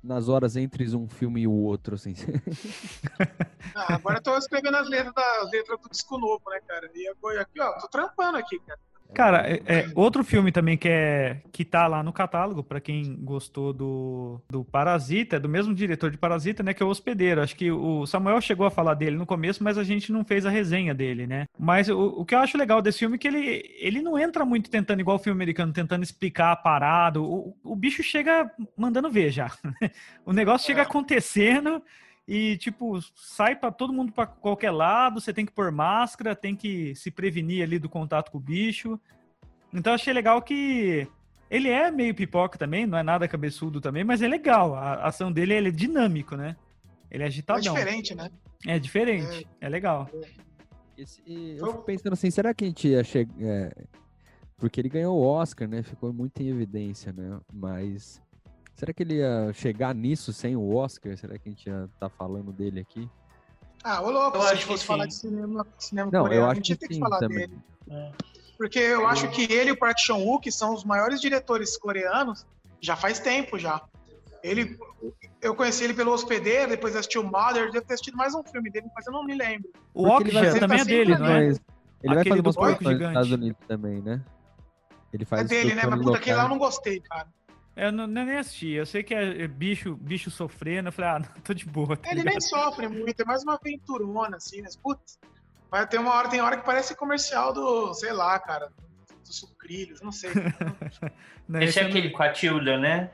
nas 0.03 0.27
horas 0.27 0.57
entre 0.57 0.93
um 0.93 1.07
filme 1.07 1.41
e 1.41 1.47
o 1.47 1.53
outro, 1.53 1.95
assim? 1.95 2.13
Ah, 3.75 3.93
agora 3.95 4.17
eu 4.17 4.23
tô 4.23 4.35
escrevendo 4.35 4.75
as 4.77 4.89
letras, 4.89 5.13
da, 5.13 5.41
as 5.41 5.51
letras 5.51 5.79
do 5.79 5.89
disco 5.89 6.17
novo, 6.17 6.41
né, 6.49 6.59
cara? 6.67 6.89
E 6.95 7.07
agora, 7.09 7.41
aqui, 7.41 7.61
ó, 7.61 7.73
tô 7.73 7.87
trampando 7.87 8.37
aqui, 8.37 8.57
cara. 8.59 8.79
Cara, 9.13 9.49
é, 9.49 9.61
é, 9.65 9.89
outro 9.95 10.23
filme 10.23 10.51
também 10.51 10.77
que, 10.77 10.87
é, 10.87 11.41
que 11.51 11.65
tá 11.65 11.87
lá 11.87 12.03
no 12.03 12.13
catálogo, 12.13 12.63
pra 12.63 12.79
quem 12.79 13.15
gostou 13.23 13.73
do, 13.73 14.39
do 14.47 14.63
Parasita, 14.63 15.37
é 15.37 15.39
do 15.39 15.49
mesmo 15.49 15.73
diretor 15.73 16.11
de 16.11 16.17
Parasita, 16.17 16.61
né, 16.61 16.73
que 16.73 16.83
é 16.83 16.85
o 16.85 16.89
Hospedeiro. 16.89 17.41
Acho 17.41 17.55
que 17.55 17.71
o 17.71 18.05
Samuel 18.05 18.39
chegou 18.41 18.67
a 18.67 18.71
falar 18.71 18.93
dele 18.93 19.17
no 19.17 19.25
começo, 19.25 19.63
mas 19.63 19.77
a 19.77 19.83
gente 19.83 20.11
não 20.11 20.23
fez 20.23 20.45
a 20.45 20.49
resenha 20.51 20.93
dele, 20.93 21.25
né? 21.25 21.45
Mas 21.57 21.89
o, 21.89 21.97
o 21.99 22.25
que 22.25 22.35
eu 22.35 22.39
acho 22.39 22.57
legal 22.57 22.79
desse 22.81 22.99
filme 22.99 23.15
é 23.15 23.17
que 23.17 23.27
ele, 23.27 23.63
ele 23.79 24.01
não 24.01 24.19
entra 24.19 24.45
muito 24.45 24.69
tentando, 24.69 24.99
igual 24.99 25.17
o 25.17 25.19
filme 25.19 25.37
americano, 25.37 25.73
tentando 25.73 26.03
explicar 26.03 26.51
a 26.51 26.55
parada. 26.55 27.19
O, 27.19 27.55
o 27.63 27.75
bicho 27.75 28.03
chega 28.03 28.51
mandando 28.77 29.09
ver 29.09 29.31
já. 29.31 29.51
o 30.25 30.31
negócio 30.33 30.67
chega 30.67 30.81
É. 30.81 30.83
acontecendo 30.83 31.81
e, 32.27 32.57
tipo, 32.57 32.99
sai 33.15 33.55
pra 33.55 33.71
todo 33.71 33.93
mundo 33.93 34.11
pra 34.11 34.25
qualquer 34.27 34.71
lado, 34.71 35.21
você 35.21 35.33
tem 35.33 35.45
que 35.45 35.51
pôr 35.51 35.71
máscara, 35.71 36.35
tem 36.35 36.55
que 36.55 36.93
se 36.95 37.09
prevenir 37.09 37.63
ali 37.63 37.79
do 37.79 37.87
contato 37.87 38.31
com 38.31 38.37
o 38.37 38.41
bicho. 38.41 38.99
Então 39.73 39.93
achei 39.93 40.13
legal 40.13 40.41
que 40.41 41.07
ele 41.49 41.69
é 41.69 41.89
meio 41.89 42.13
pipoca 42.13 42.57
também, 42.57 42.85
não 42.85 42.97
é 42.97 43.03
nada 43.03 43.27
cabeçudo 43.27 43.79
também, 43.79 44.03
mas 44.03 44.21
é 44.21 44.27
legal. 44.27 44.75
A 44.75 45.05
ação 45.07 45.31
dele 45.31 45.53
ele 45.53 45.69
é 45.69 45.71
dinâmico, 45.71 46.35
né? 46.35 46.55
Ele 47.09 47.23
é 47.23 47.25
É 47.25 47.29
agitadão. 47.29 47.73
diferente, 47.73 48.13
né? 48.13 48.29
É 48.65 48.77
diferente, 48.77 49.47
é 49.61 49.69
legal. 49.69 50.09
Esse- 50.97 51.21
e 51.25 51.55
eu 51.57 51.67
fico 51.67 51.83
pensando 51.83 52.13
assim, 52.13 52.29
será 52.31 52.53
que 52.53 52.65
a 52.65 52.67
gente 52.67 52.87
ia 52.89 53.03
chegar... 53.03 53.71
porque 54.57 54.81
ele 54.81 54.89
ganhou 54.89 55.15
o 55.15 55.21
Oscar, 55.23 55.67
né? 55.67 55.83
Ficou 55.83 56.11
muito 56.11 56.41
em 56.41 56.47
evidência, 56.49 57.13
né? 57.13 57.39
Mas 57.53 58.19
será 58.77 58.93
que 58.93 59.03
ele 59.03 59.15
ia 59.15 59.51
chegar 59.53 59.93
nisso 59.93 60.31
sem 60.31 60.55
o 60.55 60.73
Oscar? 60.75 61.17
Será 61.17 61.37
que 61.37 61.49
a 61.49 61.51
gente 61.51 61.65
ia 61.67 61.89
estar 61.93 62.09
falando 62.09 62.53
dele 62.53 62.79
aqui? 62.79 63.09
Ah, 63.83 64.01
ô 64.01 64.09
louco, 64.11 64.37
Eu 64.37 64.41
se 64.41 64.47
a 64.47 64.51
acho 64.51 64.55
gente 64.55 64.61
que 64.65 64.67
fosse 64.71 64.81
sim. 64.83 64.87
falar 64.87 65.05
de 65.07 65.15
cinema, 65.15 65.67
cinema 65.79 66.09
Não, 66.11 66.21
coreano, 66.23 66.43
eu 66.43 66.47
a 66.47 66.51
acho 66.51 66.55
gente 66.57 66.69
ia 66.69 66.75
que 66.75 66.81
ter 66.81 66.87
que 66.87 66.93
sim 66.93 66.99
falar 66.99 67.19
também. 67.19 67.37
dele. 67.47 67.57
É. 67.89 68.11
Porque 68.57 68.79
eu 68.79 69.05
acho 69.07 69.29
que 69.29 69.51
ele 69.51 69.69
e 69.69 69.73
o 69.73 69.77
Park 69.77 69.97
Chan-wook 69.99 70.51
são 70.51 70.73
os 70.73 70.83
maiores 70.83 71.19
diretores 71.21 71.77
coreanos 71.77 72.45
já 72.81 72.95
faz 72.95 73.19
tempo 73.19 73.57
já. 73.59 73.81
Ele, 74.43 74.77
eu 75.41 75.55
conheci 75.55 75.83
ele 75.83 75.93
pelo 75.93 76.11
Hospedeiro, 76.11 76.69
depois 76.69 76.95
assisti 76.95 77.17
o 77.19 77.23
Mother, 77.23 77.71
devo 77.71 77.85
ter 77.85 77.93
assistido 77.95 78.15
mais 78.15 78.33
um 78.33 78.43
filme 78.43 78.69
dele, 78.69 78.87
mas 78.95 79.05
eu 79.05 79.13
não 79.13 79.23
me 79.23 79.35
lembro. 79.35 79.69
O 79.93 80.03
Porque 80.09 80.31
vai 80.31 80.41
Okja 80.43 80.51
ser- 80.53 80.59
também 80.59 80.77
é 80.77 80.81
tá 80.83 80.85
dele, 80.85 81.11
sempre 81.15 81.19
não 81.27 81.27
é? 81.35 81.47
Mas 81.47 81.61
ele 82.03 82.15
vai 82.15 82.23
fazer 82.23 82.41
umas 82.41 82.55
produções 82.55 82.99
nos. 82.99 83.07
Estados 83.07 83.31
Unidos 83.31 83.59
também, 83.67 84.01
né? 84.01 84.21
Ele 85.13 85.25
faz 85.25 85.45
é 85.45 85.47
dele, 85.47 85.75
né? 85.75 85.85
Mas 85.85 85.99
puta, 86.01 86.17
aquele 86.17 86.35
lá 86.35 86.43
eu 86.43 86.49
não 86.49 86.57
gostei, 86.57 86.99
cara. 86.99 87.27
Eu 87.77 87.91
não, 87.91 88.03
eu 88.05 88.07
nem 88.07 88.37
assisti. 88.37 88.71
Eu 88.71 88.85
sei 88.85 89.03
que 89.03 89.13
é 89.13 89.47
bicho, 89.47 89.95
bicho 89.95 90.31
sofrendo. 90.31 90.89
Eu 90.89 90.91
falei, 90.91 91.11
ah, 91.11 91.19
não, 91.35 91.41
tô 91.41 91.53
de 91.53 91.65
boa. 91.65 91.95
Tá 91.95 92.09
Ele 92.09 92.21
ligado? 92.21 92.31
nem 92.33 92.41
sofre 92.41 92.87
muito, 92.87 93.21
é 93.21 93.25
mais 93.25 93.43
uma 93.43 93.53
aventurona, 93.53 94.37
assim, 94.37 94.61
mas 94.63 94.75
putz, 94.75 95.19
vai 95.69 95.85
ter 95.87 95.99
uma 95.99 96.13
hora, 96.15 96.27
tem 96.27 96.41
hora 96.41 96.57
que 96.57 96.65
parece 96.65 96.95
comercial 96.95 97.53
do, 97.53 97.93
sei 97.93 98.11
lá, 98.11 98.39
cara, 98.39 98.69
do 99.23 99.33
Sucrilhos, 99.33 100.01
não 100.01 100.11
sei. 100.11 100.31
Não, 101.47 101.61
Esse 101.61 101.79
é 101.79 101.83
eu 101.83 101.83
não- 101.85 101.89
aquele 101.91 102.09
com 102.09 102.23
a 102.23 102.29
Tilda, 102.29 102.77
né? 102.77 103.09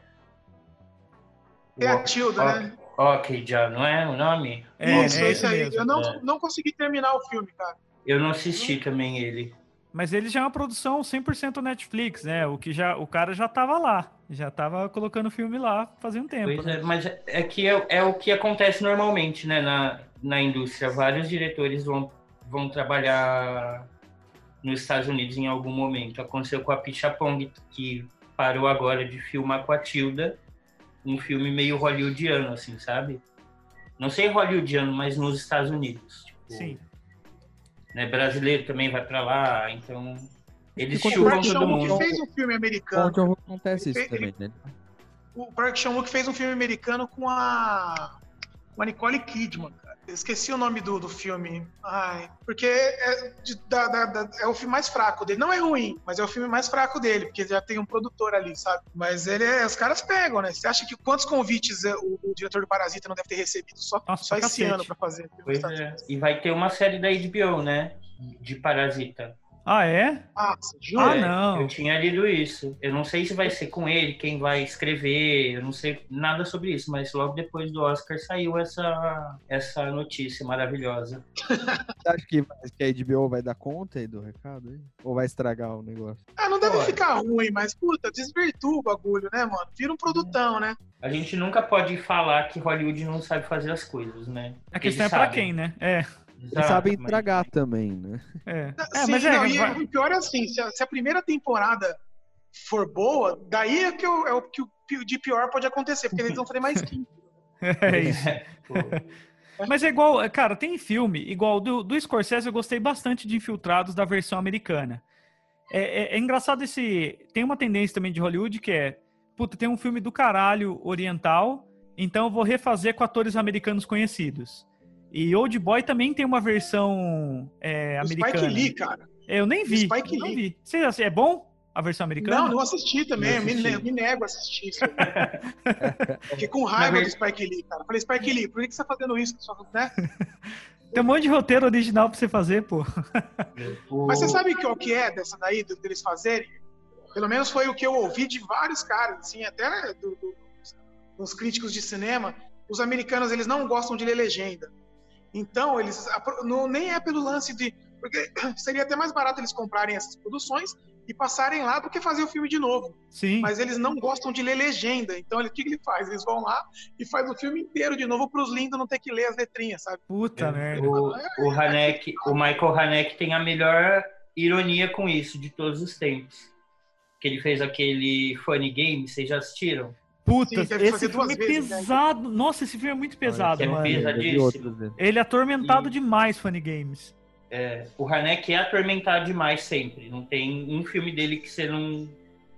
Tem 1.77 1.87
a 1.87 2.03
Tilda, 2.03 2.59
né? 2.61 2.73
Ok, 2.97 3.45
já, 3.45 3.69
não 3.69 3.85
é 3.85 4.07
o 4.07 4.15
nome? 4.15 4.65
É, 4.79 5.05
Isso, 5.05 5.19
é 5.19 5.31
isso 5.31 5.45
esse 5.45 5.45
aí. 5.47 5.59
mesmo. 5.63 5.79
Eu 5.79 5.85
não, 5.85 6.01
É. 6.01 6.19
não 6.23 6.39
consegui 6.39 6.71
terminar 6.71 7.13
o 7.15 7.19
filme, 7.27 7.47
cara. 7.57 7.75
Eu 8.05 8.19
não 8.19 8.29
assisti 8.31 8.77
também 8.77 9.17
ele. 9.19 9.53
Mas 9.93 10.11
ele 10.11 10.27
já 10.27 10.39
é 10.39 10.43
uma 10.43 10.49
produção 10.49 11.01
100% 11.01 11.61
Netflix, 11.61 12.23
né? 12.23 12.47
O 12.47 12.57
que 12.57 12.73
já 12.73 12.97
o 12.97 13.05
cara 13.05 13.31
já 13.31 13.47
tava 13.47 13.77
lá, 13.77 14.11
já 14.27 14.49
tava 14.49 14.89
colocando 14.89 15.29
filme 15.29 15.59
lá 15.59 15.87
fazia 15.99 16.19
um 16.19 16.27
tempo. 16.27 16.55
Pois 16.55 16.65
né? 16.65 16.77
é, 16.77 16.81
mas 16.81 17.05
é 17.05 17.43
que 17.43 17.67
é, 17.67 17.85
é 17.89 18.03
o 18.03 18.15
que 18.15 18.31
acontece 18.31 18.81
normalmente, 18.81 19.47
né, 19.47 19.61
na, 19.61 19.99
na 20.21 20.41
indústria. 20.41 20.89
Vários 20.89 21.29
diretores 21.29 21.85
vão, 21.85 22.11
vão 22.49 22.69
trabalhar 22.69 23.87
nos 24.63 24.81
Estados 24.81 25.07
Unidos 25.07 25.37
em 25.37 25.45
algum 25.45 25.71
momento. 25.71 26.19
Aconteceu 26.19 26.61
com 26.61 26.71
a 26.71 26.77
Picha 26.77 27.11
Pong, 27.11 27.51
que 27.69 28.03
parou 28.35 28.67
agora 28.67 29.07
de 29.07 29.21
filmar 29.21 29.63
com 29.63 29.73
a 29.73 29.77
Tilda, 29.77 30.39
um 31.05 31.19
filme 31.19 31.51
meio 31.51 31.77
hollywoodiano, 31.77 32.51
assim, 32.51 32.79
sabe? 32.79 33.21
Não 33.99 34.09
sei 34.09 34.27
hollywoodiano, 34.27 34.91
mas 34.91 35.17
nos 35.17 35.37
Estados 35.37 35.69
Unidos. 35.69 36.23
Tipo, 36.25 36.39
Sim. 36.47 36.79
Né, 37.95 38.05
brasileiro 38.07 38.65
também 38.65 38.89
vai 38.89 39.05
pra 39.05 39.21
lá, 39.21 39.71
então 39.71 40.15
eles 40.75 40.99
chupam 40.99 41.29
Park 41.29 41.43
todo 41.45 41.67
mundo. 41.67 41.97
fez 41.97 42.19
um 42.19 42.25
filme 42.27 42.55
americano. 42.55 43.07
o 43.07 43.11
John 43.11 43.25
Woo 43.27 43.37
acontece 43.45 43.91
isso 43.91 43.99
Ele- 43.99 44.09
também, 44.09 44.35
né? 44.39 44.51
O 45.35 45.51
Park 45.51 45.75
Chan-wook 45.75 46.07
fez 46.09 46.27
um 46.27 46.33
filme 46.33 46.53
americano 46.53 47.07
com 47.07 47.27
a, 47.27 48.19
com 48.75 48.81
a 48.83 48.85
Nicole 48.85 49.19
Kidman, 49.19 49.73
esqueci 50.07 50.51
o 50.51 50.57
nome 50.57 50.81
do, 50.81 50.99
do 50.99 51.09
filme. 51.09 51.67
Ai, 51.83 52.29
porque 52.45 52.65
é, 52.65 53.33
de- 53.43 53.55
da- 53.67 53.87
da- 53.87 54.05
da- 54.05 54.29
é 54.41 54.47
o 54.47 54.53
filme 54.53 54.71
mais 54.71 54.89
fraco 54.89 55.25
dele. 55.25 55.39
Não 55.39 55.51
é 55.53 55.57
ruim, 55.59 55.99
mas 56.05 56.19
é 56.19 56.23
o 56.23 56.27
filme 56.27 56.47
mais 56.47 56.67
fraco 56.67 56.99
dele, 56.99 57.25
porque 57.25 57.45
já 57.47 57.61
tem 57.61 57.79
um 57.79 57.85
produtor 57.85 58.33
ali, 58.35 58.55
sabe? 58.55 58.83
Mas 58.93 59.27
ele 59.27 59.43
é, 59.43 59.65
os 59.65 59.75
caras 59.75 60.01
pegam, 60.01 60.41
né? 60.41 60.51
Você 60.51 60.67
acha 60.67 60.85
que 60.85 60.95
quantos 60.97 61.25
convites 61.25 61.83
é, 61.83 61.93
o, 61.95 62.19
o 62.23 62.33
diretor 62.35 62.61
do 62.61 62.67
Parasita 62.67 63.07
não 63.07 63.15
deve 63.15 63.27
ter 63.27 63.35
recebido 63.35 63.77
só, 63.79 64.01
Nossa, 64.07 64.23
só 64.23 64.35
esse 64.35 64.43
cacete. 64.47 64.63
ano 64.63 64.85
pra 64.85 64.95
fazer? 64.95 65.29
Pois 65.43 65.63
é. 65.63 65.95
E 66.09 66.17
vai 66.17 66.41
ter 66.41 66.51
uma 66.51 66.69
série 66.69 66.99
da 66.99 67.09
HBO, 67.09 67.61
né? 67.61 67.95
De 68.39 68.55
Parasita. 68.55 69.37
Ah, 69.65 69.85
é? 69.85 70.21
Ah, 70.35 70.55
jura? 70.81 71.05
Ah, 71.05 71.15
não. 71.15 71.61
Eu 71.61 71.67
tinha 71.67 71.97
lido 71.97 72.27
isso. 72.27 72.77
Eu 72.81 72.93
não 72.93 73.05
sei 73.05 73.25
se 73.25 73.33
vai 73.33 73.49
ser 73.49 73.67
com 73.67 73.87
ele, 73.87 74.13
quem 74.15 74.37
vai 74.37 74.61
escrever, 74.61 75.53
eu 75.53 75.61
não 75.61 75.71
sei 75.71 76.05
nada 76.09 76.43
sobre 76.43 76.73
isso, 76.73 76.91
mas 76.91 77.13
logo 77.13 77.33
depois 77.33 77.71
do 77.71 77.81
Oscar 77.81 78.19
saiu 78.19 78.57
essa, 78.57 79.37
essa 79.47 79.89
notícia 79.89 80.45
maravilhosa. 80.45 81.23
Você 81.97 82.09
acha 82.09 82.25
que, 82.27 82.45
que 82.77 82.83
a 82.83 83.05
HBO 83.05 83.29
vai 83.29 83.41
dar 83.41 83.55
conta 83.55 83.99
aí 83.99 84.07
do 84.07 84.19
recado? 84.19 84.69
Aí? 84.69 84.79
Ou 85.01 85.15
vai 85.15 85.25
estragar 85.25 85.77
o 85.77 85.81
negócio? 85.81 86.25
Ah, 86.35 86.49
não 86.49 86.59
deve 86.59 86.75
Olha. 86.75 86.85
ficar 86.85 87.15
ruim, 87.15 87.49
mas 87.51 87.73
puta, 87.73 88.11
desvirtua 88.11 88.79
o 88.79 88.83
bagulho, 88.83 89.29
né, 89.31 89.45
mano? 89.45 89.67
Vira 89.77 89.93
um 89.93 89.97
produtão, 89.97 90.59
né? 90.59 90.75
A 91.01 91.09
gente 91.09 91.35
nunca 91.37 91.61
pode 91.61 91.97
falar 91.97 92.49
que 92.49 92.59
Hollywood 92.59 93.03
não 93.05 93.21
sabe 93.21 93.45
fazer 93.47 93.71
as 93.71 93.83
coisas, 93.83 94.27
né? 94.27 94.55
A 94.71 94.79
questão 94.79 95.05
é 95.05 95.09
pra 95.09 95.27
quem, 95.27 95.53
né? 95.53 95.73
É. 95.79 96.05
Eles 96.51 96.65
sabem 96.65 96.93
estragar 96.93 97.49
também, 97.49 97.91
né? 97.95 98.21
É, 98.45 98.73
é 98.95 99.05
Sim, 99.05 99.11
mas 99.11 99.25
é. 99.25 99.31
não, 99.31 99.45
e 99.45 99.57
vai- 99.57 99.73
o 99.81 99.87
pior 99.87 100.11
é 100.11 100.15
assim, 100.17 100.47
se 100.47 100.59
a, 100.61 100.69
se 100.71 100.83
a 100.83 100.87
primeira 100.87 101.21
temporada 101.21 101.95
for 102.67 102.91
boa, 102.91 103.39
daí 103.49 103.85
é 103.85 103.91
que 103.91 104.05
o, 104.05 104.27
é 104.27 104.33
o 104.33 104.41
que 104.41 104.61
o 104.61 105.05
de 105.05 105.17
pior 105.17 105.49
pode 105.49 105.65
acontecer, 105.65 106.09
porque 106.09 106.21
eles 106.21 106.35
vão 106.35 106.45
fazer 106.45 106.59
mais 106.59 106.81
15. 106.83 107.07
É 107.81 107.99
isso. 107.99 108.27
Pô, 108.67 108.75
Mas 109.67 109.83
é 109.83 109.87
igual, 109.87 110.29
cara, 110.29 110.55
tem 110.55 110.77
filme, 110.77 111.19
igual 111.19 111.59
do, 111.59 111.83
do 111.83 111.99
Scorsese, 111.99 112.47
eu 112.47 112.53
gostei 112.53 112.79
bastante 112.79 113.27
de 113.27 113.35
Infiltrados 113.35 113.95
da 113.95 114.05
versão 114.05 114.37
americana. 114.37 115.03
É, 115.71 115.81
é- 115.81 116.15
é 116.15 116.19
engraçado 116.19 116.63
esse. 116.63 117.17
Tem 117.33 117.43
uma 117.43 117.57
tendência 117.57 117.95
também 117.95 118.11
de 118.11 118.19
Hollywood 118.19 118.59
que 118.59 118.71
é. 118.71 118.99
Puta, 119.35 119.57
tem 119.57 119.67
um 119.67 119.77
filme 119.77 119.99
do 119.99 120.11
caralho 120.11 120.79
oriental, 120.83 121.67
então 121.97 122.25
eu 122.25 122.31
vou 122.31 122.43
refazer 122.43 122.93
com 122.93 123.03
atores 123.03 123.35
americanos 123.35 123.83
conhecidos. 123.85 124.67
E 125.13 125.35
Old 125.35 125.57
Boy 125.59 125.83
também 125.83 126.11
tem 126.11 126.25
uma 126.25 126.41
versão 126.41 127.47
é, 127.61 127.99
americana. 127.99 128.37
Spike 128.39 128.53
Lee, 128.53 128.73
cara. 128.73 129.07
É, 129.27 129.39
Eu 129.39 129.45
nem 129.45 129.63
vi. 129.63 129.87
Spike 129.87 130.17
Lee. 130.19 130.35
vi. 130.35 130.57
Você, 130.63 131.03
é 131.03 131.09
bom 131.09 131.47
a 131.73 131.81
versão 131.83 132.03
americana? 132.05 132.41
Não, 132.41 132.47
não 132.49 132.59
assisti 132.59 133.05
também, 133.05 133.29
Não 133.33 133.37
eu 133.37 133.43
me, 133.43 133.51
assisti. 133.51 133.71
ne- 133.71 133.77
me 133.83 133.91
nego 133.91 134.23
a 134.23 134.25
assistir 134.25 134.69
isso. 134.69 134.79
Fiquei 136.31 136.47
com 136.47 136.63
raiva 136.63 136.99
do 136.99 137.09
Spike 137.09 137.45
Lee, 137.45 137.63
cara. 137.63 137.83
Falei, 137.85 138.01
Spike 138.01 138.33
Lee, 138.33 138.47
por 138.47 138.63
que 138.67 138.71
você 138.73 138.83
tá 138.83 138.85
fazendo 138.95 139.15
isso? 139.17 139.35
Né? 139.71 139.91
Tem 140.91 141.01
um 141.01 141.05
monte 141.05 141.23
de 141.23 141.27
roteiro 141.29 141.65
original 141.67 142.09
pra 142.09 142.17
você 142.17 142.27
fazer, 142.27 142.63
pô. 142.63 142.83
Mas 144.07 144.19
você 144.19 144.27
sabe 144.29 144.53
o 144.53 144.75
que 144.75 144.93
é 144.93 145.11
dessa 145.11 145.37
daí, 145.37 145.63
do- 145.63 145.75
deles 145.75 146.01
fazerem? 146.01 146.47
Pelo 147.13 147.29
menos 147.29 147.51
foi 147.51 147.67
o 147.67 147.73
que 147.75 147.85
eu 147.85 147.93
ouvi 147.93 148.27
de 148.27 148.39
vários 148.39 148.81
caras, 148.83 149.19
assim, 149.19 149.43
até 149.43 149.93
do- 149.93 150.15
do- 150.15 150.35
dos 151.17 151.33
críticos 151.35 151.71
de 151.71 151.81
cinema. 151.83 152.33
Os 152.67 152.79
americanos, 152.79 153.31
eles 153.31 153.45
não 153.45 153.67
gostam 153.67 153.95
de 153.95 154.05
ler 154.05 154.15
legenda. 154.15 154.71
Então, 155.33 155.79
eles 155.79 156.07
não, 156.43 156.67
nem 156.67 156.91
é 156.93 156.99
pelo 156.99 157.23
lance 157.23 157.55
de... 157.55 157.73
Porque 157.99 158.31
seria 158.57 158.83
até 158.83 158.95
mais 158.95 159.11
barato 159.11 159.39
eles 159.39 159.53
comprarem 159.53 159.95
essas 159.95 160.15
produções 160.15 160.75
e 161.07 161.13
passarem 161.13 161.63
lá 161.63 161.79
do 161.79 161.89
que 161.89 161.99
fazer 161.99 162.23
o 162.23 162.27
filme 162.27 162.47
de 162.47 162.59
novo. 162.59 162.95
Sim. 163.09 163.41
Mas 163.41 163.59
eles 163.59 163.77
não 163.77 163.95
gostam 163.95 164.31
de 164.31 164.41
ler 164.41 164.55
legenda. 164.55 165.17
Então, 165.17 165.39
ele- 165.39 165.49
o 165.49 165.51
que, 165.51 165.63
que 165.63 165.69
ele 165.69 165.79
faz? 165.83 166.07
Eles 166.07 166.23
vão 166.23 166.41
lá 166.41 166.63
e 166.99 167.05
faz 167.05 167.29
o 167.29 167.35
filme 167.35 167.61
inteiro 167.61 167.97
de 167.97 168.05
novo 168.05 168.29
pros 168.29 168.53
lindos 168.53 168.77
não 168.79 168.87
ter 168.87 168.99
que 168.99 169.11
ler 169.11 169.25
as 169.25 169.35
letrinhas, 169.35 169.83
sabe? 169.83 169.99
Puta 170.07 170.51
merda. 170.51 170.87
O, 170.87 171.13
o 171.45 171.51
Haneck, 171.51 172.13
o 172.25 172.33
Michael 172.33 172.79
Haneck 172.79 173.17
tem 173.17 173.33
a 173.33 173.39
melhor 173.39 174.03
ironia 174.35 174.87
com 174.87 175.09
isso 175.09 175.37
de 175.37 175.49
todos 175.49 175.81
os 175.81 175.97
tempos. 175.97 176.51
Que 177.19 177.27
ele 177.27 177.41
fez 177.41 177.61
aquele 177.61 178.35
Funny 178.43 178.69
Game, 178.71 179.07
vocês 179.07 179.27
já 179.29 179.37
assistiram? 179.37 179.95
Puta, 180.25 180.63
Sim, 180.65 180.75
esse 180.75 181.09
filme 181.09 181.33
é 181.33 181.37
né? 181.37 181.45
pesado. 181.45 182.29
Nossa, 182.29 182.63
esse 182.63 182.77
filme 182.77 182.91
é 182.91 182.93
muito 182.93 183.17
pesado, 183.17 183.61
é 183.61 183.67
mano. 183.67 183.83
pesadíssimo. 183.83 184.41
outros, 184.43 184.77
né? 184.77 184.91
Ele 184.97 185.19
é 185.19 185.21
atormentado 185.21 185.89
E- 185.89 185.91
demais, 185.91 186.37
Funny 186.37 186.61
Games. 186.61 187.13
É, 187.51 187.87
o 187.97 188.07
Haneck 188.07 188.51
é 188.51 188.55
atormentado 188.57 189.25
demais 189.25 189.61
sempre. 189.63 190.09
Não 190.09 190.23
tem 190.25 190.65
um 190.73 190.83
filme 190.85 191.11
dele 191.11 191.37
que 191.37 191.49
você 191.49 191.67
não 191.67 192.07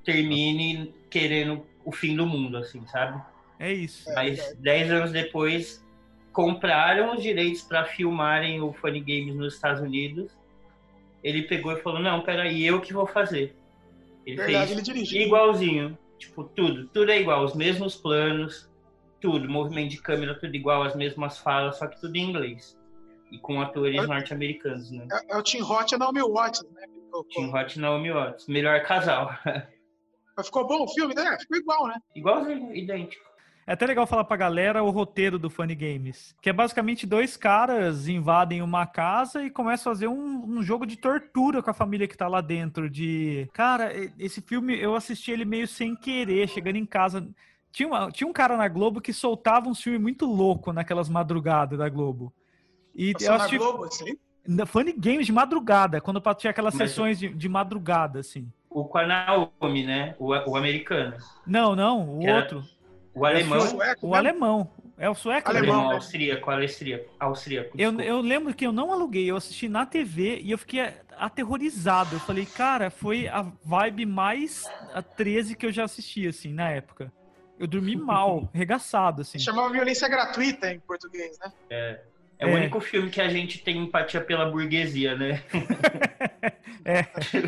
termine 0.06 0.94
querendo 1.10 1.66
o 1.84 1.92
fim 1.92 2.16
do 2.16 2.26
mundo, 2.26 2.58
assim, 2.58 2.86
sabe? 2.88 3.22
É 3.60 3.74
isso. 3.74 4.06
Mas 4.14 4.56
dez 4.60 4.90
anos 4.92 5.12
depois 5.12 5.84
compraram 6.32 7.16
os 7.16 7.22
direitos 7.24 7.62
para 7.62 7.86
filmarem 7.86 8.62
o 8.62 8.72
Funny 8.74 9.00
Games 9.00 9.36
nos 9.36 9.56
Estados 9.56 9.82
Unidos. 9.82 10.32
Ele 11.24 11.42
pegou 11.44 11.72
e 11.74 11.82
falou: 11.82 12.00
Não, 12.00 12.22
peraí, 12.22 12.64
eu 12.66 12.80
que 12.80 12.94
vou 12.94 13.08
fazer. 13.08 13.56
Ele 14.26 14.38
Verdade, 14.38 14.58
fez 14.68 14.72
ele 14.72 14.82
dirigiu. 14.82 15.22
igualzinho. 15.24 15.98
Tipo, 16.18 16.44
tudo. 16.44 16.88
Tudo 16.88 17.12
é 17.12 17.20
igual. 17.20 17.44
Os 17.44 17.54
mesmos 17.54 17.96
planos, 17.96 18.70
tudo. 19.20 19.50
Movimento 19.50 19.92
de 19.92 20.02
câmera, 20.02 20.40
tudo 20.40 20.56
igual. 20.56 20.84
As 20.84 20.96
mesmas 20.96 21.38
falas, 21.38 21.78
só 21.78 21.88
que 21.88 22.00
tudo 22.00 22.16
em 22.16 22.30
inglês. 22.30 22.78
E 23.32 23.40
com 23.40 23.62
atores 23.62 24.08
norte-americanos, 24.08 24.92
né? 24.92 25.08
É, 25.12 25.34
é 25.34 25.38
o 25.38 25.44
Tim 25.44 25.60
Roth 25.60 25.92
e 25.92 25.96
a 25.96 25.98
Naomi 25.98 26.22
Watts, 26.22 26.64
né? 26.72 26.88
Tim 27.30 27.50
Roth 27.50 27.76
e 27.76 27.80
Naomi 27.80 28.12
Watts. 28.12 28.48
Melhor 28.48 28.82
casal. 28.84 29.30
Mas 30.38 30.48
ficou 30.48 30.68
bom 30.68 30.84
o 30.84 30.88
filme, 30.88 31.16
né? 31.16 31.38
Ficou 31.40 31.58
igual, 31.58 31.88
né? 31.88 31.96
Igualzinho, 32.16 32.76
idêntico. 32.76 33.24
É 33.68 33.74
até 33.74 33.88
legal 33.88 34.06
falar 34.06 34.24
pra 34.26 34.38
galera 34.38 34.84
o 34.84 34.92
roteiro 34.92 35.40
do 35.40 35.50
Funny 35.50 35.74
Games. 35.74 36.36
Que 36.40 36.52
é 36.52 36.54
basicamente 36.54 37.08
dois 37.08 37.36
caras 37.36 38.08
invadem 38.08 38.62
uma 38.62 38.86
casa 38.86 39.44
e 39.44 39.50
começam 39.50 39.92
a 39.92 39.96
fazer 39.96 40.08
um, 40.08 40.46
um 40.58 40.62
jogo 40.62 40.86
de 40.86 40.96
tortura 40.98 41.64
com 41.64 41.72
a 41.72 41.74
família 41.74 42.08
que 42.08 42.16
tá 42.16 42.28
lá 42.28 42.42
dentro. 42.42 42.88
De. 42.88 43.50
Cara, 43.54 43.92
esse 44.20 44.40
filme 44.40 44.80
eu 44.80 44.96
assisti 44.96 45.32
ele 45.32 45.46
meio 45.46 45.68
sem 45.68 45.96
querer, 45.96 46.48
chegando 46.48 46.76
em 46.76 46.86
casa. 46.86 47.28
Tinha, 47.72 47.88
uma- 47.90 48.12
tinha 48.12 48.28
um 48.28 48.34
cara 48.34 48.56
na 48.56 48.68
Globo 48.68 49.02
que 49.02 49.12
soltava 49.12 49.68
um 49.68 49.74
filme 49.76 49.98
muito 49.98 50.26
louco 50.28 50.72
naquelas 50.72 51.10
madrugadas 51.10 51.80
da 51.80 51.90
Globo. 51.90 52.32
E 52.96 53.14
Passou 53.14 53.28
eu 53.28 53.32
na 53.32 53.38
assisti 53.38 53.58
Globo, 53.58 53.84
assim. 53.86 54.18
na 54.48 54.66
Funny 54.68 54.94
Games 54.94 55.26
de 55.26 55.34
madrugada, 55.34 56.00
quando 56.00 56.22
tinha 56.36 56.52
aquelas 56.52 56.76
Mas- 56.76 56.92
sessões 56.92 57.18
de, 57.20 57.30
de 57.30 57.50
madrugada, 57.50 58.20
assim. 58.20 58.48
O 58.70 58.86
com 58.86 58.98
a 59.00 59.08
Naomi, 59.08 59.86
né? 59.86 60.16
O, 60.20 60.28
o 60.34 60.56
americano. 60.56 61.16
Não, 61.48 61.76
não, 61.76 62.18
o 62.18 62.20
Que 62.20 62.28
era- 62.28 62.40
outro. 62.42 62.75
O 63.16 63.26
alemão. 63.26 63.62
Sueco, 63.62 64.08
O 64.08 64.12
né? 64.12 64.18
alemão. 64.18 64.70
É 64.98 65.10
o 65.10 65.16
sueco? 65.16 65.50
Alemão, 65.50 65.74
alemão, 65.74 65.90
né? 65.90 65.96
austríaco, 65.96 66.52
austríaco, 66.52 67.10
austríaco. 67.20 67.72
Eu, 67.78 68.00
eu 68.00 68.22
lembro 68.22 68.54
que 68.54 68.66
eu 68.66 68.72
não 68.72 68.94
aluguei, 68.94 69.30
eu 69.30 69.36
assisti 69.36 69.68
na 69.68 69.86
TV 69.86 70.40
e 70.42 70.52
eu 70.52 70.58
fiquei 70.58 70.88
aterrorizado. 71.18 72.16
Eu 72.16 72.20
falei, 72.22 72.46
cara, 72.46 72.90
foi 72.90 73.28
a 73.28 73.46
vibe 73.64 74.06
mais 74.06 74.64
a 74.94 75.02
13 75.02 75.56
que 75.56 75.66
eu 75.66 75.72
já 75.72 75.84
assisti, 75.84 76.28
assim, 76.28 76.54
na 76.54 76.70
época. 76.70 77.12
Eu 77.60 77.68
dormi 77.68 77.96
mal, 77.98 78.50
regaçado, 78.54 79.22
assim. 79.22 79.38
Chamava 79.40 79.70
violência 79.70 80.08
gratuita 80.08 80.72
em 80.72 80.80
português, 80.80 81.38
né? 81.40 81.52
É 81.70 82.00
É. 82.40 82.46
o 82.46 82.54
único 82.56 82.80
filme 82.80 83.10
que 83.10 83.20
a 83.20 83.28
gente 83.30 83.60
tem 83.64 83.78
empatia 83.78 84.22
pela 84.22 84.46
burguesia, 84.50 85.16
né? 85.16 85.42
É. 86.88 87.04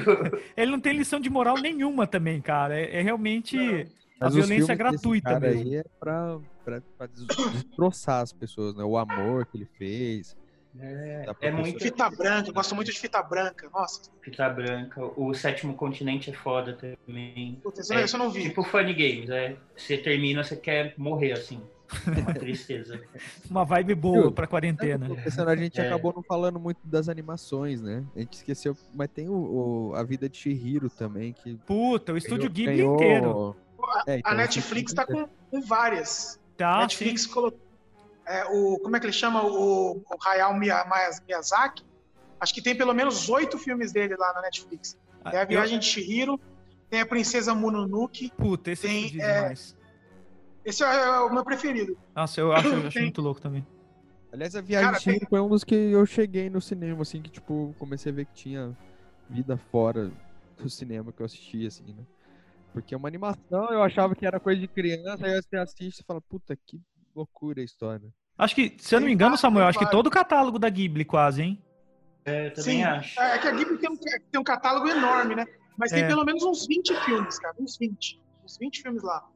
Ele 0.57 0.72
não 0.72 0.80
tem 0.80 0.97
lição 0.97 1.20
de 1.20 1.30
moral 1.30 1.57
nenhuma 1.59 2.07
também, 2.07 2.41
cara. 2.41 2.76
É, 2.80 2.97
é 2.97 3.01
realmente 3.03 3.55
a 3.55 4.07
Mas 4.20 4.30
os 4.30 4.36
violência 4.36 4.65
desse 4.68 4.76
gratuita 4.76 5.30
cara 5.30 5.39
mesmo. 5.39 5.61
aí 5.61 5.76
é 5.78 5.84
pra, 5.99 6.39
pra, 6.65 6.82
pra 6.97 7.07
des- 7.07 7.26
destroçar 7.26 8.22
as 8.22 8.34
pessoas, 8.34 8.76
né? 8.76 8.84
O 8.84 8.97
amor 8.97 9.45
que 9.45 9.57
ele 9.57 9.68
fez. 9.78 10.36
É, 10.80 11.26
é 11.41 11.51
muito 11.51 11.80
Fita 11.80 12.07
branca, 12.09 12.49
eu 12.49 12.53
gosto 12.53 12.76
muito 12.76 12.91
de 12.91 12.99
fita 12.99 13.22
branca. 13.24 13.68
Nossa, 13.74 14.11
fita 14.22 14.47
branca. 14.49 15.03
O 15.20 15.34
sétimo 15.34 15.74
continente 15.74 16.30
é 16.30 16.34
foda 16.34 16.78
também. 17.07 17.59
puta, 17.63 17.82
isso, 17.82 17.93
É, 17.93 18.03
eu 18.03 18.18
não 18.20 18.30
vi. 18.30 18.43
Tipo 18.43 18.63
Funny 18.63 18.93
Games, 18.93 19.30
é. 19.30 19.55
Você 19.76 19.97
termina, 19.97 20.43
você 20.43 20.55
quer 20.55 20.93
morrer, 20.97 21.32
assim. 21.32 21.59
É 22.15 22.20
uma 22.20 22.34
tristeza. 22.36 23.01
Uma 23.49 23.63
vibe 23.65 23.95
boa 23.95 24.22
Viu? 24.24 24.32
pra 24.32 24.45
quarentena. 24.45 25.07
Pensando, 25.15 25.49
a 25.49 25.55
gente 25.55 25.80
É. 25.80 25.88
acabou 25.88 26.13
não 26.13 26.22
falando 26.22 26.59
muito 26.59 26.80
das 26.84 27.09
animações, 27.09 27.82
né? 27.82 28.03
A 28.15 28.20
gente 28.20 28.34
esqueceu, 28.34 28.78
mas 28.93 29.07
tem 29.09 29.30
o, 29.30 29.34
o- 29.91 29.95
a 29.95 30.03
vida 30.03 30.30
de 30.30 30.38
Shihiro 30.38 30.89
também, 30.91 31.34
que 31.34 31.55
Puta, 31.65 32.13
o 32.13 32.18
estúdio 32.18 32.49
Ghibli 32.51 32.76
ganhou- 32.76 32.95
inteiro. 32.95 33.55
É, 34.08 34.20
então, 34.20 34.32
A 34.32 34.36
Netflix 34.36 34.94
tá 34.94 35.06
com, 35.06 35.28
com 35.50 35.62
várias. 35.62 36.40
Tá, 36.58 36.80
Netflix 36.80 37.26
colocou. 37.26 37.60
É, 38.26 38.46
o, 38.46 38.80
como 38.80 38.96
é 38.96 39.00
que 39.00 39.06
ele 39.06 39.14
chama? 39.14 39.44
O, 39.46 39.98
o 39.98 40.04
Hayao 40.26 40.54
Miya- 40.54 40.86
Miya- 40.86 41.22
Miyazaki. 41.28 41.86
Acho 42.40 42.54
que 42.54 42.62
tem 42.62 42.76
pelo 42.76 42.94
menos 42.94 43.30
oito 43.30 43.58
filmes 43.58 43.92
dele 43.92 44.16
lá 44.18 44.34
na 44.34 44.42
Netflix. 44.42 44.90
sim. 44.90 44.98
Tem 45.32 45.40
a 45.40 45.44
Eu- 45.44 45.48
Viagem 45.48 45.80
de 45.80 45.86
Shihiro, 45.86 46.40
tem 46.90 47.00
a 47.02 47.06
Princesa 47.06 47.54
Mononoke. 47.56 48.32
Puta, 48.38 48.72
esse 48.72 48.82
tem, 48.88 49.06
é 49.22 49.24
é, 49.24 49.36
demais. 49.42 49.76
Esse 50.66 50.84
é 50.84 51.20
o 51.22 51.30
meu 51.34 51.44
preferido. 51.46 51.98
Nossa, 52.16 52.42
eu 52.42 52.52
acho, 52.52 52.68
eu 52.68 52.80
acho 52.80 52.92
tem- 52.92 53.04
muito 53.04 53.22
louco 53.22 53.40
também. 53.40 53.66
Aliás, 54.32 54.56
a 54.56 54.62
Viagem 54.62 54.88
Cara, 54.88 54.98
de 54.98 55.04
Shihiro 55.04 55.26
foi 55.30 55.40
um 55.40 55.48
dos 55.48 55.64
que 55.64 55.74
eu 55.74 56.06
cheguei 56.06 56.50
no 56.50 56.60
cinema, 56.62 57.02
assim, 57.04 57.22
que, 57.22 57.30
tipo, 57.30 57.74
comecei 57.80 58.12
a 58.12 58.16
ver 58.16 58.26
que 58.26 58.34
tinha 58.34 58.78
vida 59.30 59.56
fora 59.58 60.12
do 60.58 60.70
cinema 60.70 61.14
que 61.14 61.22
eu 61.22 61.26
assistia, 61.26 61.68
assim, 61.70 61.86
né? 61.94 62.04
Porque 62.82 62.94
é 62.94 62.98
uma 62.98 63.08
animação, 63.08 63.70
eu 63.72 63.82
achava 63.82 64.16
que 64.16 64.26
era 64.26 64.40
coisa 64.40 64.62
de 64.62 64.68
criança, 64.68 65.26
aí 65.26 65.42
você 65.42 65.58
assiste 65.58 66.00
e 66.00 66.04
fala, 66.04 66.22
puta, 66.22 66.56
que 66.56 66.80
loucura 67.16 67.60
a 67.62 67.64
história. 67.64 68.08
Acho 68.38 68.54
que, 68.54 68.76
se 68.80 68.94
eu 68.94 69.00
não 69.00 69.06
me 69.06 69.10
Tem 69.10 69.16
engano, 69.16 69.36
Samuel, 69.38 69.64
tem 69.66 69.70
acho 69.70 69.80
que 69.80 69.90
todo 69.90 70.08
o 70.08 70.12
catálogo 70.12 70.60
da 70.60 70.70
Ghibli 70.70 71.04
quase, 71.04 71.42
hein? 71.42 71.64
É, 72.24 72.48
eu 72.48 72.54
também 72.54 72.84
acho. 72.84 73.20
É 73.20 73.38
que 73.40 73.48
a 73.48 73.52
Ghibli 73.52 73.78
tem 73.80 73.90
um, 73.90 73.98
tem 73.98 74.40
um 74.40 74.44
catálogo 74.44 74.88
enorme, 74.88 75.34
né? 75.36 75.46
Mas 75.76 75.92
tem 75.92 76.04
É. 76.04 76.08
pelo 76.08 76.24
menos 76.24 76.44
uns 76.44 76.68
20 76.68 76.94
filmes, 77.04 77.40
cara. 77.40 77.56
Uns 77.60 77.78
20. 77.78 78.22
Uns 78.44 78.58
20 78.60 78.82
filmes 78.84 79.02
lá. 79.02 79.28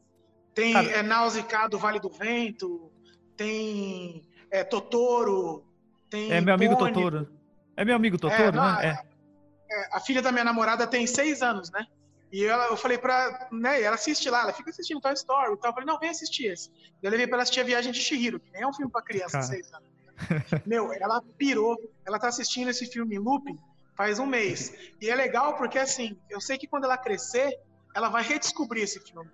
Tem 0.54 0.74
Cara- 0.74 0.88
é, 0.92 1.02
Nausicaa 1.02 1.68
do 1.68 1.80
Vale 1.80 2.00
do 2.00 2.10
Vento, 2.10 2.92
tem 3.36 4.22
é, 4.52 4.64
Totoro, 4.64 5.64
tem 6.10 6.32
É 6.32 6.42
meu 6.42 6.54
amigo. 6.54 6.76
Totoro. 6.76 7.28
É 7.76 7.84
meu 7.86 7.96
amigo 7.96 8.18
Totoro, 8.20 8.52
não, 8.56 8.76
né? 8.76 8.86
É. 8.88 9.12
É, 9.74 9.90
a 9.96 10.00
filha 10.00 10.22
da 10.22 10.32
minha 10.32 10.44
namorada 10.44 10.86
tem 10.86 11.08
seis 11.08 11.42
anos, 11.42 11.72
né? 11.72 11.88
E 12.32 12.46
ela, 12.46 12.68
eu 12.68 12.78
falei 12.78 12.98
pra. 12.98 13.50
Né, 13.52 13.82
ela 13.82 13.96
assiste 13.96 14.30
lá, 14.30 14.42
ela 14.42 14.54
fica 14.54 14.70
assistindo 14.70 15.02
Toy 15.02 15.14
Story 15.14 15.54
e 15.54 15.58
tal. 15.58 15.72
Eu 15.72 15.74
falei, 15.74 15.86
não, 15.86 16.00
vem 16.00 16.10
assistir 16.10 16.46
esse. 16.46 16.72
Eu 17.04 17.12
levei 17.12 17.28
pra 17.28 17.36
ela 17.36 17.44
assistir 17.44 17.60
a 17.60 17.64
Viagem 17.64 17.92
de 17.92 18.00
Shihiro, 18.00 18.40
que 18.40 18.52
nem 18.52 18.62
é 18.62 18.68
um 18.68 18.74
filme 18.74 18.92
pra 18.92 19.02
criança 19.02 19.40
de 19.40 19.48
seis 19.48 19.72
anos. 19.74 19.90
Meu, 20.66 20.94
ela 20.94 21.22
pirou. 21.38 21.78
Ela 22.06 22.20
tá 22.20 22.28
assistindo 22.28 22.70
esse 22.70 22.86
filme 22.86 23.18
looping 23.20 23.58
faz 23.96 24.18
um 24.18 24.26
mês. 24.26 24.74
E 25.00 25.10
é 25.10 25.16
legal 25.16 25.58
porque, 25.58 25.78
assim, 25.78 26.18
eu 26.30 26.40
sei 26.42 26.58
que 26.58 26.66
quando 26.66 26.86
ela 26.86 26.98
crescer, 26.98 27.60
ela 27.94 28.10
vai 28.10 28.24
redescobrir 28.24 28.84
esse 28.84 29.00
filme. 29.00 29.30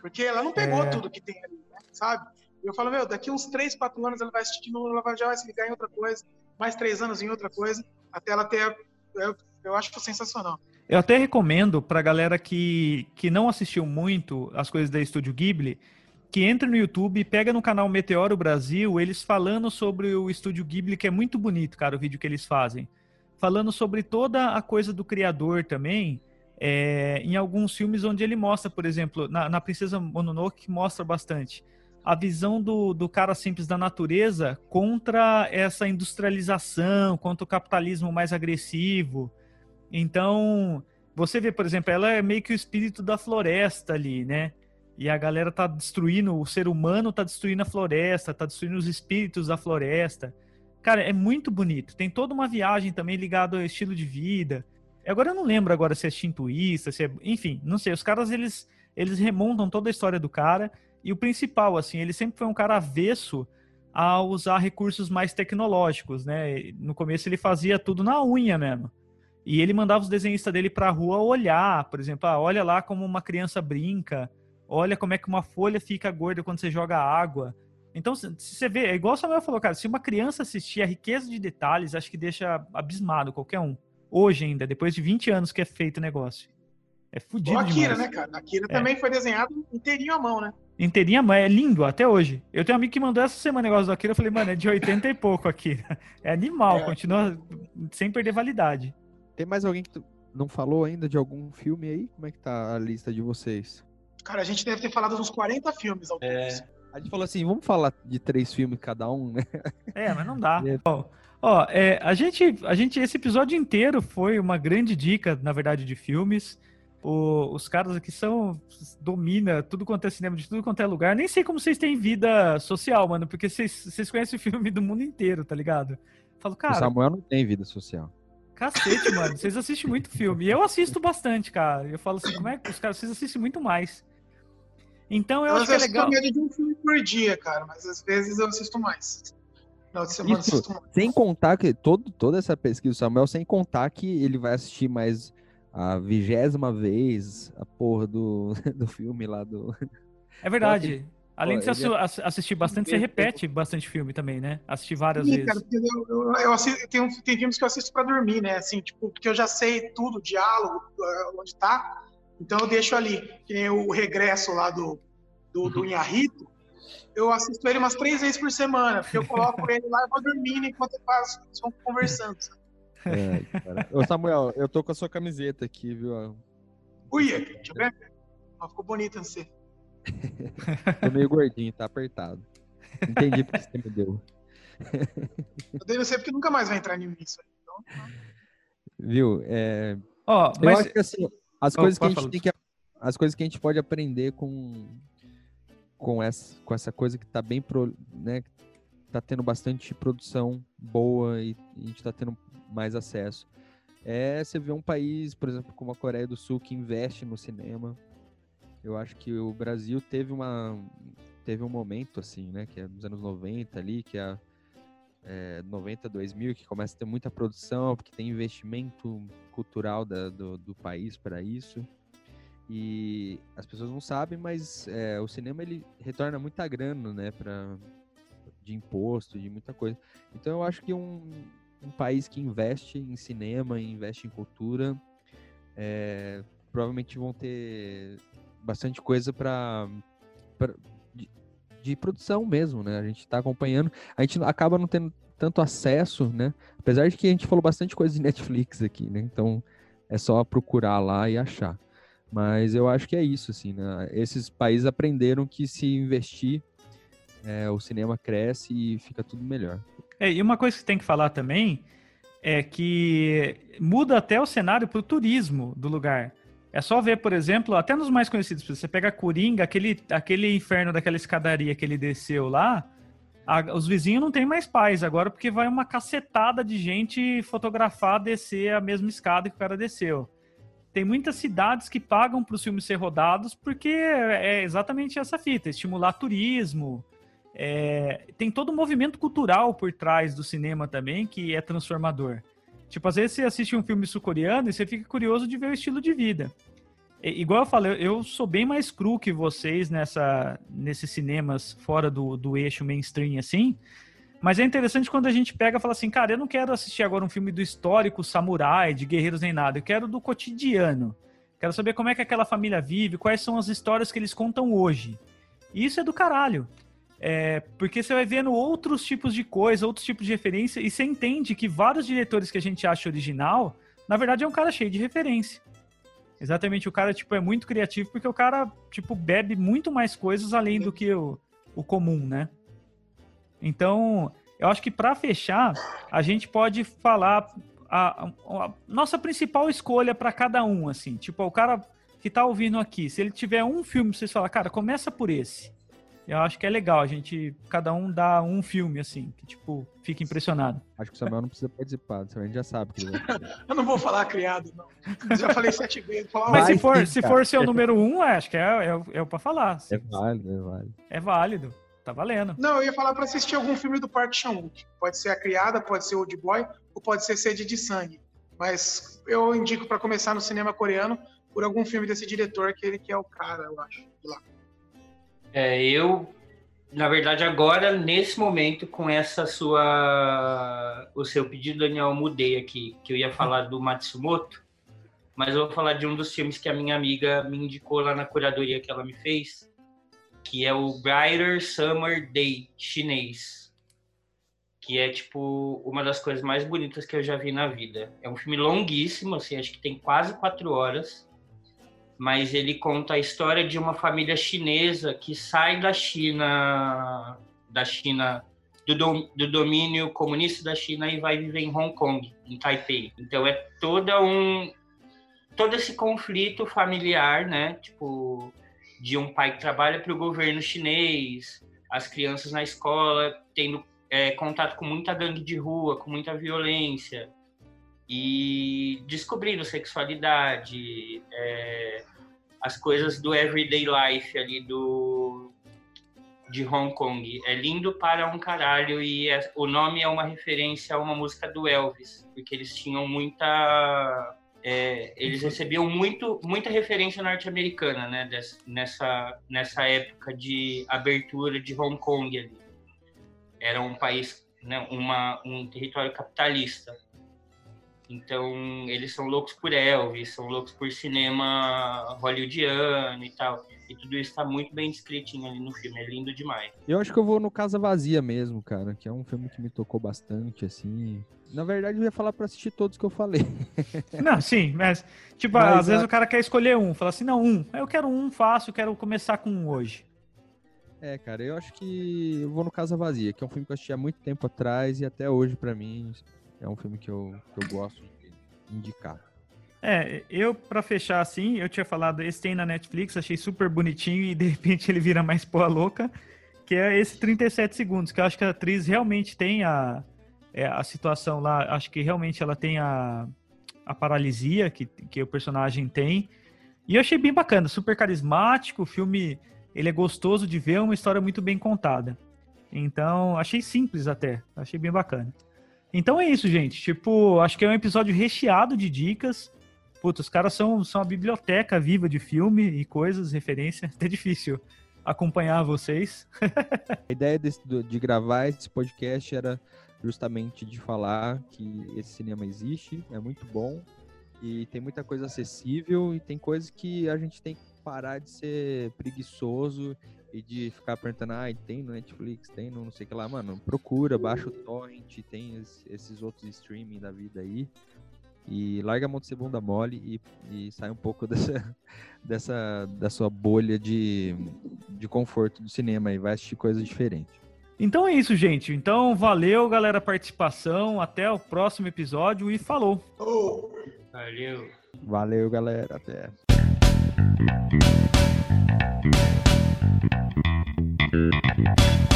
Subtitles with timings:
[0.00, 0.90] Porque ela não pegou É.
[0.90, 2.28] tudo que tem ali, né, sabe?
[2.62, 5.00] E eu falo, meu, daqui uns três, quatro anos ela vai assistir de novo, ela
[5.00, 6.24] vai, já vai se ligar em outra coisa,
[6.58, 7.82] mais três anos em outra coisa,
[8.12, 8.76] até ela ter.
[9.14, 9.34] Eu,
[9.64, 10.58] eu acho sensacional.
[10.90, 15.78] Eu até recomendo pra galera que, que não assistiu muito as coisas da Estúdio Ghibli,
[16.32, 20.64] que entre no YouTube e pega no canal Meteoro Brasil, eles falando sobre o Estúdio
[20.64, 22.88] Ghibli, que é muito bonito, cara, o vídeo que eles fazem.
[23.38, 26.20] Falando sobre toda a coisa do criador também,
[26.58, 31.64] é, em alguns filmes onde ele mostra, por exemplo, na, na Princesa Mononoke mostra bastante
[32.04, 38.32] a visão do, do cara simples da natureza contra essa industrialização, contra o capitalismo mais
[38.32, 39.30] agressivo.
[39.92, 40.82] Então,
[41.14, 44.52] você vê, por exemplo, ela é meio que o espírito da floresta ali, né?
[44.96, 48.86] E a galera tá destruindo, o ser humano tá destruindo a floresta, tá destruindo os
[48.86, 50.34] espíritos da floresta.
[50.82, 51.96] Cara, é muito bonito.
[51.96, 54.64] Tem toda uma viagem também ligada ao estilo de vida.
[55.06, 57.92] Agora eu não lembro agora se é shintoísta, se é, enfim, não sei.
[57.92, 60.70] Os caras eles eles remontam toda a história do cara
[61.02, 63.46] e o principal assim, ele sempre foi um cara avesso
[63.92, 66.72] a usar recursos mais tecnológicos, né?
[66.78, 68.90] No começo ele fazia tudo na unha mesmo.
[69.44, 72.82] E ele mandava os desenhistas dele para a rua olhar, por exemplo, ah, olha lá
[72.82, 74.30] como uma criança brinca,
[74.68, 77.54] olha como é que uma folha fica gorda quando você joga água.
[77.94, 80.86] Então, se você vê, é igual o Samuel falou, cara, se uma criança assistir a
[80.86, 83.76] riqueza de detalhes, acho que deixa abismado qualquer um.
[84.10, 86.48] Hoje ainda, depois de 20 anos que é feito o negócio.
[87.12, 87.98] É fudido O Akira, demais.
[87.98, 88.30] né, cara?
[88.34, 88.72] Akira É.
[88.72, 90.52] também foi desenhado inteirinho à mão, né?
[90.78, 92.40] Inteirinha, mas é lindo até hoje.
[92.52, 94.52] Eu tenho um amigo que mandou essa semana o negócio do Akira, eu falei, mano,
[94.52, 95.82] é de 80 e pouco aqui.
[96.22, 96.84] É animal, É.
[96.84, 97.36] continua
[97.90, 98.94] sem perder validade.
[99.40, 102.08] Tem mais alguém que tu não falou ainda de algum filme aí?
[102.14, 103.82] Como é que tá a lista de vocês?
[104.22, 106.18] Cara, a gente deve ter falado uns 40 filmes ao.
[106.20, 106.48] É,
[106.92, 109.42] A gente falou assim, vamos falar de três filmes cada um, né?
[109.94, 110.60] É, mas não dá.
[110.68, 110.78] É.
[110.84, 111.04] Ó,
[111.40, 115.86] ó, é, a gente, a gente, esse episódio inteiro foi uma grande dica, na verdade,
[115.86, 116.60] de filmes.
[117.02, 118.60] O- os caras aqui são
[119.00, 121.16] domina tudo quanto é cinema de tudo quanto é lugar.
[121.16, 124.82] Nem sei como vocês têm vida social, mano, porque vocês, vocês conhecem o filme do
[124.82, 125.96] mundo inteiro, tá ligado?
[126.38, 128.12] Falo, o cara, Samuel não tem vida social.
[128.60, 130.44] Cacete, mano, vocês assistem muito filme.
[130.44, 131.88] E eu assisto bastante, cara.
[131.88, 134.04] Eu falo assim, como é que os caras, vocês assistem muito mais.
[135.10, 136.06] Então eu Eu acho que é legal.
[136.06, 139.34] a média de um filme por dia, cara, mas às vezes eu assisto mais.
[139.88, 140.84] Final de semana eu Isso, assisto mais.
[140.92, 144.88] sem contar que todo, toda essa pesquisa do Samuel, sem contar que ele vai assistir
[144.88, 145.32] mais
[145.72, 149.74] a vigésima vez a porra do, do filme lá do.
[150.42, 151.04] É verdade.
[151.40, 154.60] Além de você assi- assistir bastante, você Ele- repete bastante filme também, né?
[154.68, 155.46] Assistir várias Sim, vezes.
[155.46, 158.56] cara, eu, eu, eu assisto, tem, tem filmes que eu assisto pra dormir, né?
[158.58, 162.04] Assim, tipo, porque eu já sei tudo, o diálogo, ah, onde tá.
[162.40, 163.20] Então eu deixo ali.
[163.46, 165.00] Que nem o regresso lá do,
[165.52, 165.70] do, Uhum.
[165.70, 166.48] do Inharrito.
[167.16, 170.22] Eu assisto ele umas três vezes por semana, porque eu coloco ele lá e vou
[170.22, 172.36] dormindo enquanto eu faço, eles vão conversando.
[173.06, 173.88] É, cara.
[173.92, 176.36] Ô, Samuel, eu tô com a sua camiseta aqui, viu?
[177.10, 177.94] Ui, deixa eu ver.
[178.68, 179.48] Ficou bonito você.
[181.00, 182.44] Tô meio gordinho, tá apertado.
[183.08, 184.20] Entendi porque você me deu.
[185.72, 187.40] Eu dei você porque nunca mais vai entrar nisso.
[187.40, 187.46] aí.
[187.62, 188.08] Então,
[188.98, 189.42] Viu?
[189.44, 189.96] É,
[190.26, 191.28] eu mas acho que assim,
[191.60, 192.50] as Oh, coisas que a pode gente tem que.
[193.00, 194.88] As coisas que a gente pode aprender com.
[195.96, 197.60] Com essa, com essa coisa que tá bem.
[197.60, 198.42] Pro, né,
[199.12, 202.36] tá tendo bastante produção boa e, e a gente tá tendo
[202.70, 203.46] mais acesso.
[204.04, 207.36] É você ver um país, por exemplo, como a Coreia do Sul, que investe no
[207.36, 207.96] cinema.
[208.82, 210.78] Eu acho que o Brasil teve uma.
[211.44, 212.66] Teve um momento, assim, né?
[212.66, 214.38] Que é nos anos 90 ali, que é
[215.24, 219.22] é, 90, 2000, que começa a ter muita produção, porque tem investimento
[219.52, 221.86] cultural da- do, do país para isso.
[222.68, 227.76] E as pessoas não sabem, mas é, o cinema ele retorna muita grana, né, pra,
[228.62, 229.98] de imposto, de muita coisa.
[230.34, 231.20] Então eu acho que um,
[231.82, 234.96] um país que investe em cinema, investe em cultura,
[235.76, 238.18] é, provavelmente vão ter
[238.62, 239.88] bastante coisa para
[241.14, 241.28] de,
[241.82, 242.98] de produção mesmo, né?
[242.98, 246.52] A gente está acompanhando, a gente acaba não tendo tanto acesso, né?
[246.78, 249.20] Apesar de que a gente falou bastante coisa de Netflix aqui, né?
[249.20, 249.62] Então
[250.08, 251.78] é só procurar lá e achar.
[252.32, 254.08] Mas eu acho que é isso, assim, né?
[254.12, 256.62] Esses países aprenderam que se investir,
[257.44, 259.82] é, o cinema cresce e fica tudo melhor.
[260.18, 261.84] É, e uma coisa que tem que falar também
[262.42, 266.34] é que muda até o cenário para o turismo do lugar.
[266.72, 270.92] É só ver, por exemplo, até nos mais conhecidos, você pega Coringa, aquele, aquele inferno
[270.92, 272.88] daquela escadaria que ele desceu lá,
[273.46, 278.20] a- os vizinhos não têm mais paz agora porque vai uma cacetada de gente fotografar
[278.20, 280.28] descer a mesma escada que o cara desceu.
[280.92, 285.68] Tem muitas cidades que pagam para os filmes ser rodados porque é exatamente essa fita,
[285.70, 287.04] estimular turismo,
[287.54, 292.42] é, tem todo um movimento cultural por trás do cinema também que é transformador.
[292.88, 295.72] Tipo, às vezes você assiste um filme sul-coreano e você fica curioso de ver o
[295.72, 296.50] estilo de vida.
[297.22, 302.10] E- igual eu falei, eu sou bem mais cru que vocês nessa, nesses cinemas fora
[302.10, 303.76] do, do eixo mainstream, assim.
[304.40, 307.02] Mas é interessante quando a gente pega e fala assim, cara, eu não quero assistir
[307.02, 309.78] agora um filme do histórico, samurai, de guerreiros nem nada.
[309.78, 311.14] Eu quero do cotidiano.
[311.58, 314.72] Quero saber como é que aquela família vive, quais são as histórias que eles contam
[314.72, 315.18] hoje.
[315.74, 316.66] E isso é do caralho.
[317.20, 321.04] É, porque você vai vendo outros tipos de coisa, outros tipos de referência, e você
[321.04, 323.76] entende que vários diretores que a gente acha original,
[324.08, 325.60] na verdade é um cara cheio de referência.
[326.40, 330.54] Exatamente, o cara tipo, é muito criativo porque o cara tipo, bebe muito mais coisas
[330.54, 331.38] além do que o,
[331.74, 332.48] o comum, né?
[333.60, 335.74] Então, eu acho que para fechar,
[336.10, 337.46] a gente pode falar
[337.90, 341.16] a, a- nossa principal escolha para cada um, assim.
[341.16, 341.84] Tipo, o cara
[342.20, 345.70] que tá ouvindo aqui, se ele tiver um filme, vocês falam, cara, começa por esse.
[346.30, 349.84] Eu acho que é legal a gente, cada um dá um filme, assim, que, tipo,
[350.00, 350.80] fica impressionado.
[350.96, 353.20] Acho que o Samuel não precisa participar, a gente já sabe que ele vai
[353.68, 354.86] Eu não vou falar criado, não.
[355.36, 356.30] Já falei sete vezes.
[356.30, 359.22] Falar, Mas se for, sim, se for seu número um, acho que é, é, é
[359.22, 359.78] o pra falar.
[359.90, 360.94] É válido, é válido.
[361.10, 361.74] É válido.
[362.04, 362.54] Tá valendo.
[362.56, 364.86] Não, eu ia falar pra assistir algum filme do Park Chan-wook.
[365.00, 368.20] Pode ser A Criada, pode ser Old Boy, ou pode ser Sede de Sangue.
[368.56, 371.18] Mas eu indico pra começar no cinema coreano
[371.52, 374.00] por algum filme desse diretor, que ele que é o cara, eu acho.
[374.00, 374.40] de lá.
[375.52, 376.32] É, eu,
[376.92, 381.10] na verdade, agora, nesse momento, com essa sua.
[381.14, 384.62] O seu pedido, Daniel, mudei aqui, que eu ia falar do Matsumoto,
[385.34, 388.14] mas eu vou falar de um dos filmes que a minha amiga me indicou lá
[388.14, 389.70] na curadoria que ela me fez,
[390.44, 393.72] que é o Brighter Summer Day chinês.
[394.80, 398.12] Que é, tipo, uma das coisas mais bonitas que eu já vi na vida.
[398.22, 401.29] É um filme longuíssimo, assim, acho que tem quase quatro horas
[402.20, 407.38] mas ele conta a história de uma família chinesa que sai da China,
[407.70, 408.44] da China
[408.86, 413.10] do, dom- do domínio comunista da China e vai viver em Hong Kong, em Taipei.
[413.18, 414.70] Então é toda um
[415.56, 417.78] todo esse conflito familiar, né?
[417.80, 418.52] Tipo
[419.00, 424.32] de um pai que trabalha para o governo chinês, as crianças na escola tendo é,
[424.32, 427.30] contato com muita gangue de rua, com muita violência
[428.12, 432.04] e descobrindo sexualidade, é,
[432.60, 435.52] as coisas do everyday life ali do
[436.50, 437.40] de Hong Kong.
[437.46, 441.46] É lindo para um caralho e é- o nome é uma referência a uma música
[441.46, 448.28] do Elvis, porque eles tinham muita é, eles recebiam muito, muita referência norte-americana, né,
[448.66, 452.58] nessa, nessa época de abertura de Hong Kong ali.
[453.58, 456.94] Era um país, né, uma, um território capitalista.
[458.10, 458.52] Então,
[458.88, 463.64] eles são loucos por Elvis, são loucos por cinema hollywoodiano e tal.
[463.88, 466.72] E tudo isso está muito bem descritinho ali no filme, é lindo demais.
[466.88, 469.60] Eu acho que eu vou no Casa Vazia mesmo, cara, que é um filme que
[469.62, 471.24] me tocou bastante, assim.
[471.52, 473.42] Na verdade, eu ia falar pra assistir todos que eu falei.
[474.20, 475.04] Não, sim, mas,
[475.38, 476.92] tipo, Mas, às vezes a- o cara quer escolher um.
[476.94, 477.64] Fala assim, não, um.
[477.72, 480.04] Eu quero um fácil, eu quero começar com um hoje.
[481.00, 483.72] É, cara, eu acho que eu vou no Casa Vazia, que é um filme que
[483.72, 486.12] eu assisti há muito tempo atrás e até hoje, pra mim,
[486.60, 489.18] é um filme que eu, que eu gosto de indicar.
[489.82, 494.24] É, eu, pra fechar assim, eu tinha falado, esse tem na Netflix, achei super bonitinho
[494.24, 496.10] e de repente ele vira mais porra louca,
[496.66, 500.04] que é esse 37 segundos, que eu acho que a atriz realmente tem a,
[500.52, 503.26] é, a situação lá, acho que realmente ela tem a,
[503.86, 506.28] a paralisia que, que o personagem tem.
[506.86, 509.38] E eu achei bem bacana, super carismático, o filme
[509.74, 512.18] ele é gostoso de ver, é uma história muito bem contada.
[512.70, 515.32] Então, achei simples até, achei bem bacana.
[515.92, 516.80] Então é isso, gente.
[516.80, 519.52] Tipo, acho que é um episódio recheado de dicas.
[520.00, 523.90] Putz, os caras são, são a biblioteca viva de filme e coisas, referência.
[523.94, 524.60] Até difícil
[525.04, 526.26] acompanhar vocês.
[527.08, 529.60] A ideia desse- de gravar esse podcast era
[530.02, 533.82] justamente de falar que esse cinema existe, é muito bom
[534.42, 538.30] e tem muita coisa acessível e tem coisas que a gente tem que parar de
[538.30, 539.94] ser preguiçoso
[540.32, 543.28] e de ficar perguntando, ah, tem no Netflix, tem no não sei o que lá,
[543.28, 547.68] mano, procura, baixa o torrent, tem es- esses outros streaming da vida aí
[548.48, 550.20] e larga a mão de ser bunda mole
[550.50, 551.76] e, e sai um pouco dessa,
[552.24, 554.34] dessa da sua bolha de,
[554.88, 557.34] de conforto do cinema e vai assistir coisas diferentes.
[557.78, 558.72] Então é isso, gente.
[558.74, 561.00] Então valeu, galera, a participação.
[561.00, 563.02] Até o próximo episódio e falou.
[563.18, 563.70] Ô,
[564.12, 564.68] Valeu!
[565.02, 565.96] Valeu, galera.
[565.96, 566.30] Até.
[570.02, 570.40] Thank
[571.58, 572.09] you.